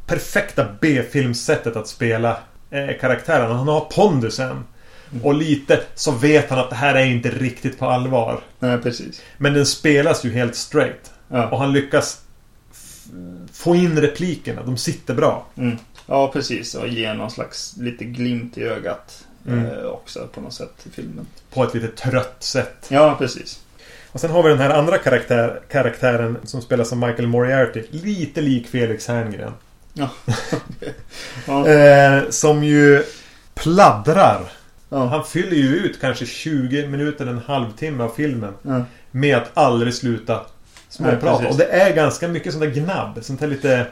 perfekta 0.05 0.65
B-filmsättet 0.81 1.75
att 1.75 1.87
spela 1.87 2.37
eh, 2.69 2.97
karaktären. 2.99 3.51
Han 3.51 3.67
har 3.67 3.79
pondusen. 3.79 4.63
Mm. 5.11 5.25
Och 5.25 5.33
lite 5.33 5.79
så 5.95 6.11
vet 6.11 6.49
han 6.49 6.59
att 6.59 6.69
det 6.69 6.75
här 6.75 6.95
är 6.95 7.05
inte 7.05 7.29
riktigt 7.29 7.79
på 7.79 7.85
allvar. 7.85 8.39
nej, 8.59 8.77
precis. 8.77 9.21
Men 9.37 9.53
den 9.53 9.65
spelas 9.65 10.25
ju 10.25 10.31
helt 10.31 10.55
straight. 10.55 11.11
Och 11.29 11.37
Ja, 11.37 11.57
han 11.57 11.73
lyckas 11.73 12.21
få 13.53 13.75
in 13.75 14.01
replikerna. 14.01 14.63
De 14.63 14.77
sitter 14.77 15.13
bra. 15.13 15.45
mm. 15.55 15.77
ja, 16.07 16.27
precis. 16.33 16.75
Och 16.75 16.87
ge 16.87 17.13
någon 17.13 17.31
slags 17.31 17.73
lite 17.77 18.05
glimt 18.05 18.57
i 18.57 18.63
ögat 18.63 19.23
Mm. 19.47 19.65
eh, 19.65 19.83
också 19.85 20.27
på 20.33 20.41
något 20.41 20.53
sätt 20.53 20.73
i 20.83 20.89
filmen. 20.89 21.27
På 21.53 21.63
ett 21.63 21.73
lite 21.73 21.87
trött 21.87 22.35
sätt. 22.39 22.85
Ja, 22.89 23.15
precis. 23.19 23.59
Och 24.11 24.19
sen 24.21 24.31
har 24.31 24.43
vi 24.43 24.49
den 24.49 24.59
här 24.59 24.69
andra 24.69 24.97
karaktär, 24.97 25.61
karaktären 25.71 26.37
som 26.43 26.61
spelas 26.61 26.91
av 26.91 26.97
Michael 26.97 27.27
Moriarty. 27.27 27.83
Lite 27.91 28.41
lik 28.41 28.67
Felix 28.67 29.07
Herngren. 29.07 29.53
Ja. 29.93 30.09
ja. 31.47 31.67
Eh, 31.67 32.29
som 32.29 32.63
ju 32.63 33.03
pladdrar. 33.53 34.41
ja. 34.89 35.05
Han 35.05 35.23
fyller 35.25 35.57
ju 35.57 35.75
ut 35.75 36.01
kanske 36.01 36.25
20 36.25 36.87
minuter, 36.87 37.25
en 37.27 37.41
halvtimme 37.47 38.03
av 38.03 38.09
filmen. 38.09 38.53
ja. 38.61 38.83
Med 39.11 39.37
att 39.37 39.51
aldrig 39.53 39.93
sluta 39.93 40.45
Precis. 41.39 41.47
Och 41.51 41.57
det 41.57 41.65
är 41.65 41.95
ganska 41.95 42.27
mycket 42.27 42.53
sånt 42.53 42.63
där 42.63 42.71
gnabb. 42.71 43.19
Sånt 43.21 43.41
här 43.41 43.47
lite 43.47 43.85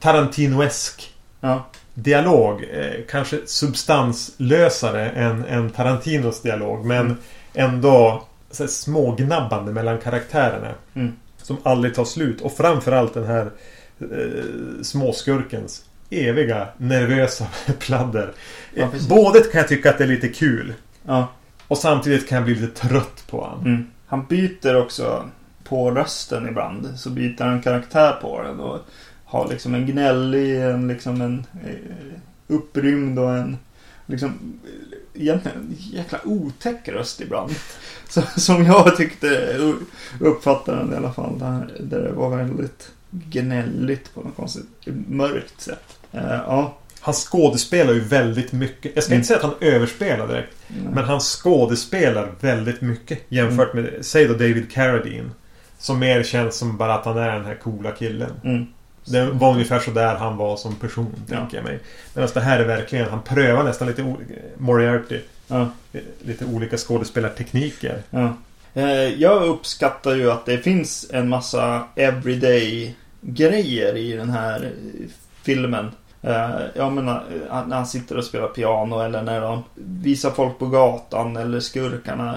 Tarantinoesk 0.00 1.14
ja. 1.40 1.66
dialog. 1.94 2.64
Eh, 2.72 3.00
kanske 3.10 3.38
substanslösare 3.46 5.10
än, 5.10 5.44
än 5.44 5.70
Tarantinos 5.70 6.42
dialog. 6.42 6.84
Men 6.86 7.00
Mm. 7.06 7.16
ändå 7.54 8.22
så 8.50 8.62
här, 8.62 8.68
smågnabbande 8.70 9.72
mellan 9.72 9.98
karaktärerna. 9.98 10.74
Mm. 10.94 11.12
Som 11.42 11.56
aldrig 11.62 11.94
tar 11.94 12.04
slut. 12.04 12.40
Och 12.40 12.52
framförallt 12.52 13.14
den 13.14 13.24
här 13.26 13.50
eh, 14.00 14.82
småskurkens 14.82 15.84
eviga 16.10 16.68
nervösa 16.76 17.46
pladder. 17.78 18.32
Ja, 18.74 18.82
Eh. 18.82 19.08
Både 19.08 19.40
kan 19.40 19.58
jag 19.58 19.68
tycka 19.68 19.90
att 19.90 19.98
det 19.98 20.04
är 20.04 20.08
lite 20.08 20.28
kul. 20.28 20.74
ja. 21.06 21.28
Och 21.68 21.78
samtidigt 21.78 22.28
kan 22.28 22.36
jag 22.36 22.44
bli 22.44 22.54
lite 22.54 22.88
trött 22.88 23.24
på 23.30 23.40
honom. 23.40 23.66
Mm. 23.66 23.86
Han 24.06 24.26
byter 24.26 24.76
också 24.76 25.28
på 25.70 25.90
rösten 25.90 26.48
ibland. 26.48 26.88
Så 26.96 27.10
byter 27.10 27.44
han 27.44 27.62
karaktär 27.62 28.12
på 28.22 28.42
den 28.42 28.60
och 28.60 28.78
har 29.24 29.48
liksom 29.48 29.74
en 29.74 29.86
gnällig, 29.86 30.60
en 30.62 30.88
liksom 30.88 31.20
en 31.20 31.46
eh, 31.64 32.14
upprymd 32.48 33.18
och 33.18 33.34
en 33.36 33.56
liksom 34.06 34.28
eh, 34.64 35.20
egentligen 35.22 35.58
en 35.58 35.74
jäkla 35.78 36.18
otäck 36.24 36.88
röst 36.88 37.20
ibland. 37.20 37.50
Så, 38.08 38.22
som 38.36 38.64
jag 38.64 38.96
tyckte 38.96 39.56
uppfattade 40.20 40.78
den 40.78 40.92
i 40.92 40.96
alla 40.96 41.12
fall. 41.12 41.38
Där, 41.38 41.70
där 41.80 42.00
det 42.02 42.12
var 42.12 42.36
väldigt 42.36 42.90
gnälligt 43.10 44.14
på 44.14 44.20
något 44.20 44.36
konstigt 44.36 44.66
mörkt 45.08 45.60
sätt. 45.60 45.98
Eh, 46.12 46.20
ja. 46.30 46.76
Han 47.00 47.14
skådespelar 47.14 47.92
ju 47.92 48.00
väldigt 48.00 48.52
mycket. 48.52 48.92
Jag 48.94 49.04
ska 49.04 49.12
Mm. 49.12 49.18
inte 49.18 49.26
säga 49.28 49.36
att 49.38 49.44
han 49.44 49.54
överspelar 49.74 50.28
direkt. 50.28 50.56
Men 50.92 51.04
han 51.04 51.20
skådespelar 51.20 52.32
väldigt 52.40 52.80
mycket 52.80 53.18
jämfört 53.28 53.74
med, 53.74 53.90
säg 54.00 54.24
då 54.26 54.32
David 54.32 54.72
Carradine. 54.72 55.30
Som 55.80 55.98
mer 55.98 56.22
känns 56.22 56.56
som 56.56 56.76
bara 56.76 56.94
att 56.94 57.04
han 57.04 57.18
är 57.18 57.32
den 57.32 57.44
här 57.44 57.54
coola 57.54 57.90
killen. 57.90 58.30
Mm. 58.44 58.66
Det 59.04 59.30
var 59.30 59.52
ungefär 59.52 59.78
så 59.80 59.90
där 59.90 60.14
han 60.14 60.36
var 60.36 60.56
som 60.56 60.74
person, 60.74 61.14
Ja. 61.26 61.36
tänker 61.36 61.56
jag 61.56 61.64
mig. 61.64 61.78
Medan 62.14 62.30
det 62.34 62.40
här 62.40 62.60
är 62.60 62.64
verkligen, 62.66 63.10
han 63.10 63.22
prövar 63.22 63.64
nästan 63.64 63.88
lite 63.88 64.02
olika, 64.02 64.32
Moriarty. 64.58 65.20
Ja. 65.48 65.68
Lite 66.20 66.44
olika 66.44 66.76
skådespelartekniker. 66.76 68.02
Ja. 68.10 68.32
Eh, 68.74 68.84
Jag 69.20 69.42
uppskattar 69.42 70.14
ju 70.14 70.30
att 70.30 70.46
det 70.46 70.58
finns 70.58 71.10
en 71.12 71.28
massa 71.28 71.84
everyday 71.96 72.96
grejer 73.20 73.96
i 73.96 74.12
den 74.12 74.30
här 74.30 74.70
filmen. 75.42 75.90
Eh, 76.22 76.50
Jag 76.74 76.92
menar, 76.92 77.24
eh, 77.50 77.66
när 77.66 77.76
han 77.76 77.86
sitter 77.86 78.16
och 78.16 78.24
spelar 78.24 78.48
piano 78.48 79.00
eller 79.00 79.22
när 79.22 79.40
de 79.40 79.62
visar 80.02 80.30
folk 80.30 80.58
på 80.58 80.66
gatan 80.66 81.36
eller 81.36 81.60
skurkarna 81.60 82.36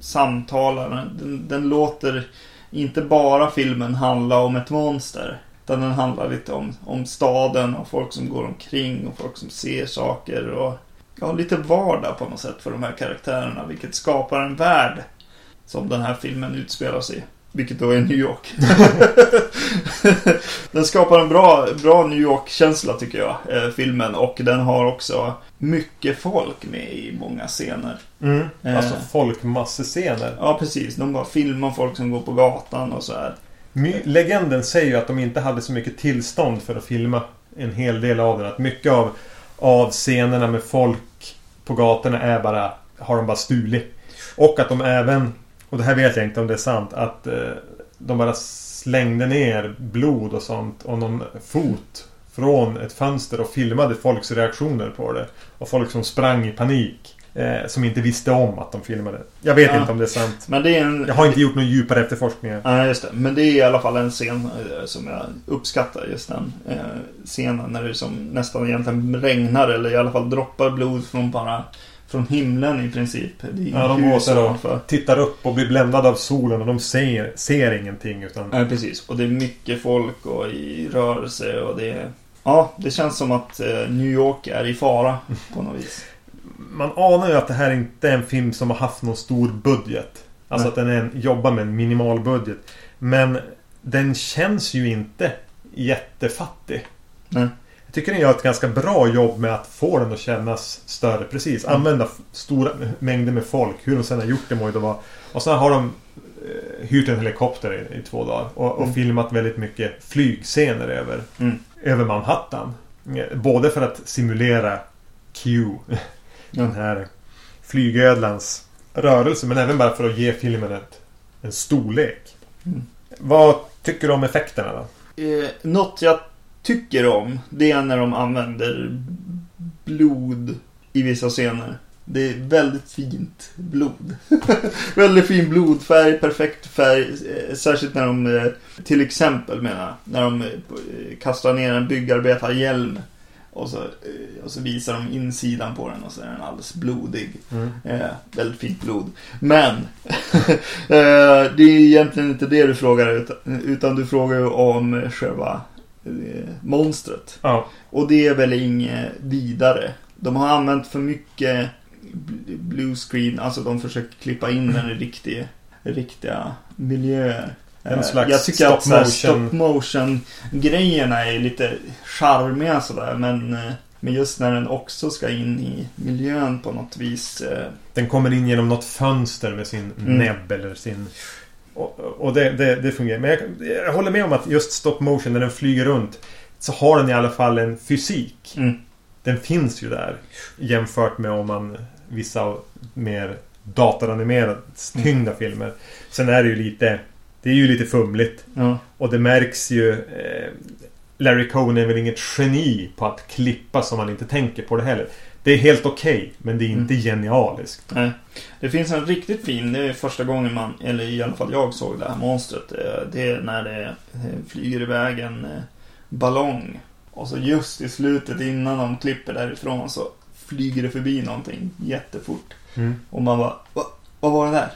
samtalar. 0.00 1.10
Den, 1.18 1.48
den 1.48 1.68
låter 1.68 2.28
inte 2.70 3.02
bara 3.02 3.50
filmen 3.50 3.94
handla 3.94 4.38
om 4.38 4.56
ett 4.56 4.70
monster. 4.70 5.40
Utan 5.64 5.80
den 5.80 5.92
handlar 5.92 6.30
lite 6.30 6.52
om, 6.52 6.76
om 6.84 7.06
staden 7.06 7.74
och 7.74 7.88
folk 7.88 8.12
som 8.12 8.28
går 8.28 8.44
omkring 8.44 9.06
och 9.06 9.18
folk 9.18 9.36
som 9.36 9.50
ser 9.50 9.86
saker 9.86 10.48
och 10.48 10.78
ja, 11.20 11.32
lite 11.32 11.56
vardag 11.56 12.18
på 12.18 12.24
något 12.24 12.40
sätt 12.40 12.56
för 12.62 12.70
de 12.70 12.82
här 12.82 12.92
karaktärerna. 12.92 13.66
Vilket 13.66 13.94
skapar 13.94 14.40
en 14.40 14.56
värld 14.56 15.02
som 15.66 15.88
den 15.88 16.00
här 16.02 16.14
filmen 16.14 16.54
utspelar 16.54 17.00
sig 17.00 17.16
i. 17.18 17.22
Vilket 17.56 17.78
då 17.78 17.90
är 17.90 18.00
New 18.00 18.18
York. 18.18 18.54
den 20.72 20.84
skapar 20.84 21.20
en 21.20 21.28
bra, 21.28 21.68
bra 21.82 22.06
New 22.06 22.18
York-känsla 22.18 22.92
tycker 22.92 23.18
jag, 23.18 23.36
eh, 23.56 23.70
filmen. 23.70 24.14
Och 24.14 24.36
den 24.40 24.60
har 24.60 24.86
också 24.86 25.32
mycket 25.58 26.18
folk 26.18 26.64
med 26.70 26.92
i 26.92 27.16
många 27.20 27.46
scener. 27.46 27.98
Mm. 28.22 28.48
Eh. 28.62 28.76
Alltså 28.76 28.94
folkmassescener. 29.12 30.36
Ja, 30.40 30.56
precis. 30.58 30.96
De 30.96 31.12
bara 31.12 31.24
filmar 31.24 31.70
folk 31.70 31.96
som 31.96 32.10
går 32.10 32.20
på 32.20 32.32
gatan 32.32 32.92
och 32.92 33.04
så 33.04 33.12
här. 33.12 33.34
My- 33.72 34.02
Legenden 34.04 34.64
säger 34.64 34.86
ju 34.86 34.96
att 34.96 35.06
de 35.06 35.18
inte 35.18 35.40
hade 35.40 35.62
så 35.62 35.72
mycket 35.72 35.98
tillstånd 35.98 36.62
för 36.62 36.76
att 36.76 36.84
filma 36.84 37.22
en 37.56 37.74
hel 37.74 38.00
del 38.00 38.20
av 38.20 38.38
den. 38.38 38.48
Att 38.48 38.58
mycket 38.58 38.92
av, 38.92 39.10
av 39.58 39.90
scenerna 39.90 40.46
med 40.46 40.62
folk 40.62 41.36
på 41.64 41.74
gatorna 41.74 42.20
är 42.20 42.40
bara, 42.42 42.72
har 42.98 43.16
de 43.16 43.26
bara 43.26 43.36
stulit. 43.36 43.94
Och 44.36 44.60
att 44.60 44.68
de 44.68 44.80
även, 44.80 45.32
och 45.74 45.78
det 45.80 45.84
här 45.84 45.94
vet 45.94 46.16
jag 46.16 46.24
inte 46.24 46.40
om 46.40 46.46
det 46.46 46.54
är 46.54 46.58
sant, 46.58 46.92
att 46.92 47.26
eh, 47.26 47.34
de 47.98 48.18
bara 48.18 48.32
slängde 48.34 49.26
ner 49.26 49.74
blod 49.78 50.32
och 50.34 50.42
sånt 50.42 50.82
och 50.82 50.98
någon 50.98 51.22
fot 51.46 52.08
från 52.32 52.76
ett 52.76 52.92
fönster 52.92 53.40
och 53.40 53.50
filmade 53.50 53.94
folks 53.94 54.30
reaktioner 54.30 54.90
på 54.96 55.12
det. 55.12 55.26
Och 55.58 55.68
folk 55.68 55.90
som 55.90 56.04
sprang 56.04 56.46
i 56.48 56.50
panik. 56.50 57.16
Eh, 57.34 57.66
som 57.66 57.84
inte 57.84 58.00
visste 58.00 58.30
om 58.30 58.58
att 58.58 58.72
de 58.72 58.80
filmade. 58.82 59.18
Jag 59.40 59.54
vet 59.54 59.70
Ja. 59.74 59.80
inte 59.80 59.92
om 59.92 59.98
det 59.98 60.04
är 60.04 60.08
sant. 60.08 60.48
Men 60.48 60.62
det 60.62 60.76
är 60.76 60.84
en... 60.84 61.04
Jag 61.08 61.14
har 61.14 61.26
inte 61.26 61.40
gjort 61.40 61.54
någon 61.54 61.66
djupare 61.66 62.00
efterforskningar. 62.00 62.60
Nej, 62.64 62.88
just 62.88 63.02
det. 63.02 63.08
Men 63.12 63.34
det 63.34 63.42
är 63.42 63.54
i 63.54 63.62
alla 63.62 63.80
fall 63.80 63.96
en 63.96 64.10
scen 64.10 64.36
eh, 64.80 64.84
som 64.86 65.06
jag 65.06 65.26
uppskattar. 65.46 66.06
Just 66.10 66.28
den 66.28 66.52
eh, 66.68 66.76
scenen 67.24 67.70
när 67.70 67.82
det 67.82 67.94
som 67.94 68.10
nästan 68.32 68.66
egentligen 68.66 69.20
regnar 69.22 69.68
eller 69.68 69.90
i 69.92 69.96
alla 69.96 70.12
fall 70.12 70.30
droppar 70.30 70.70
blod 70.70 71.04
från 71.06 71.30
bara 71.30 71.64
från 72.14 72.26
himlen 72.26 72.88
i 72.88 72.90
princip. 72.90 73.32
Det 73.40 73.62
är 73.62 73.80
Ja, 73.80 73.88
de 73.88 74.02
där 74.02 74.38
och 74.38 74.44
ovanför. 74.44 74.80
tittar 74.86 75.18
upp 75.18 75.46
och 75.46 75.54
blir 75.54 75.68
bländade 75.68 76.08
av 76.08 76.14
solen 76.14 76.60
och 76.60 76.66
de 76.66 76.78
ser, 76.78 77.32
ser 77.36 77.72
ingenting 77.80 78.22
utan... 78.22 78.50
Ja, 78.52 78.64
precis. 78.68 79.08
Och 79.08 79.16
det 79.16 79.24
är 79.24 79.28
mycket 79.28 79.82
folk 79.82 80.26
och 80.26 80.48
i 80.48 80.88
rörelse 80.92 81.60
och 81.60 81.76
det 81.76 81.90
är... 81.90 82.10
Ja, 82.44 82.72
det 82.76 82.90
känns 82.90 83.16
som 83.16 83.32
att 83.32 83.60
eh, 83.60 83.88
New 83.88 84.06
York 84.06 84.46
är 84.46 84.66
i 84.66 84.74
fara 84.74 85.18
på 85.54 85.62
något 85.62 85.76
vis. 85.76 86.04
Man 86.70 86.90
anar 86.96 87.28
ju 87.28 87.34
att 87.34 87.48
det 87.48 87.54
här 87.54 87.70
inte 87.72 88.08
är 88.08 88.14
en 88.14 88.26
film 88.26 88.52
som 88.52 88.70
har 88.70 88.76
haft 88.76 89.02
någon 89.02 89.16
stor 89.16 89.48
budget. 89.48 90.24
Alltså 90.48 90.64
Nej. 90.64 90.68
att 90.68 90.74
den 90.74 90.88
är 90.88 91.00
en, 91.00 91.10
jobbar 91.20 91.50
med 91.50 91.62
en 91.62 91.76
minimal 91.76 92.20
budget. 92.20 92.58
Men 92.98 93.38
den 93.82 94.14
känns 94.14 94.74
ju 94.74 94.88
inte 94.88 95.32
jättefattig. 95.74 96.86
Nej. 97.28 97.48
Tycker 97.94 98.12
den 98.12 98.20
gör 98.20 98.30
ett 98.30 98.42
ganska 98.42 98.68
bra 98.68 99.08
jobb 99.08 99.38
med 99.38 99.54
att 99.54 99.66
få 99.66 99.98
den 99.98 100.12
att 100.12 100.18
kännas 100.18 100.80
större. 100.86 101.24
Precis. 101.24 101.64
Mm. 101.64 101.76
Använda 101.76 102.08
stora 102.32 102.70
mängder 102.98 103.32
med 103.32 103.44
folk. 103.44 103.76
Hur 103.84 103.96
de 103.96 104.04
sen 104.04 104.18
har 104.20 104.26
gjort 104.26 104.48
det 104.48 104.54
må 104.54 104.66
ju 104.66 104.72
då 104.72 104.78
vara. 104.78 104.96
Och 105.32 105.42
sen 105.42 105.58
har 105.58 105.70
de 105.70 105.92
eh, 106.44 106.86
hyrt 106.88 107.08
en 107.08 107.16
helikopter 107.18 107.72
i, 107.92 107.98
i 107.98 108.02
två 108.02 108.24
dagar. 108.24 108.48
Och, 108.54 108.72
och 108.72 108.82
Mm. 108.82 108.94
filmat 108.94 109.32
väldigt 109.32 109.56
mycket 109.56 110.04
flygscener 110.04 110.88
över, 110.88 111.22
Mm. 111.40 111.58
över 111.82 112.04
Manhattan. 112.04 112.74
Både 113.34 113.70
för 113.70 113.82
att 113.82 114.00
simulera 114.04 114.78
Q. 115.32 115.66
Den 116.50 116.72
här 116.72 117.06
flygödlans 117.62 118.64
rörelse. 118.94 119.46
Men 119.46 119.58
även 119.58 119.78
bara 119.78 119.96
för 119.96 120.10
att 120.10 120.18
ge 120.18 120.32
filmen 120.32 120.72
ett, 120.72 121.00
en 121.42 121.52
storlek. 121.52 122.36
Mm. 122.66 122.82
Vad 123.18 123.54
tycker 123.82 124.08
du 124.08 124.14
om 124.14 124.24
effekterna 124.24 124.72
då? 124.72 125.22
Eh, 125.22 125.48
något 125.62 126.02
jag 126.02 126.20
tycker 126.64 127.06
om, 127.06 127.38
det 127.50 127.70
är 127.70 127.82
när 127.82 127.98
de 127.98 128.14
använder 128.14 129.00
blod 129.84 130.54
i 130.92 131.02
vissa 131.02 131.28
scener. 131.28 131.78
Det 132.04 132.28
är 132.28 132.34
väldigt 132.38 132.90
fint 132.90 133.50
blod. 133.56 134.16
väldigt 134.96 135.26
fin 135.26 135.50
blodfärg, 135.50 136.18
perfekt 136.18 136.66
färg. 136.66 137.02
eh, 137.02 137.54
Särskilt 137.54 137.94
när 137.94 138.06
de, 138.06 138.36
eh, 138.36 138.44
till 138.84 139.00
exempel 139.00 139.62
menar 139.62 139.80
jag, 139.86 139.94
när 140.04 140.22
de 140.22 140.42
eh, 140.42 140.48
kastar 141.22 141.54
ner 141.54 141.72
en 141.74 141.88
byggarbetarhjälm. 141.88 142.98
Och 143.52 143.68
så, 143.70 143.78
och 144.44 144.50
så 144.50 144.60
visar 144.60 144.92
de 144.92 145.16
insidan 145.16 145.74
på 145.74 145.88
den 145.88 146.02
och 146.02 146.12
så 146.12 146.20
är 146.20 146.26
den 146.26 146.42
alldeles 146.42 146.74
blodig. 146.74 147.30
Eh, 147.84 148.06
väldigt 148.32 148.60
fint 148.60 148.80
blod. 148.82 149.10
Men 149.40 149.74
eh, 150.88 151.52
det 151.56 151.62
är 151.62 151.78
egentligen 151.80 152.30
inte 152.30 152.46
det 152.46 152.66
du 152.66 152.74
frågar 152.74 153.10
utan, 153.12 153.36
utan 153.64 153.96
du 153.96 154.06
frågar 154.06 154.38
ju 154.38 154.46
om 154.46 155.10
själva 155.10 155.60
monstret. 156.62 157.38
Ja. 157.42 157.66
Och 157.90 158.08
det 158.08 158.26
är 158.26 158.34
väl 158.34 158.52
inget 158.52 159.08
vidare. 159.20 159.92
De 160.16 160.36
har 160.36 160.48
använt 160.48 160.86
för 160.86 160.98
mycket 160.98 161.68
bl- 162.12 162.58
blue 162.58 162.94
screen, 162.96 163.40
alltså 163.40 163.60
de 163.60 163.80
försöker 163.80 164.14
klippa 164.22 164.50
in 164.50 164.72
den 164.72 164.90
i 164.90 164.94
riktig, 164.94 165.48
riktiga 165.82 166.52
miljöer. 166.76 167.54
En 167.82 167.92
Eh, 167.98 168.02
slags 168.02 168.30
jag 168.30 168.44
tycker 168.44 168.66
att 168.66 168.82
så 168.82 168.90
här 168.94 169.04
stop 169.04 169.30
stop 169.48 169.56
motion 169.56 170.20
grejerna 170.52 171.24
är 171.26 171.38
lite 171.38 171.72
charmiga 172.04 172.80
sådär 172.80 173.14
men 173.14 173.54
eh, 173.54 173.72
men 174.00 174.12
just 174.14 174.40
när 174.40 174.52
den 174.54 174.68
också 174.68 175.10
ska 175.10 175.28
in 175.28 175.60
i 175.60 175.88
miljön 175.94 176.58
på 176.58 176.72
något 176.72 176.96
vis. 176.96 177.40
eh, 177.40 177.66
Den 177.94 178.08
kommer 178.08 178.32
in 178.32 178.48
genom 178.48 178.68
något 178.68 178.84
fönster 178.84 179.52
med 179.52 179.66
sin 179.66 179.92
Mm. 180.00 180.18
näbb 180.18 180.52
eller 180.52 180.74
sin... 180.74 181.06
Och, 181.74 181.98
och 181.98 182.34
det, 182.34 182.50
det, 182.50 182.74
det 182.74 182.92
fungerar. 182.92 183.18
Men 183.18 183.30
jag, 183.30 183.40
jag 183.86 183.92
håller 183.92 184.10
med 184.10 184.24
om 184.24 184.32
att 184.32 184.46
just 184.46 184.72
stop 184.72 184.96
motion 185.00 185.32
när 185.32 185.40
den 185.40 185.50
flyger 185.50 185.84
runt 185.84 186.18
så 186.58 186.72
har 186.72 186.98
den 186.98 187.10
i 187.10 187.12
alla 187.12 187.30
fall 187.30 187.58
en 187.58 187.78
fysik. 187.78 188.54
Mm. 188.56 188.74
Den 189.22 189.40
finns 189.40 189.82
ju 189.82 189.88
där. 189.88 190.16
Jämfört 190.58 191.18
med 191.18 191.30
om 191.30 191.46
man 191.46 191.78
vissa 192.08 192.54
mer 192.94 193.36
datoranimerade 193.62 194.56
tyngda 195.02 195.34
filmer. 195.34 195.72
Sen 196.10 196.28
är 196.28 196.42
det 196.42 196.48
ju 196.48 196.56
lite... 196.56 197.00
Det 197.42 197.50
är 197.50 197.54
ju 197.54 197.68
lite 197.68 197.84
fumligt. 197.84 198.44
Ja. 198.54 198.78
Och 198.98 199.10
det 199.10 199.18
märks 199.18 199.70
ju... 199.70 199.92
Eh, 199.92 200.50
Larry 201.18 201.48
Cohen 201.48 201.76
är 201.76 201.86
väl 201.86 201.96
inget 201.96 202.18
geni 202.38 202.90
på 202.96 203.06
att 203.06 203.28
klippa 203.28 203.82
som 203.82 203.98
man 203.98 204.10
inte 204.10 204.24
tänker 204.24 204.62
på 204.62 204.76
det 204.76 204.82
heller. 204.82 205.06
Det 205.44 205.52
är 205.52 205.56
helt 205.58 205.86
okej, 205.86 206.32
men 206.38 206.58
det 206.58 206.64
är 206.64 206.68
inte 206.68 206.94
genialiskt. 206.94 207.82
Nej. 207.94 208.10
Det 208.60 208.70
finns 208.70 208.92
en 208.92 209.06
riktigt 209.06 209.44
fin, 209.44 209.72
det 209.72 209.78
är 209.78 209.92
första 209.92 210.24
gången 210.24 210.54
man, 210.54 210.74
eller 210.84 211.04
i 211.04 211.22
alla 211.22 211.32
fall 211.36 211.52
jag 211.52 211.74
såg 211.74 211.98
det 211.98 212.08
här 212.08 212.16
monstret. 212.16 212.72
eh, 212.72 213.08
Det 213.12 213.30
är 213.30 213.40
när 213.40 213.62
det 213.62 213.84
eh, 214.14 214.20
flyger 214.48 214.80
iväg 214.80 215.18
en 215.18 215.44
eh, 215.44 215.62
ballong. 216.08 216.80
Och 217.10 217.28
så 217.28 217.38
just 217.38 217.80
i 217.80 217.88
slutet 217.88 218.40
innan 218.40 218.78
de 218.78 218.96
klipper 218.96 219.34
därifrån 219.34 219.90
så 219.90 220.08
flyger 220.46 220.82
det 220.82 220.90
förbi 220.90 221.22
någonting 221.22 221.70
jättefort. 221.76 222.54
Mm. 222.74 222.94
Och 223.10 223.22
man 223.22 223.38
bara, 223.38 223.56
Va, 223.72 223.82
vad 224.20 224.32
var 224.32 224.46
det 224.46 224.52
där? 224.52 224.70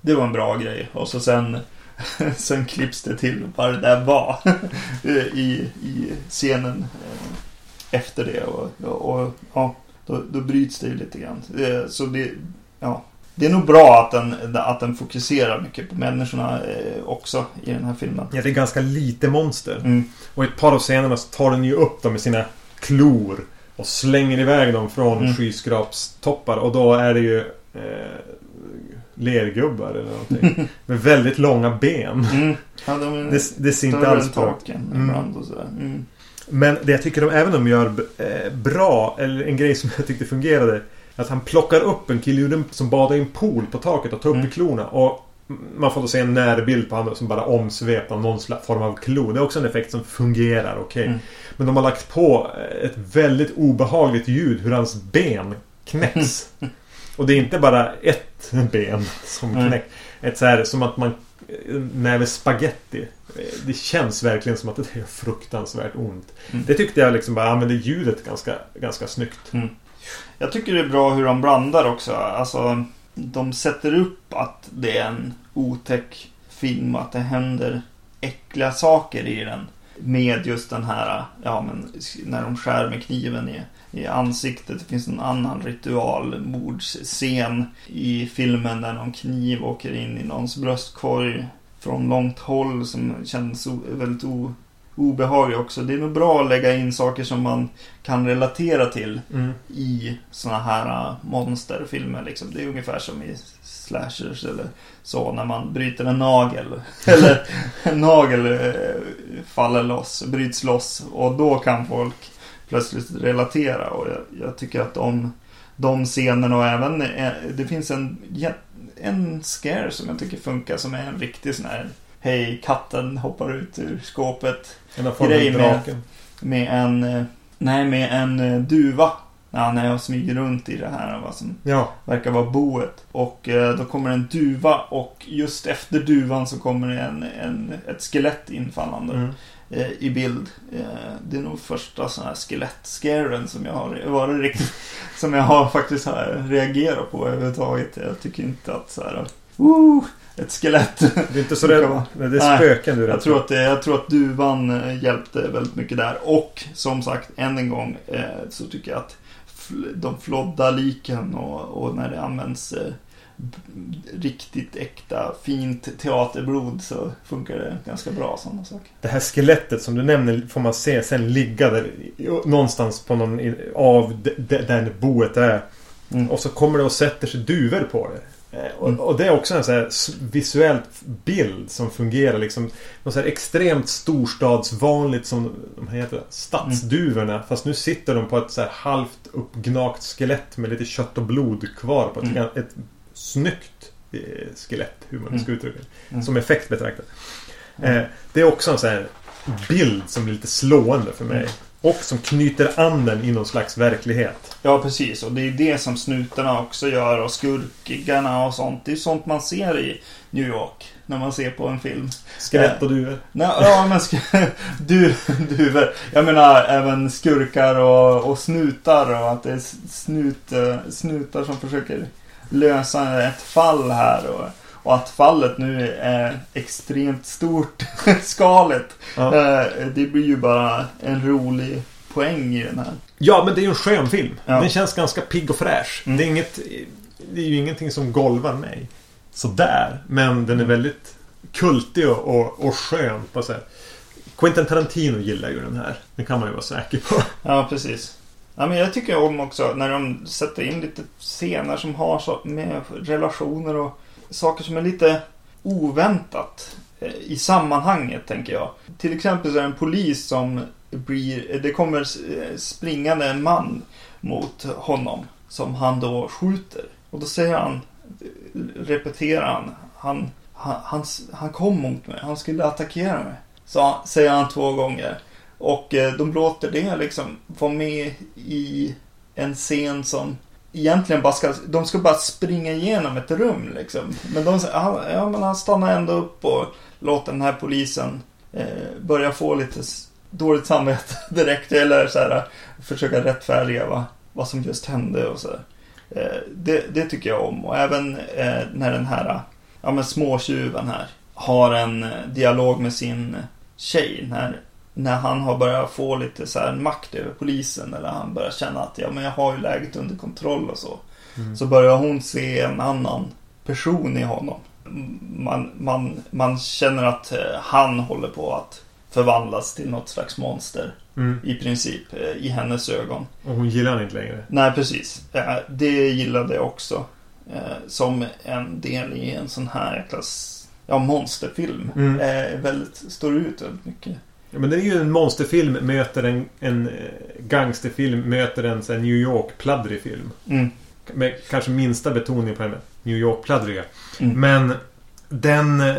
Det 0.00 0.14
var 0.14 0.24
en 0.26 0.32
bra 0.32 0.56
grej. 0.56 0.88
Och 0.92 1.08
så 1.08 1.20
sen, 1.20 1.58
sen 2.36 2.66
klipps 2.66 3.02
det 3.02 3.16
till 3.16 3.42
vad 3.56 3.72
det 3.74 3.80
där 3.80 4.04
var. 4.04 4.38
I, 5.34 5.70
I 5.82 6.12
scenen 6.28 6.86
efter 7.90 8.24
det. 8.24 8.44
Och, 8.44 8.70
och, 8.82 9.22
och 9.24 9.34
ja, 9.54 9.74
då, 10.06 10.22
då 10.32 10.40
bryts 10.40 10.78
det 10.78 10.86
ju 10.86 10.94
lite 10.96 11.18
grann. 11.18 11.42
Så 11.88 12.06
det, 12.06 12.30
ja. 12.80 13.02
Det 13.38 13.46
är 13.46 13.50
nog 13.50 13.66
bra 13.66 14.02
att 14.04 14.10
den, 14.10 14.56
att 14.56 14.80
den 14.80 14.94
fokuserar 14.94 15.60
mycket 15.60 15.88
på 15.90 15.94
människorna 15.94 16.60
eh, 16.62 17.04
också 17.04 17.44
i 17.64 17.72
den 17.72 17.84
här 17.84 17.94
filmen. 17.94 18.26
Ja, 18.32 18.42
det 18.42 18.48
är 18.48 18.52
ganska 18.54 18.80
lite 18.80 19.28
monster. 19.28 19.76
Mm. 19.76 20.04
Och 20.34 20.44
i 20.44 20.46
ett 20.46 20.56
par 20.56 20.72
av 20.72 20.78
scenerna 20.78 21.16
så 21.16 21.28
tar 21.28 21.50
den 21.50 21.64
ju 21.64 21.72
upp 21.72 22.02
dem 22.02 22.12
med 22.12 22.20
sina 22.20 22.44
klor. 22.80 23.40
Och 23.76 23.86
slänger 23.86 24.38
iväg 24.40 24.72
dem 24.74 24.90
från 24.90 25.18
Mm. 25.18 25.34
skyskrapstoppar. 25.34 26.56
Och 26.56 26.72
då 26.72 26.94
är 26.94 27.14
det 27.14 27.20
ju 27.20 27.38
eh, 27.74 28.16
lergubbar 29.14 29.90
eller 29.90 30.10
någonting. 30.10 30.68
med 30.86 31.00
väldigt 31.00 31.38
långa 31.38 31.70
ben. 31.80 32.24
Mm. 32.32 32.56
Ja, 32.86 32.98
de, 32.98 33.30
Det, 33.30 33.42
det 33.56 33.72
ser 33.72 33.86
inte 33.86 33.98
större 33.98 34.10
alls 34.10 34.34
bra 34.34 34.44
ut. 34.50 34.50
taken 34.58 34.90
Mm. 34.94 35.08
ibland 35.08 35.36
och 35.36 35.44
sådär. 35.44 35.66
Mm. 35.80 36.06
Men 36.48 36.78
det 36.82 36.92
jag 36.92 37.02
tycker 37.02 37.20
de 37.20 37.30
även 37.30 37.52
de 37.52 37.66
gör 37.68 37.92
eh, 38.18 38.52
bra, 38.52 39.16
eller 39.20 39.44
en 39.44 39.56
grej 39.56 39.74
som 39.74 39.90
jag 39.96 40.06
tyckte 40.06 40.24
fungerade. 40.24 40.80
Att 41.16 41.28
han 41.28 41.40
plockar 41.40 41.80
upp 41.80 42.10
en 42.10 42.18
kille 42.20 42.62
som 42.70 42.90
badar 42.90 43.16
i 43.16 43.20
en 43.20 43.26
pool 43.26 43.66
på 43.72 43.78
taket 43.78 44.12
och 44.12 44.22
tar 44.22 44.30
upp 44.30 44.36
Mm. 44.36 44.48
i 44.48 44.50
klorna. 44.50 44.86
Och 44.86 45.22
man 45.76 45.94
får 45.94 46.00
då 46.00 46.08
se 46.08 46.18
en 46.18 46.34
närbild 46.34 46.88
på 46.90 46.96
honom 46.96 47.14
som 47.14 47.28
bara 47.28 47.42
omsvept 47.44 48.10
av 48.12 48.20
någon 48.22 48.38
form 48.66 48.82
av 48.82 48.96
klo. 48.96 49.32
Det 49.32 49.38
är 49.40 49.42
också 49.44 49.58
en 49.58 49.66
effekt 49.66 49.90
som 49.90 50.04
fungerar 50.04 50.76
okej. 50.80 51.06
Mm. 51.06 51.18
Men 51.56 51.66
de 51.66 51.76
har 51.76 51.82
lagt 51.82 52.08
på 52.08 52.50
ett 52.82 52.94
väldigt 53.12 53.52
obehagligt 53.56 54.28
ljud 54.28 54.60
hur 54.60 54.70
hans 54.72 55.02
ben 55.02 55.54
knäcks. 55.84 56.48
Och 57.16 57.26
det 57.26 57.32
är 57.34 57.36
inte 57.36 57.58
bara 57.58 57.92
ett 58.02 58.50
ben 58.72 59.04
som 59.24 59.50
Mm. 59.50 59.68
knäcks. 59.68 59.86
Ett 60.20 60.38
så 60.38 60.46
här 60.46 60.64
som 60.64 60.82
att 60.82 60.96
man 60.96 61.14
näve 61.94 62.26
spaghetti. 62.26 63.08
Det 63.66 63.76
känns 63.76 64.22
verkligen 64.22 64.58
som 64.58 64.68
att 64.68 64.76
det 64.76 64.96
är 64.96 65.04
fruktansvärt 65.04 65.94
ont. 65.94 66.32
Mm. 66.50 66.64
Det 66.66 66.74
tyckte 66.74 67.00
jag 67.00 67.12
liksom 67.12 67.34
bara 67.34 67.50
använde 67.50 67.74
ljudet 67.74 68.24
ganska, 68.24 68.54
ganska 68.74 69.06
snyggt. 69.06 69.52
Jag 70.38 70.52
tycker 70.52 70.74
det 70.74 70.80
är 70.80 70.88
bra 70.88 71.14
hur 71.14 71.24
de 71.24 71.40
blandar 71.40 71.84
också. 71.84 72.12
Alltså, 72.12 72.84
de 73.14 73.52
sätter 73.52 73.94
upp 73.94 74.34
att 74.34 74.68
det 74.70 74.98
är 74.98 75.08
en 75.08 75.34
otäck 75.54 76.32
film 76.48 76.94
och 76.94 77.00
att 77.00 77.12
det 77.12 77.18
händer 77.18 77.82
äckliga 78.20 78.72
saker 78.72 79.26
i 79.26 79.44
den. 79.44 79.66
Med 79.98 80.46
just 80.46 80.70
den 80.70 80.84
här, 80.84 81.24
ja 81.42 81.62
men 81.62 81.92
när 82.24 82.42
de 82.42 82.56
skär 82.56 82.88
med 82.90 83.02
kniven 83.02 83.48
i, 83.48 83.62
i 83.90 84.06
ansiktet. 84.06 84.78
Det 84.78 84.84
finns 84.84 85.08
en 85.08 85.20
annan 85.20 85.62
ritualmordsscen 85.62 87.64
i 87.86 88.26
filmen 88.26 88.80
där 88.80 88.92
någon 88.92 89.12
kniv 89.12 89.64
åker 89.64 89.94
in 89.94 90.18
i 90.18 90.24
någons 90.24 90.56
bröstkorg. 90.56 91.46
från 91.80 92.08
långt 92.08 92.38
håll 92.38 92.86
som 92.86 93.14
känns 93.24 93.66
väldigt 93.90 94.24
o, 94.24 94.54
obehaglig 94.96 95.58
också. 95.58 95.82
Det 95.82 95.94
är 95.94 95.98
nog 95.98 96.12
bra 96.12 96.40
att 96.40 96.48
lägga 96.48 96.76
in 96.76 96.92
saker 96.92 97.24
som 97.24 97.42
man 97.42 97.68
kan 98.02 98.26
relatera 98.26 98.86
till 98.86 99.20
Mm. 99.32 99.52
i 99.68 100.18
såna 100.30 100.58
här 100.58 101.08
äh, 101.08 101.14
monsterfilmer. 101.20 102.22
Liksom. 102.22 102.48
Det 102.54 102.62
är 102.62 102.68
ungefär 102.68 102.98
som 102.98 103.22
i 103.22 103.36
slashers 103.62 104.44
eller 104.44 104.66
så 105.02 105.32
när 105.32 105.44
man 105.44 105.72
bryter 105.72 106.04
en 106.04 106.18
nagel. 106.18 106.66
eller 107.06 107.42
en 107.82 108.00
nagel 108.00 108.46
eh, 108.46 108.70
faller 109.46 109.82
loss, 109.82 110.24
bryts 110.26 110.64
loss 110.64 111.04
och 111.12 111.34
då 111.36 111.54
kan 111.58 111.86
folk 111.86 112.30
plötsligt 112.68 113.22
relatera. 113.22 113.86
Och 113.90 114.06
jag, 114.08 114.46
jag 114.46 114.56
tycker 114.58 114.80
att 114.80 114.94
de, 114.94 115.32
de 115.76 116.04
scenerna 116.04 116.56
och 116.56 116.66
även 116.66 117.02
eh, 117.02 117.32
det 117.54 117.66
finns 117.66 117.90
en, 117.90 118.18
en 119.00 119.42
scare 119.42 119.90
som 119.90 120.08
jag 120.08 120.18
tycker 120.18 120.36
funkar 120.36 120.76
som 120.76 120.94
är 120.94 121.06
en 121.06 121.18
riktig 121.18 121.54
sån 121.54 121.66
här 121.66 121.88
Hej, 122.20 122.60
katten 122.64 123.18
hoppar 123.18 123.52
ut 123.54 123.78
ur 123.78 124.00
skåpet 124.02 124.76
Grej 125.28 125.50
med- 125.58 125.70
med 126.40 126.68
en, 126.84 127.04
eh, 127.04 127.22
nej 127.58 127.84
med 127.84 128.22
en 128.22 128.40
eh, 128.40 128.60
duva. 128.60 129.12
När 129.50 129.60
han 129.60 129.78
är 129.78 129.94
och 129.94 130.00
smyger 130.00 130.34
runt 130.34 130.68
i 130.68 130.76
det 130.76 130.88
här 130.88 131.18
vad 131.24 131.34
som 131.34 131.56
Ja. 131.62 131.92
verkar 132.04 132.30
vara 132.30 132.50
boet. 132.50 133.04
Och 133.12 133.48
då 133.78 133.84
kommer 133.84 134.10
en 134.10 134.28
duva 134.30 134.74
och 134.78 135.24
just 135.28 135.66
efter 135.66 136.00
duvan 136.00 136.46
så 136.46 136.58
kommer 136.58 136.88
en, 136.88 137.22
en, 137.42 137.72
ett 137.88 138.02
skelett 138.02 138.50
infallande 138.50 139.14
Mm. 139.14 139.30
Eh, 139.70 139.90
i 139.98 140.10
bild. 140.10 140.48
Eh, 140.72 141.14
det 141.28 141.36
är 141.36 141.42
nog 141.42 141.60
första 141.60 142.08
sån 142.08 142.24
här 142.24 142.34
skelett-scaren 142.34 143.48
som 143.48 143.64
jag 143.64 143.72
har 143.72 144.02
varit 144.06 144.40
riktigt, 144.40 144.72
som 145.16 145.34
jag 145.34 145.42
har 145.42 145.68
faktiskt 145.68 146.06
har 146.06 146.44
reagerat 146.48 147.10
på 147.10 147.28
överhuvudtaget. 147.28 147.96
Jag 147.96 148.20
tycker 148.20 148.42
inte 148.42 148.74
att 148.74 148.90
så 148.90 149.02
här, 149.02 149.26
woo, 149.56 150.04
ett 150.36 150.52
skelett. 150.52 150.98
Du 151.32 151.38
är 151.38 151.42
inte 151.42 151.56
så 151.56 151.66
Det 151.66 151.82
rädd? 151.82 152.02
Nej, 152.12 152.28
det 152.28 152.36
är 152.36 152.56
spöken 152.56 152.96
du 152.96 153.02
är 153.02 153.06
rädd 153.06 153.14
Jag 153.14 153.22
tror, 153.22 153.36
att 153.36 153.48
det, 153.48 153.62
jag 153.62 153.82
tror 153.82 153.94
att 153.94 154.08
duvan 154.08 154.70
eh, 154.70 155.04
hjälpte 155.04 155.48
väldigt 155.48 155.74
mycket 155.74 155.96
där. 155.96 156.18
Och 156.22 156.64
som 156.74 157.02
sagt, 157.02 157.30
än 157.36 157.58
en 157.58 157.68
gång 157.68 157.96
eh, 158.06 158.20
så 158.50 158.66
tycker 158.66 158.90
jag 158.90 158.98
att 158.98 159.16
de 159.94 160.20
flodda 160.20 160.70
liken 160.70 161.34
och, 161.34 161.60
och 161.60 161.96
när 161.96 162.10
det 162.10 162.20
används 162.20 162.72
eh, 162.72 162.92
riktigt 164.20 164.76
äkta 164.76 165.34
fint 165.42 165.88
teaterblod 165.98 166.82
så 166.82 167.12
funkar 167.24 167.56
det 167.56 167.76
ganska 167.84 168.10
bra 168.10 168.38
sådana 168.42 168.64
saker. 168.64 168.88
Det 169.00 169.08
här 169.08 169.20
skelettet 169.20 169.82
som 169.82 169.94
du 169.94 170.02
nämner 170.02 170.46
får 170.48 170.60
man 170.60 170.74
se 170.74 171.02
sen 171.02 171.32
ligga 171.32 171.70
där 171.70 171.90
någonstans 172.44 173.00
på 173.00 173.14
någon 173.16 173.40
av 173.74 174.22
där 174.48 174.92
boet 175.00 175.36
är. 175.36 175.64
Mm. 176.10 176.30
Och 176.30 176.40
så 176.40 176.48
kommer 176.48 176.78
det 176.78 176.84
och 176.84 176.92
sätter 176.92 177.26
sig 177.26 177.40
duvor 177.40 177.88
på 177.92 178.08
det. 178.14 178.20
Eh, 178.58 178.72
Och, 178.78 178.88
Mm. 178.88 179.00
och 179.00 179.16
det 179.18 179.26
är 179.26 179.30
också 179.30 179.54
en 179.54 179.64
så 179.64 179.72
här 179.72 179.88
visuell 180.32 180.78
bild 181.24 181.70
som 181.70 181.90
fungerar 181.90 182.38
liksom. 182.38 182.70
Något 183.02 183.14
så 183.14 183.20
här 183.20 183.26
extremt 183.26 183.88
storstadsvanligt 183.88 185.26
som 185.26 185.52
de 185.76 185.88
heter 185.88 186.22
stadsduvorna. 186.28 187.34
Mm. 187.34 187.46
Fast 187.48 187.64
nu 187.64 187.74
sitter 187.74 188.14
de 188.14 188.28
på 188.28 188.38
ett 188.38 188.50
så 188.50 188.60
här 188.60 188.68
halvt 188.72 189.18
uppgnagt 189.32 190.02
skelett 190.04 190.56
med 190.56 190.70
lite 190.70 190.84
kött 190.84 191.18
och 191.18 191.24
blod 191.24 191.66
kvar 191.78 192.08
på 192.08 192.20
ett, 192.20 192.26
Mm. 192.26 192.44
ett 192.54 192.74
snyggt 193.16 193.92
eh, 194.12 194.20
skelett. 194.68 194.96
Hur 195.08 195.18
man 195.18 195.28
Mm. 195.28 195.40
ska 195.42 195.52
uttrycka 195.52 195.78
det. 195.78 196.14
Mm. 196.14 196.22
Som 196.24 196.36
effekt 196.36 196.68
betraktat. 196.68 197.06
Mm. 197.82 197.96
Eh, 197.96 198.04
det 198.32 198.40
är 198.40 198.44
också 198.44 198.70
en 198.70 198.78
sån 198.78 198.90
här 198.90 199.06
bild 199.68 200.02
som 200.06 200.24
blir 200.24 200.34
lite 200.34 200.46
slående 200.46 201.12
för 201.12 201.24
mig. 201.24 201.36
Mm. 201.36 201.48
Och 201.80 201.96
som 202.00 202.18
knyter 202.18 202.80
an 202.80 203.04
den 203.04 203.24
i 203.24 203.32
någon 203.32 203.46
slags 203.46 203.78
verklighet. 203.78 204.56
Ja, 204.62 204.82
precis. 204.82 205.22
Och 205.22 205.32
det 205.32 205.40
är 205.48 205.50
det 205.50 205.78
som 205.78 205.96
snutarna 205.96 206.60
också 206.60 206.88
gör 206.88 207.18
och 207.18 207.30
skurkarna 207.30 208.46
och 208.46 208.54
sånt. 208.54 208.84
Det 208.84 208.92
är 208.92 208.96
sånt 208.96 209.26
man 209.26 209.42
ser 209.42 209.78
i 209.80 210.00
New 210.30 210.48
York 210.48 210.92
när 211.06 211.18
man 211.18 211.32
ser 211.32 211.50
på 211.50 211.68
en 211.68 211.80
film. 211.80 212.10
Skelett 212.50 212.82
och 212.82 212.88
duvor. 212.88 213.18
Nej, 213.32 213.48
ja, 213.60 213.86
men 213.88 214.00
du, 214.86 215.14
duvor. 215.48 215.92
Jag 216.12 216.24
menar 216.24 216.64
även 216.64 217.10
skurkar 217.10 217.74
och, 217.74 218.24
och 218.30 218.38
snutar 218.38 219.20
och 219.22 219.30
att 219.30 219.42
det 219.42 219.52
är 219.52 219.62
snut, 219.90 220.52
eh, 220.52 220.76
snutar 220.90 221.44
som 221.44 221.60
försöker 221.60 222.06
lösa 222.48 223.22
ett 223.22 223.42
fall 223.42 223.90
här. 223.90 224.26
Och, 224.30 224.48
och 224.72 224.94
att 224.94 225.08
fallet 225.10 225.58
nu 225.58 225.92
är 226.00 226.40
extremt 226.54 227.26
stort 227.26 227.82
skaligt. 228.22 228.94
Ja. 229.16 229.34
Eh, 229.34 229.86
Det 229.94 230.06
blir 230.06 230.24
ju 230.26 230.36
bara 230.36 230.84
en 231.00 231.26
rolig 231.28 231.82
poäng 232.14 232.54
i 232.56 232.62
den 232.64 232.78
här. 232.78 232.92
ja, 233.18 233.42
men 233.44 233.54
det 233.54 233.60
är 233.60 233.62
ju 233.62 233.68
en 233.68 233.74
skön 233.74 234.08
film. 234.10 234.34
Ja. 234.46 234.60
Den 234.60 234.68
känns 234.68 234.92
ganska 234.94 235.20
pigg 235.20 235.50
och 235.50 235.56
fräsch. 235.56 236.02
Mm. 236.06 236.16
Det, 236.18 236.24
är 236.24 236.26
inget, 236.28 236.58
det 237.32 237.40
är 237.40 237.44
ju 237.48 237.56
ingenting 237.56 237.90
som 237.90 238.12
golvar 238.12 238.52
mig. 238.52 238.88
Sådär. 239.32 240.02
Men 240.06 240.46
den 240.46 240.60
är 240.60 240.64
väldigt 240.64 241.14
kultig 241.52 242.08
och, 242.08 242.18
och, 242.40 242.64
och 242.66 242.74
skön 242.74 243.22
på. 243.32 243.42
Quentin 244.36 244.66
Tarantino 244.66 245.18
gillar 245.18 245.50
ju 245.50 245.60
den 245.60 245.76
här. 245.76 245.94
Det 246.16 246.24
kan 246.24 246.38
man 246.40 246.48
ju 246.48 246.52
vara 246.52 246.62
säker 246.62 246.98
på. 246.98 247.22
Ja, 247.42 247.66
precis. 247.70 248.16
Ja, 248.58 248.66
men 248.66 248.78
jag 248.78 248.92
tycker 248.92 249.16
om 249.16 249.40
också 249.40 249.74
när 249.74 249.90
de 249.90 250.26
sätter 250.26 250.62
in 250.62 250.80
lite 250.80 251.02
scener 251.18 251.76
som 251.76 251.94
har 251.94 252.18
så 252.18 252.40
med 252.44 252.80
relationer 253.02 253.76
och 253.76 253.98
saker 254.30 254.64
som 254.64 254.76
är 254.76 254.82
lite 254.82 255.22
oväntat 255.62 256.76
eh, 257.00 257.14
i 257.20 257.36
sammanhanget, 257.36 258.26
tänker 258.26 258.52
jag. 258.52 258.70
Till 258.98 259.12
exempel 259.12 259.52
så 259.52 259.58
är 259.58 259.62
det 259.62 259.68
en 259.68 259.74
polis 259.74 260.26
som 260.26 260.60
blir... 260.90 261.58
Det 261.62 261.72
kommer 261.72 262.00
eh, 262.00 262.56
springande 262.56 263.26
en 263.26 263.42
man 263.42 263.82
mot 264.20 264.64
honom 264.76 265.26
som 265.48 265.74
han 265.74 266.00
då 266.00 266.28
skjuter. 266.28 266.84
Och 267.10 267.20
då 267.20 267.26
säger 267.26 267.58
han, 267.58 267.80
repeterar 268.76 269.52
han, 269.52 269.74
han, 269.96 270.30
han, 270.52 270.80
han, 270.84 271.04
han 271.32 271.52
kom 271.52 271.80
mot 271.80 272.06
mig, 272.06 272.18
han 272.22 272.36
skulle 272.36 272.64
attackera 272.64 273.24
mig. 273.24 273.34
Så 273.64 273.96
säger 274.04 274.30
han 274.30 274.48
två 274.48 274.72
gånger. 274.72 275.18
Och 275.58 275.94
eh, 275.94 276.12
de 276.12 276.32
låter 276.32 276.70
det 276.70 276.96
liksom 276.96 277.36
vara 277.46 277.72
med 277.72 278.14
i 278.34 278.94
en 279.34 279.54
scen 279.54 280.04
som 280.04 280.36
egentligen 280.72 281.22
bara 281.22 281.32
ska, 281.32 281.54
de 281.66 281.86
ska 281.86 281.98
bara 281.98 282.14
springa 282.14 282.72
igenom 282.72 283.16
ett 283.16 283.30
rum 283.30 283.72
liksom. 283.74 284.16
Men 284.34 284.44
de 284.44 284.60
säger, 284.60 284.76
ah, 284.76 285.10
ja, 285.12 285.28
men 285.28 285.42
han 285.42 285.56
stannar 285.56 285.96
ändå 285.96 286.12
upp 286.12 286.44
och 286.44 286.66
låter 286.98 287.32
den 287.32 287.42
här 287.42 287.52
polisen 287.52 288.22
eh, 288.52 288.66
börja 289.00 289.32
få 289.32 289.54
lite 289.54 289.80
dåligt 290.30 290.66
samvete 290.66 291.14
direkt. 291.34 291.72
Eller 291.72 292.06
så 292.06 292.18
här, 292.18 292.48
försöka 292.82 293.24
rättfärdiga 293.24 293.86
vad, 293.86 294.04
vad 294.32 294.48
som 294.48 294.62
just 294.62 294.86
hände 294.86 295.26
och 295.26 295.38
så. 295.38 295.50
Eh, 296.10 296.36
det, 296.54 296.94
det 296.94 297.04
tycker 297.04 297.30
jag 297.30 297.44
om. 297.44 297.64
Och 297.64 297.76
även 297.76 298.16
eh, 298.16 298.62
när 298.74 298.92
den 298.92 299.06
här 299.06 299.40
ja, 299.82 299.90
men 299.90 300.04
småtjuven 300.04 300.88
här 300.88 301.06
har 301.34 301.74
en 301.74 302.02
eh, 302.02 302.26
dialog 302.28 302.80
med 302.80 302.92
sin 302.92 303.36
tjej. 303.76 304.26
När, 304.30 304.60
när 304.98 305.16
han 305.16 305.40
har 305.40 305.58
börjat 305.58 305.90
få 305.90 306.16
lite 306.16 306.46
så 306.46 306.58
här 306.58 306.74
makt 306.74 307.14
över 307.14 307.30
polisen. 307.38 307.94
Eller 307.94 308.08
han 308.08 308.34
börjar 308.34 308.50
känna 308.50 308.80
att 308.80 308.98
ja, 308.98 309.10
men 309.10 309.24
jag 309.24 309.30
har 309.30 309.52
ju 309.52 309.60
läget 309.60 309.96
under 309.96 310.16
kontroll 310.16 310.70
och 310.70 310.78
så. 310.78 310.98
Mm. 311.36 311.56
Så 311.56 311.66
börjar 311.66 311.96
hon 311.96 312.22
se 312.22 312.60
en 312.60 312.80
annan 312.80 313.24
person 313.66 314.16
i 314.18 314.22
honom. 314.22 314.60
Man, 315.36 315.70
man, 315.78 316.22
man 316.30 316.58
känner 316.58 317.04
att 317.04 317.32
eh, 317.32 317.38
han 317.60 318.00
håller 318.00 318.28
på 318.28 318.54
att 318.54 318.82
förvandlas 319.10 319.74
till 319.74 319.90
något 319.90 320.08
slags 320.08 320.38
monster. 320.38 320.94
Mm. 321.16 321.40
I 321.44 321.54
princip, 321.54 322.12
eh, 322.12 322.44
i 322.46 322.48
hennes 322.48 322.88
ögon. 322.88 323.26
Och 323.44 323.54
hon 323.54 323.68
gillar 323.68 323.92
han 323.92 324.02
inte 324.02 324.14
längre. 324.14 324.44
Nej, 324.48 324.72
precis. 324.72 325.22
Det 325.68 326.08
gillade 326.08 326.54
jag 326.54 326.66
också. 326.66 327.04
Eh, 327.52 327.76
Som 327.88 328.24
en 328.42 328.80
del 328.80 329.12
i 329.12 329.30
en 329.30 329.48
sån 329.48 329.68
här 329.68 329.96
jäkla 329.96 330.18
ja, 330.86 330.98
monsterfilm. 330.98 331.90
Mm. 331.96 332.16
Väldigt, 332.62 332.96
står 332.96 333.36
ut 333.36 333.62
väldigt 333.62 333.84
mycket. 333.84 334.16
Ja, 334.50 334.58
men 334.58 334.70
det 334.70 334.76
är 334.76 334.80
ju 334.80 335.00
en 335.00 335.10
monsterfilm 335.10 335.72
möter 335.72 336.22
en, 336.22 336.48
en 336.60 336.88
eh, 336.88 336.94
gangsterfilm 337.38 338.20
möter 338.20 338.64
en 338.64 338.82
så 338.82 338.92
New 338.92 339.14
York-pladdrig 339.16 340.00
film. 340.00 340.30
Mm. 340.48 340.70
Med 341.14 341.34
kanske 341.50 341.70
minsta 341.70 342.10
betoning 342.10 342.54
på 342.56 342.62
här 342.62 342.78
New 343.02 343.16
York-pladdriga. 343.16 343.82
Mm. 344.20 344.40
Men 344.40 344.72
den 345.28 345.80
eh, 345.80 345.94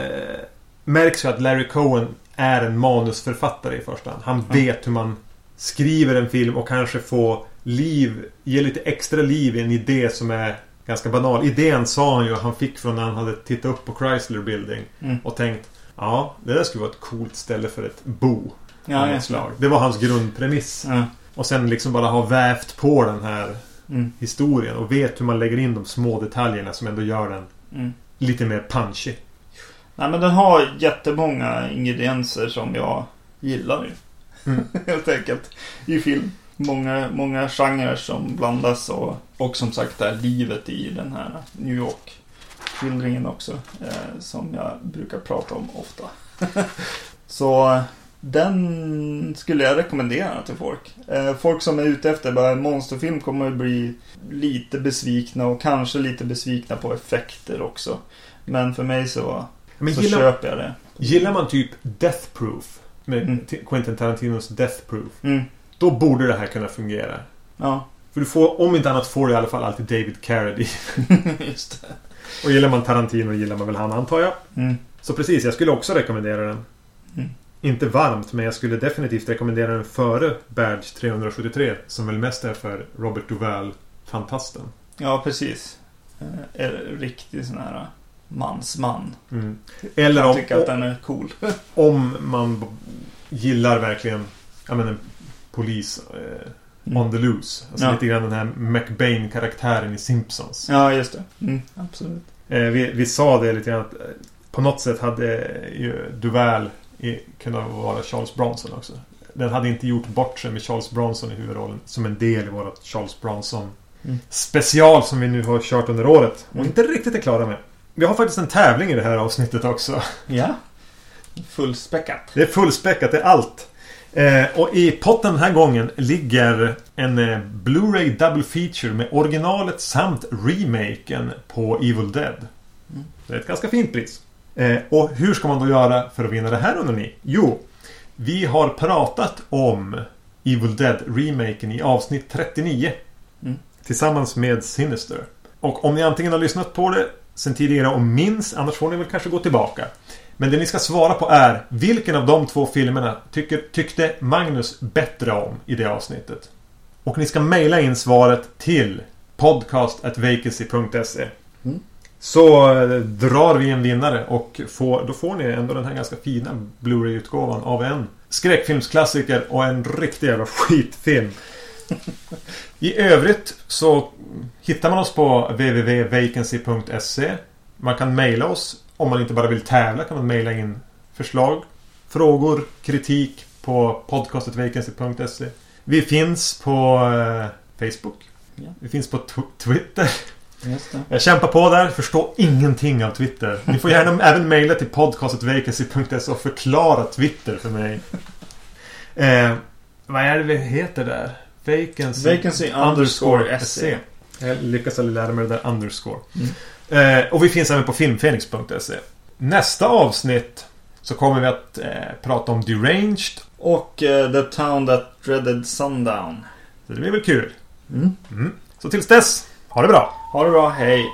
märks 0.83 1.25
ju 1.25 1.29
att 1.29 1.41
Larry 1.41 1.67
Cohen 1.67 2.07
är 2.35 2.61
en 2.65 2.77
manusförfattare 2.77 3.75
i 3.77 3.81
första 3.81 4.09
hand. 4.09 4.21
Han 4.25 4.39
Mm. 4.39 4.65
vet 4.65 4.87
hur 4.87 4.91
man 4.91 5.15
skriver 5.57 6.15
en 6.15 6.29
film 6.29 6.57
och 6.57 6.67
kanske 6.67 6.99
får 6.99 7.45
liv, 7.63 8.25
ge 8.43 8.61
lite 8.61 8.79
extra 8.79 9.21
liv 9.21 9.55
i 9.55 9.61
en 9.61 9.71
idé 9.71 10.09
som 10.09 10.31
är 10.31 10.55
ganska 10.85 11.09
banal. 11.09 11.45
Idén 11.45 11.85
sa 11.85 12.15
han 12.15 12.25
ju 12.25 12.33
att 12.33 12.41
han 12.41 12.55
fick 12.55 12.77
från 12.79 12.95
när 12.95 13.03
han 13.03 13.15
hade 13.15 13.35
tittat 13.35 13.71
upp 13.71 13.85
på 13.85 13.95
Chrysler 13.99 14.39
Building 14.39 14.81
Mm. 15.01 15.17
och 15.23 15.35
tänkt 15.35 15.69
Ja, 15.97 16.35
det 16.43 16.53
där 16.53 16.63
skulle 16.63 16.81
vara 16.81 16.91
ett 16.91 16.99
coolt 16.99 17.35
ställe 17.35 17.67
för 17.69 17.83
ett 17.83 18.05
bo. 18.05 18.51
Ja, 18.85 19.11
ja. 19.11 19.21
slag. 19.21 19.51
Det 19.57 19.67
var 19.67 19.79
hans 19.79 19.99
grundpremiss. 19.99 20.85
Ja. 20.89 21.03
Och 21.35 21.45
sen 21.45 21.69
liksom 21.69 21.93
bara 21.93 22.07
ha 22.07 22.25
vävt 22.25 22.77
på 22.77 23.03
den 23.05 23.23
här 23.23 23.55
Mm. 23.89 24.11
historien 24.19 24.75
och 24.77 24.91
vet 24.91 25.21
hur 25.21 25.25
man 25.25 25.39
lägger 25.39 25.57
in 25.57 25.73
de 25.73 25.85
små 25.85 26.21
detaljerna 26.21 26.73
som 26.73 26.87
ändå 26.87 27.01
gör 27.01 27.29
den 27.29 27.43
Mm. 27.75 27.93
lite 28.17 28.45
mer 28.45 28.65
punchy. 28.69 29.13
Nej, 29.95 30.09
men 30.11 30.21
den 30.21 30.31
har 30.31 30.75
jättemånga 30.79 31.71
ingredienser 31.71 32.47
som 32.47 32.75
jag 32.75 33.05
gillar 33.39 33.83
ju. 33.83 33.91
Mm. 34.51 34.65
Helt 34.87 35.07
enkelt. 35.07 35.49
I 35.85 35.99
film. 35.99 36.31
Många, 36.57 37.09
många 37.13 37.49
genrer 37.49 37.95
som 37.95 38.35
blandas 38.35 38.89
och, 38.89 39.17
och 39.37 39.57
som 39.57 39.71
sagt 39.71 39.97
det 39.99 40.05
här 40.05 40.15
livet 40.21 40.69
i 40.69 40.89
den 40.89 41.11
här 41.13 41.31
New 41.51 41.75
York 41.75 42.17
skildringen 42.79 43.25
också. 43.25 43.51
Eh, 43.81 44.19
som 44.19 44.53
jag 44.53 44.71
brukar 44.81 45.17
prata 45.19 45.55
om 45.55 45.67
ofta. 45.73 46.03
Så 47.27 47.79
den 48.19 49.35
skulle 49.37 49.63
jag 49.63 49.77
rekommendera 49.77 50.41
till 50.45 50.55
folk. 50.55 50.95
Eh, 51.07 51.35
folk 51.35 51.61
som 51.61 51.79
är 51.79 51.83
ute 51.83 52.09
efter 52.09 52.31
bara 52.31 52.51
en 52.51 52.61
monsterfilm 52.61 53.21
kommer 53.21 53.47
att 53.47 53.53
bli 53.57 53.93
lite 54.29 54.79
besvikna 54.79 55.45
och 55.45 55.61
kanske 55.61 55.99
lite 55.99 56.25
besvikna 56.25 56.75
på 56.75 56.93
effekter 56.93 57.61
också. 57.61 57.97
Men 58.45 58.73
för 58.75 58.83
mig 58.83 59.07
så, 59.07 59.45
Men 59.77 59.95
så 59.95 60.01
gillar, 60.01 60.17
köper 60.19 60.47
jag 60.47 60.57
det. 60.57 60.73
gillar 60.97 61.33
man 61.33 61.47
typ 61.47 61.69
Death 61.81 62.27
Proof 62.33 62.79
med 63.05 63.21
Mm. 63.23 63.45
Quentin 63.69 63.95
Tarantinos 63.95 64.47
Death 64.47 64.81
Proof. 64.89 65.11
Mm. 65.23 65.41
Då 65.77 65.91
borde 65.91 66.27
det 66.27 66.33
här 66.37 66.47
kunna 66.47 66.67
fungera. 66.67 67.19
Ja, 67.57 67.87
För 68.13 68.19
du 68.19 68.25
får, 68.25 68.61
om 68.61 68.75
inte 68.75 68.89
annat 68.91 69.07
får 69.07 69.27
du 69.27 69.33
i 69.33 69.35
alla 69.35 69.47
fall 69.47 69.63
alltid 69.63 69.85
David 69.85 70.21
Carradine. 70.21 70.67
just 71.39 71.81
det. 71.81 71.87
Och 72.43 72.51
gillar 72.51 72.69
man 72.69 72.83
Tarantino 72.83 73.33
gillar 73.33 73.55
man 73.55 73.67
väl 73.67 73.75
han 73.75 73.91
antar 73.91 74.19
jag. 74.19 74.33
Mm. 74.55 74.77
Så 75.01 75.13
precis, 75.13 75.43
jag 75.43 75.53
skulle 75.53 75.71
också 75.71 75.93
rekommendera 75.93 76.41
den. 76.41 76.65
Mm. 77.17 77.29
Inte 77.61 77.85
varmt, 77.85 78.33
men 78.33 78.45
jag 78.45 78.53
skulle 78.53 78.75
definitivt 78.77 79.29
rekommendera 79.29 79.73
den 79.73 79.83
före 79.85 80.35
Badge 80.47 80.93
373. 80.95 81.75
Som 81.87 82.07
väl 82.07 82.17
mest 82.17 82.43
är 82.43 82.53
för 82.53 82.85
Robert 82.99 83.29
Duvall, 83.29 83.73
fantasten. 84.05 84.61
Ja, 84.97 85.21
precis. 85.23 85.77
Eh, 86.19 86.65
är 86.65 86.97
riktig 86.99 87.45
sån 87.45 87.57
här 87.57 87.87
mansman. 88.27 89.15
Mm. 89.31 89.57
Eller 89.95 90.21
Jag 90.21 90.29
om, 90.29 90.35
tycker 90.35 90.57
att 90.57 90.65
den 90.65 90.83
är 90.83 90.95
cool. 91.05 91.33
om 91.73 92.17
man 92.21 92.63
gillar 93.29 93.79
verkligen 93.79 94.25
jag 94.67 94.77
menar, 94.77 94.97
polis 95.51 96.01
eh. 96.13 96.51
On 96.95 97.11
the 97.11 97.17
loose. 97.17 97.65
Alltså 97.71 97.85
Ja. 97.85 97.91
lite 97.91 98.05
grann 98.05 98.23
den 98.23 98.31
här 98.31 98.45
McBain-karaktären 98.57 99.93
i 99.93 99.97
Simpsons. 99.97 100.67
Ja, 100.69 100.93
just 100.93 101.11
det. 101.11 101.23
Mm, 101.45 101.61
absolut. 101.75 102.23
Eh, 102.49 102.59
vi, 102.59 102.91
vi 102.91 103.05
sa 103.05 103.41
det 103.41 103.53
lite 103.53 103.69
grann 103.69 103.81
att 103.81 103.93
eh, 103.93 103.99
på 104.51 104.61
något 104.61 104.81
sätt 104.81 104.99
hade 105.01 105.25
ju 105.77 106.11
Duval 106.15 106.69
kunnat 107.43 107.71
vara 107.71 108.03
Charles 108.03 108.35
Bronson 108.35 108.73
också. 108.73 108.93
Den 109.33 109.49
hade 109.49 109.69
inte 109.69 109.87
gjort 109.87 110.07
bort 110.07 110.39
sig 110.39 110.51
med 110.51 110.61
Charles 110.61 110.91
Bronson 110.91 111.31
i 111.31 111.35
huvudrollen 111.35 111.79
som 111.85 112.05
en 112.05 112.17
del 112.17 112.45
i 112.45 112.49
vårt 112.49 112.83
Charles 112.83 113.21
Bronson 113.21 113.69
Mm. 114.03 114.19
special 114.29 115.03
som 115.03 115.19
vi 115.19 115.27
nu 115.27 115.43
har 115.43 115.59
kört 115.59 115.89
under 115.89 116.05
året 116.05 116.45
och 116.49 116.55
Mm. 116.55 116.67
inte 116.67 116.83
riktigt 116.83 117.15
är 117.15 117.19
klara 117.21 117.45
med. 117.45 117.57
Vi 117.95 118.05
har 118.05 118.13
faktiskt 118.13 118.37
en 118.37 118.47
tävling 118.47 118.89
i 118.89 118.93
det 118.95 119.01
här 119.01 119.17
avsnittet 119.17 119.65
också. 119.65 120.01
Ja. 120.27 120.55
Fullspäckat. 121.49 122.21
Det 122.33 122.41
är 122.41 122.45
fullspäckat, 122.45 123.11
det 123.11 123.17
är 123.17 123.23
allt. 123.23 123.67
Eh, 124.17 124.45
och 124.55 124.75
i 124.75 124.91
potten 124.91 125.33
den 125.33 125.43
här 125.43 125.53
gången 125.53 125.91
ligger 125.95 126.75
en 126.95 127.19
eh, 127.19 127.39
Blu-ray 127.63 128.17
double 128.17 128.43
feature 128.43 128.93
med 128.93 129.07
originalet 129.11 129.81
samt 129.81 130.25
remaken 130.31 131.31
på 131.47 131.77
Evil 131.77 132.11
Dead. 132.11 132.47
Mm. 132.93 133.03
Det 133.27 133.33
är 133.33 133.39
ett 133.39 133.47
ganska 133.47 133.67
fint 133.67 133.93
pris. 133.93 134.21
Eh, 134.55 134.77
och 134.89 135.09
hur 135.09 135.33
ska 135.33 135.47
man 135.47 135.59
då 135.59 135.69
göra 135.69 136.09
för 136.09 136.25
att 136.25 136.31
vinna 136.31 136.49
det 136.49 136.57
här 136.57 136.75
undrar 136.75 136.95
ni? 136.95 137.15
Jo, 137.21 137.59
vi 138.15 138.45
har 138.45 138.69
pratat 138.69 139.43
om 139.49 139.99
Evil 140.43 140.75
Dead-remaken 140.75 141.71
i 141.71 141.81
avsnitt 141.81 142.25
39. 142.29 142.91
Mm. 143.43 143.57
Tillsammans 143.83 144.35
med 144.35 144.63
Sinister. 144.63 145.23
Och 145.59 145.85
om 145.85 145.95
ni 145.95 146.03
antingen 146.03 146.31
har 146.31 146.39
lyssnat 146.39 146.73
på 146.73 146.89
det 146.89 147.05
sen 147.35 147.53
tidigare 147.53 147.87
och 147.87 148.01
minns, 148.01 148.53
annars 148.53 148.75
får 148.75 148.91
ni 148.91 148.97
väl 148.97 149.05
kanske 149.05 149.29
gå 149.29 149.39
tillbaka. 149.39 149.85
Men 150.37 150.51
det 150.51 150.57
ni 150.57 150.65
ska 150.65 150.79
svara 150.79 151.13
på 151.13 151.29
är 151.29 151.65
Vilken 151.69 152.15
av 152.15 152.25
de 152.25 152.47
två 152.47 152.65
filmerna 152.65 153.17
tycker, 153.31 153.61
tyckte 153.71 154.15
Magnus 154.19 154.79
bättre 154.79 155.31
om 155.31 155.55
i 155.65 155.75
det 155.75 155.85
avsnittet? 155.85 156.49
Och 157.03 157.17
ni 157.17 157.25
ska 157.25 157.39
mejla 157.39 157.81
in 157.81 157.95
svaret 157.95 158.57
till 158.57 159.01
podcast.vacancy.se 159.37 161.27
Mm. 161.63 161.79
Så 162.19 162.71
eh, 162.71 162.99
drar 162.99 163.55
vi 163.55 163.69
en 163.69 163.83
vinnare 163.83 164.25
och 164.25 164.61
får, 164.67 165.07
då 165.07 165.13
får 165.13 165.35
ni 165.35 165.43
ändå 165.43 165.73
den 165.73 165.85
här 165.85 165.93
ganska 165.93 166.15
fina 166.15 166.67
Blu-ray-utgåvan 166.79 167.63
av 167.63 167.83
en 167.83 168.07
skräckfilmsklassiker 168.29 169.45
och 169.49 169.65
en 169.65 169.83
riktig 169.83 170.27
jävla 170.27 170.45
skitfilm. 170.45 171.31
I 172.79 172.97
övrigt 172.97 173.55
så 173.67 174.09
hittar 174.61 174.89
man 174.89 174.99
oss 174.99 175.13
på 175.13 175.47
www.vacancy.se 175.51 177.31
Man 177.77 177.95
kan 177.95 178.15
mejla 178.15 178.47
oss 178.47 178.83
om 178.97 179.09
man 179.09 179.21
inte 179.21 179.33
bara 179.33 179.47
vill 179.47 179.61
tävla 179.61 180.03
kan 180.03 180.17
man 180.17 180.27
mejla 180.27 180.51
in 180.53 180.79
förslag, 181.13 181.63
frågor, 182.09 182.63
kritik 182.81 183.45
på 183.61 184.03
podcastetvacancy.se 184.09 185.45
Vi 185.83 186.01
finns 186.01 186.61
på 186.63 186.95
eh, 187.79 187.89
Facebook. 187.91 188.29
Ja. 188.55 188.73
Vi 188.79 188.89
finns 188.89 189.09
på 189.09 189.17
tw- 189.17 189.43
Twitter. 189.57 190.09
Just 190.61 190.91
det. 190.91 190.99
Jag 191.09 191.21
kämpar 191.21 191.47
på 191.47 191.69
där, 191.69 191.87
förstår 191.89 192.33
ingenting 192.37 193.05
av 193.05 193.11
Twitter. 193.11 193.59
Ni 193.65 193.79
får 193.79 193.91
gärna 193.91 194.23
även 194.23 194.47
mejla 194.47 194.75
till 194.75 194.87
podcastetvacancy.se 194.87 196.31
och 196.31 196.41
förklara 196.41 197.03
Twitter 197.03 197.57
för 197.57 197.69
mig. 197.69 197.99
Eh, 199.15 199.53
vad 200.05 200.21
är 200.21 200.37
det 200.37 200.43
vi 200.43 200.57
heter 200.57 201.05
där? 201.05 201.31
Vacancy, 201.65 202.35
Vacancy 202.35 202.71
underscore 202.71 203.59
SE. 203.59 203.97
Jag 204.39 204.57
lyckas 204.63 204.99
aldrig 204.99 205.13
lära 205.15 205.31
mig 205.31 205.47
det 205.47 205.49
där 205.55 205.69
underscore. 205.69 206.19
Mm. 206.35 206.47
Eh, 206.89 207.19
och 207.31 207.43
vi 207.43 207.49
finns 207.49 207.71
även 207.71 207.83
på 207.83 207.93
filmfenix.se. 207.93 208.93
Nästa 209.37 209.87
avsnitt 209.87 210.65
så 211.01 211.15
kommer 211.15 211.41
vi 211.41 211.47
att 211.47 211.77
eh, 211.77 211.87
prata 212.21 212.51
om 212.51 212.61
Deranged. 212.61 213.41
Och 213.57 214.03
eh, 214.03 214.31
The 214.31 214.41
Town 214.41 214.87
That 214.87 215.23
Dreaded 215.25 215.67
Sundown. 215.67 216.45
Så 216.87 216.93
det 216.93 216.99
blir 216.99 217.11
väl 217.11 217.23
kul. 217.23 217.53
Mm. 217.93 218.15
Mm. 218.31 218.51
Så 218.79 218.89
tills 218.89 219.07
dess, 219.07 219.47
ha 219.69 219.81
det 219.81 219.87
bra! 219.87 220.13
Ha 220.33 220.43
det 220.43 220.51
bra, 220.51 220.69
hej! 220.69 221.05